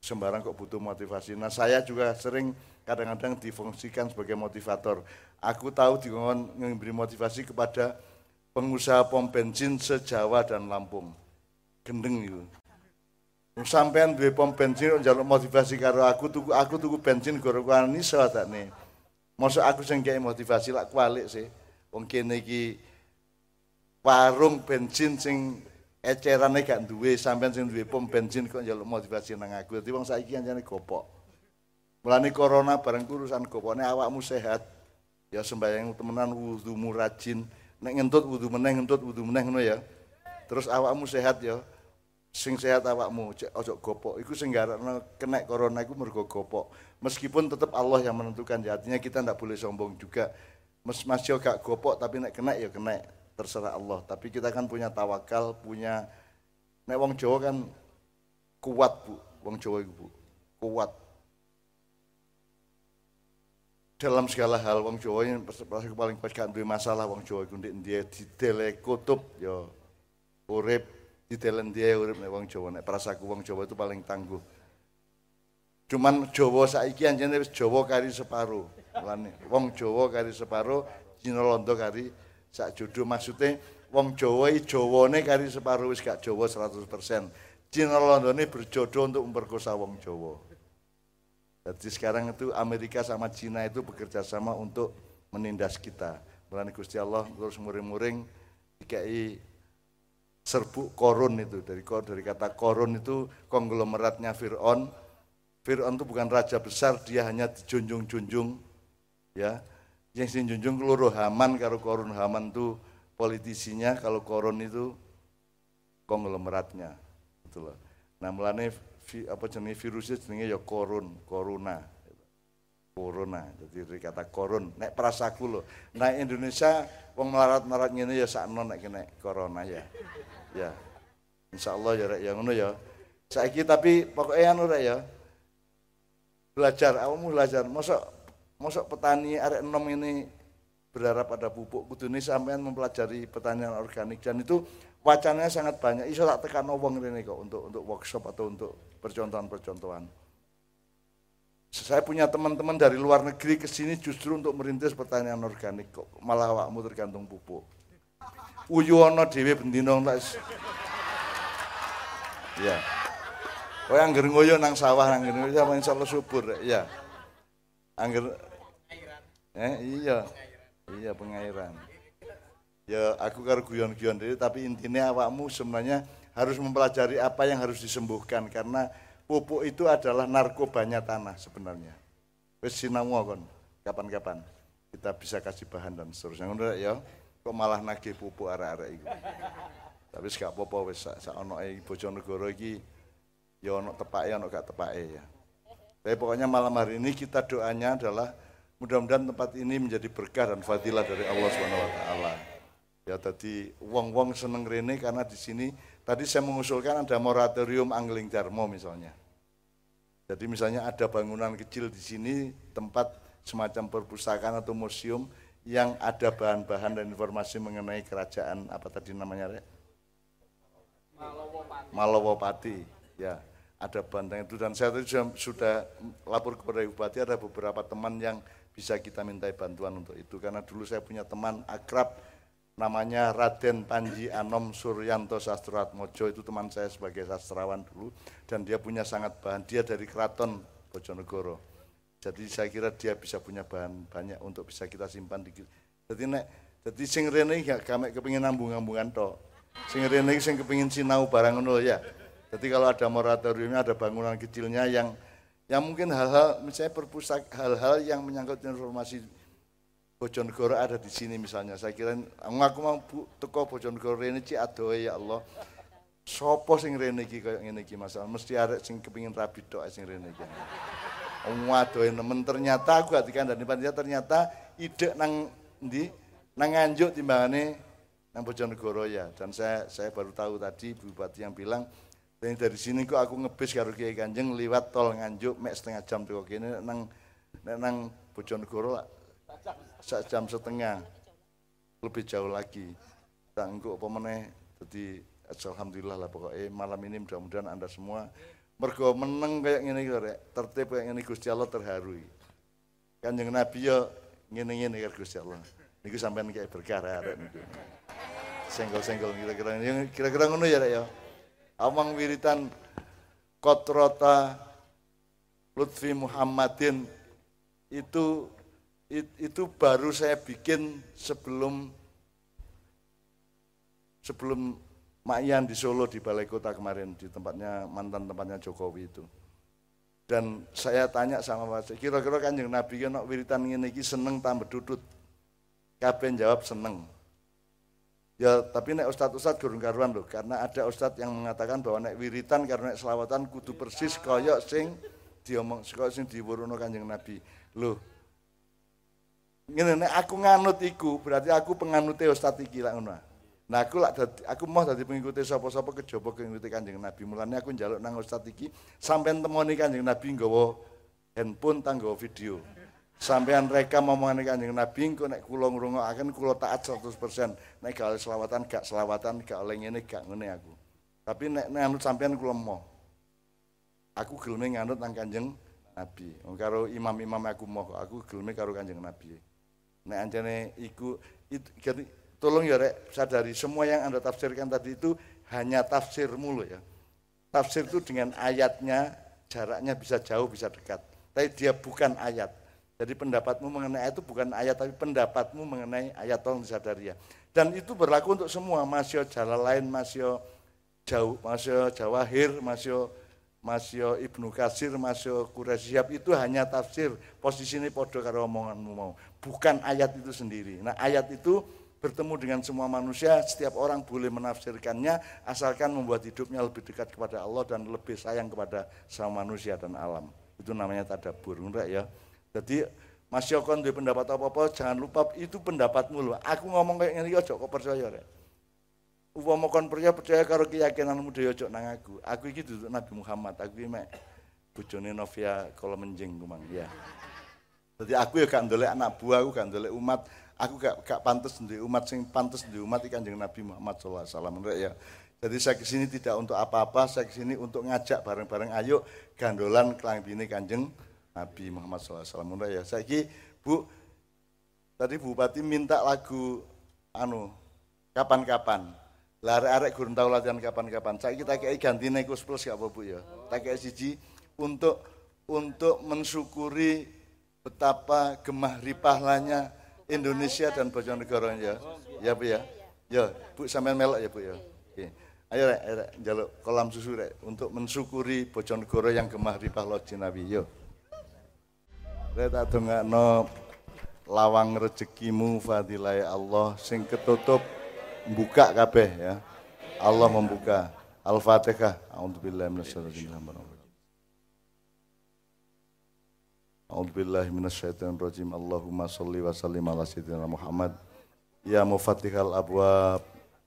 [0.00, 1.36] Sembarang kok butuh motivasi.
[1.36, 2.56] Nah, saya juga sering
[2.88, 5.04] kadang-kadang difungsikan sebagai motivator.
[5.44, 8.00] aku tahu dikon memberi motivasi kepada
[8.56, 11.12] pengusaha pom bensin se-Jawa dan Lampung.
[11.84, 12.42] Gendeng itu.
[13.68, 18.16] Sampean duwe pom bensin njaluk motivasi karo aku tuku aku tuku bensin gara-gara iso
[18.48, 18.72] nih.
[19.36, 21.52] Masa aku sing motivasi lak kualik sih.
[21.92, 22.80] Wong kene iki
[24.00, 25.60] warung bensin sing
[26.00, 29.76] ecerane gak duwe sampean sing duwe pom bensin kok njaluk motivasi nang aku.
[29.78, 31.04] Dadi wong saiki anjane gopok.
[32.02, 34.64] Mulane corona bareng urusan gopone awakmu sehat.
[35.28, 37.44] Ya sembahyang temenan wudumu rajin.
[37.78, 39.78] Nek ngentut wudu meneh ngentut wudu meneh ngono ya.
[40.48, 41.60] Terus awakmu sehat ya.
[42.32, 44.16] Sing sehat awakmu, ojo gopok.
[44.16, 46.72] Iku sing garakno kena corona iku mergo gopok.
[47.04, 50.32] Meskipun tetap Allah yang menentukan ya, artinya kita ndak boleh sombong juga.
[50.82, 52.98] Mas yo gak gopok tapi nek kena ya kena,
[53.38, 54.02] terserah Allah.
[54.02, 56.10] Tapi kita kan punya tawakal, punya
[56.90, 57.56] nek wong Jawa kan
[58.58, 59.14] kuat, Bu.
[59.46, 60.08] Wong Jawa iku, Bu.
[60.58, 60.90] Kuat
[64.02, 65.46] dalam segala hal wong Jawa yang
[65.94, 69.62] paling pas gak duwe masalah wong Jawa iku ndek ndi didele kutub ya
[70.50, 70.82] urip
[71.30, 74.42] didelen dia urip nek wong Jawa nek prasaku wong Jawa itu paling tangguh
[75.86, 78.66] cuman Jawa saiki anjene wis Jawa kari separo
[79.00, 80.84] lane wong Jawa kari separo
[81.22, 82.12] Cina Londo kari
[82.52, 83.56] sak jodoh maksudnya
[83.88, 86.84] wong Jawa Jawane kari separo wis gak Jawa 100%
[87.72, 90.52] Cina Londone berjodoh untuk memperkosa wong Jawa
[91.62, 94.90] jadi sekarang itu Amerika sama Cina itu bekerja sama untuk
[95.30, 96.18] menindas kita.
[96.50, 98.26] Mulai Gusti Allah terus muring-muring
[98.82, 99.38] dikai
[100.42, 104.90] serbuk korun itu dari dari kata korun itu konglomeratnya Fir'aun.
[105.62, 108.58] Fir'aun itu bukan raja besar, dia hanya dijunjung-junjung
[109.36, 109.60] ya.
[110.12, 112.76] Yang dijunjung keluruh Haman kalau korun Haman itu
[113.16, 114.92] politisinya, kalau korun itu
[116.04, 116.92] konglomeratnya.
[117.48, 117.76] Gitu loh.
[118.20, 118.68] Nah, mulane
[119.08, 121.80] vi, apa jenis virusnya jenenge ya korun, corona.
[122.92, 125.64] Corona, jadi dari kata korun, nek prasaku loh.
[125.96, 126.84] Nah Indonesia
[127.16, 129.80] wong melarat-melarat ngene ya sakno nek kena corona ya.
[130.52, 130.76] Ya.
[131.56, 132.76] Insya Allah ya rek ya ngono ya.
[133.32, 134.96] Saiki tapi pokoknya anu rek ya.
[136.52, 137.64] Belajar, awakmu belajar.
[137.64, 138.21] Mosok
[138.62, 140.22] mosok petani arek enom ini
[140.94, 141.90] berharap ada pupuk.
[141.90, 144.22] Kudune sampean mempelajari pertanian organik.
[144.22, 144.62] Dan itu
[145.02, 146.06] wacananya sangat banyak.
[146.06, 148.72] Iso tak tekan wong ini kok untuk untuk workshop atau untuk
[149.02, 150.06] percontohan-percontohan.
[151.72, 156.06] Saya punya teman-teman dari luar negeri ke sini justru untuk merintis pertanian organik kok.
[156.20, 157.64] Malah awakmu tergantung pupuk.
[158.68, 160.20] Uyono dhewe bendino tak
[162.60, 162.76] ya.
[163.88, 166.84] Kowe angger ngoyo nang sawah nang ngene sama insyaallah subur ya.
[167.96, 168.51] Angger
[169.52, 170.24] Eh iya.
[170.88, 171.76] Iya pengairan.
[172.88, 176.02] Ya aku karo guyon-guyon diri tapi intinya awakmu sebenarnya
[176.34, 178.90] harus mempelajari apa yang harus disembuhkan karena
[179.30, 181.94] pupuk itu adalah narkobanya tanah sebenarnya.
[182.58, 183.42] Wis sinau kon
[183.86, 184.42] kapan-kapan
[184.92, 186.46] kita bisa kasih bahan dan seterusnya.
[186.50, 186.98] Ngono ya.
[187.42, 189.06] Kok malah nagih pupuk arek-arek iku.
[190.14, 192.78] Tapi gak apa-apa wis sak ono Bojonegoro iki
[193.58, 195.24] ya ono tepake ono gak tepake ya.
[196.06, 198.30] Tapi pokoknya malam hari ini kita doanya adalah
[198.82, 202.32] Mudah-mudahan tempat ini menjadi berkah dan fadilah dari Allah Subhanahu wa taala.
[203.06, 205.70] Ya tadi wong-wong seneng rene karena di sini
[206.02, 209.14] tadi saya mengusulkan ada moratorium angling Darmo misalnya.
[210.26, 212.34] Jadi misalnya ada bangunan kecil di sini
[212.74, 215.30] tempat semacam perpustakaan atau museum
[215.62, 219.62] yang ada bahan-bahan dan informasi mengenai kerajaan apa tadi namanya
[221.14, 221.90] Malowopati.
[221.94, 222.76] Malowopati.
[223.14, 223.38] Ya,
[223.82, 225.74] ada banteng itu dan saya tadi sudah, sudah
[226.26, 228.38] lapor kepada Bupati ada beberapa teman yang
[228.72, 230.40] bisa kita minta bantuan untuk itu.
[230.40, 232.16] Karena dulu saya punya teman akrab
[232.76, 236.28] namanya Raden Panji Anom Suryanto Sastratmojo.
[236.32, 238.10] Itu teman saya sebagai sastrawan dulu.
[238.48, 239.68] Dan dia punya sangat bahan.
[239.68, 241.60] Dia dari keraton Bojonegoro.
[242.22, 245.50] Jadi saya kira dia bisa punya bahan banyak untuk bisa kita simpan di
[246.06, 246.44] jadi nek
[246.84, 249.32] jadi sing rene gak kami kepingin nambung-nambungan to
[249.88, 251.98] sing rene sing kepingin sinau barang ngono ya.
[252.52, 255.16] Jadi kalau ada moratoriumnya ada bangunan kecilnya yang
[255.72, 259.24] yang mungkin hal-hal misalnya perpustak hal-hal yang menyangkut informasi
[260.20, 261.80] Bojonegoro ada di sini misalnya.
[261.80, 262.12] Saya kira
[262.44, 264.68] aku mau bu, teko Bojonegoro ini ci ya
[265.16, 265.40] Allah.
[266.22, 270.06] Sopo sing rene iki koyo ngene iki masalah mesti arek sing kepingin rabi tok sing
[270.06, 270.44] rene iki.
[271.48, 274.46] Adoe nemen ternyata aku gak dikandani panitia ternyata
[274.78, 275.50] ide nang
[275.82, 276.06] ndi
[276.54, 277.74] nang nganjuk timbangane
[278.30, 279.32] nang Bojonegoro ya.
[279.34, 281.88] Dan saya saya baru tahu tadi Bupati yang bilang
[282.42, 286.26] dan dari sini kok aku ngebis karo Kiai Kanjeng liwat tol Nganjuk mek setengah jam
[286.26, 287.06] tuh kene nang
[287.62, 288.98] nang Bojonegoro
[290.02, 290.98] sak jam setengah
[292.02, 292.90] lebih jauh lagi.
[293.54, 298.26] Tak engko apa meneh dadi alhamdulillah lah pokoknya malam ini mudah-mudahan Anda semua
[298.74, 302.18] mergo meneng kayak gini rek, tertib kayak gini Gusti Allah terharu.
[303.22, 304.10] Kanjeng Nabi ya
[304.50, 305.62] ngene-ngene karo Gusti Allah.
[306.02, 307.62] Niku sampean kayak berkah arek niku.
[308.66, 309.78] Senggol-senggol kira-kira
[310.10, 311.21] kira-kira ngono ya rek ya.
[311.82, 312.70] Omong wiritan
[313.58, 314.54] Kotrota
[315.74, 317.02] Lutfi Muhammadin
[317.90, 318.46] itu
[319.36, 321.90] itu baru saya bikin sebelum
[324.22, 324.78] sebelum
[325.22, 329.22] Mayan di Solo di Balai Kota kemarin di tempatnya mantan tempatnya Jokowi itu.
[330.26, 334.98] Dan saya tanya sama Pak kira-kira kanjeng Nabi kan wiritan ini seneng tambah dudut.
[336.02, 337.06] Kabeh jawab seneng.
[338.42, 342.18] Ya tapi nek ustadz ustadz gurung karuan loh, karena ada ustadz yang mengatakan bahwa nek
[342.18, 344.98] wiritan karena nek selawatan kudu persis koyok sing
[345.46, 347.38] diomong kaya sing diwuruno Kanjeng Nabi.
[347.78, 348.02] Loh.
[349.70, 353.14] Ngene nek aku nganut iku, berarti aku penganute ustadz iki lak ngono.
[353.70, 357.22] Nah aku dadi aku mau dadi pengikuti sapa-sapa kejaba ngikuti Kanjeng Nabi.
[357.22, 358.66] Mulane aku njaluk nang ustadz iki
[358.98, 360.74] sampean temoni Kanjeng Nabi nggawa
[361.38, 362.58] handphone tanggo video
[363.22, 367.54] sampean rekam omongan Kanjeng Nabi engko nek kula ngrungokaken kula taat 100%.
[367.78, 370.74] Nek gak selawatan gak selawatan gak oleh ngene gak ngene aku.
[371.22, 372.82] Tapi nek nganut sampean kula mau.
[374.18, 375.54] Aku geleme nganut nang Kanjeng
[375.94, 376.34] Nabi.
[376.42, 379.38] Wong karo imam-imam aku mau aku geleme karo Kanjeng Nabi.
[380.02, 381.14] Nek anjane iku
[381.46, 381.70] itu,
[382.42, 385.14] tolong ya rek sadari semua yang Anda tafsirkan tadi itu
[385.54, 386.82] hanya tafsir mulu ya.
[387.54, 389.14] Tafsir itu dengan ayatnya
[389.46, 390.98] jaraknya bisa jauh bisa dekat.
[391.30, 392.61] Tapi dia bukan ayat
[393.02, 397.18] jadi pendapatmu mengenai ayat itu bukan ayat tapi pendapatmu mengenai ayat tolong disadari ya.
[397.50, 400.38] Dan itu berlaku untuk semua, masih jalan lain, masih
[401.02, 403.10] jauh, masih Jawahir, masih
[403.58, 407.18] masih Ibnu Kasir, masih Quraisyab itu hanya tafsir.
[407.42, 409.18] Posisi ini podo karo omonganmu mau.
[409.42, 410.78] Bukan ayat itu sendiri.
[410.78, 411.58] Nah ayat itu
[411.98, 417.66] bertemu dengan semua manusia, setiap orang boleh menafsirkannya asalkan membuat hidupnya lebih dekat kepada Allah
[417.66, 420.30] dan lebih sayang kepada sama manusia dan alam.
[420.54, 422.06] Itu namanya tadabur, enggak ya?
[422.52, 422.84] Jadi
[423.32, 426.36] Mas Yoko duwe pendapat apa-apa jangan lupa itu pendapatmu loh.
[426.44, 428.28] Aku ngomong kayak ngene aja kok percaya rek.
[429.32, 432.20] Upama kon percaya percaya karo keyakinanmu dhewe aja nang aku.
[432.20, 434.12] Aku iki duduk Nabi Muhammad, aku iki mek
[434.76, 436.84] bojone Novia kalau menjing kumang ya.
[437.96, 440.20] Jadi aku ya gak ndolek anak buah, aku gak ndolek umat,
[440.60, 444.28] aku gak gak pantes di umat sing pantes di umat iki Kanjeng Nabi Muhammad sallallahu
[444.28, 444.92] alaihi wasallam ya.
[445.40, 449.08] Jadi saya ke sini tidak untuk apa-apa, saya ke sini untuk ngajak bareng-bareng ayo
[449.40, 450.92] gandolan kelambine Kanjeng
[451.32, 452.68] Nabi Muhammad SAW.
[452.68, 452.84] ya.
[452.84, 453.26] Saya ki
[453.62, 453.86] Bu,
[454.98, 456.60] tadi Bupati minta lagu
[457.14, 457.52] anu
[458.12, 458.92] kapan-kapan.
[459.42, 461.18] Lari arek gurun tahu latihan kapan-kapan.
[461.18, 463.20] Saya kita kayak ganti nekus plus gak apa Bu ya.
[463.50, 464.14] Tak kayak siji
[464.54, 465.02] untuk
[465.50, 467.10] untuk mensyukuri
[467.66, 469.74] betapa gemah ripahlanya
[470.06, 471.74] Indonesia dan Bojonegoro ya.
[472.22, 472.62] Ya Bu ya.
[473.10, 474.54] Ya, Bu sampean melok ya Bu ya.
[474.94, 475.06] Oke.
[475.52, 479.84] Ayo rek, rek jaluk kolam susu rek untuk mensyukuri Bojonegoro yang gemah ripah
[480.16, 480.46] Nabi.
[480.46, 480.81] Yo.
[482.32, 483.44] Reta dongakno
[484.24, 487.60] lawang rezekimu fadilai Allah sing ketutup
[488.24, 489.34] buka kabeh ya.
[490.00, 490.88] Allah membuka.
[491.20, 492.00] Al-Fatihah.
[492.08, 493.30] A'udzubillahi minasyaitonir rajim.
[496.88, 498.48] A'udzubillahi minasyaitonir rajim.
[498.48, 500.96] Allahumma shalli wa sallim ala sayyidina Muhammad.
[501.68, 503.20] Ya mufatihal abwab,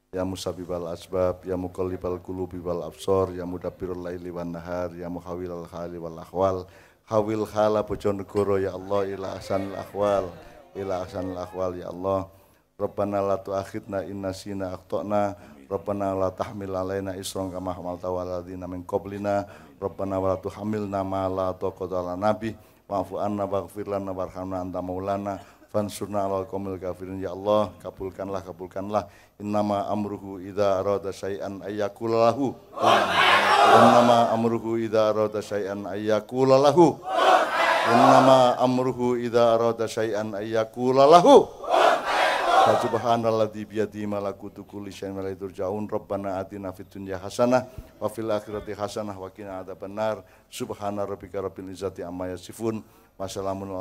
[0.10, 5.70] ya musabibal asbab, ya muqallibal qulubi wal absar, ya mudabbirul laili wan nahar, ya muhawwilal
[5.70, 6.66] hali wal ahwal
[7.06, 10.26] hawil khala Bojonegoro ya Allah ila ahsanil ahwal
[10.74, 12.30] ila ahsanil ahwal ya Allah.
[12.76, 15.40] Rabbana la tu'akhidna inna sina akhtana
[15.72, 19.48] Rabbana la tahmil alaina isran kama hamalta waladina min qablina
[19.80, 22.52] Rabbana wa la tuhamilna ma la taqata lana nabi
[22.86, 25.40] wa'fu anna waghfir lana warhamna anta maulana
[25.76, 29.04] fansurna ala qawmil kafirin ya Allah kabulkanlah kabulkanlah
[29.44, 32.56] innama amruhu idza arada syai'an ayyakula lahu
[33.66, 37.02] Innama amruhu idza arada syai'an ayyakula lahu.
[37.90, 41.50] Innama amruhu idza arada syai'an ayyakula lahu.
[42.66, 45.90] Subhanalladzi biyadihi malakutu kulli syai'in wa ilaihi turja'un.
[45.90, 47.66] Rabbana atina fid dunya hasanah
[47.98, 50.22] wa fil akhirati hasanah wa qina adzabannar.
[50.46, 52.86] Subhana rabbika rabbil izzati amma yasifun.
[53.16, 53.72] Alamin.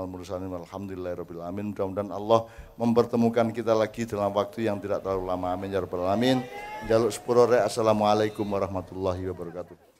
[1.75, 2.47] Mudah-mudahan Allah
[2.79, 5.55] mempertemukan kita lagi dalam waktu yang tidak terlalu lama.
[5.55, 6.43] Amin ya rabbal alamin.
[6.87, 9.94] Jaluk sepuro Assalamualaikum warahmatullahi wabarakatuh.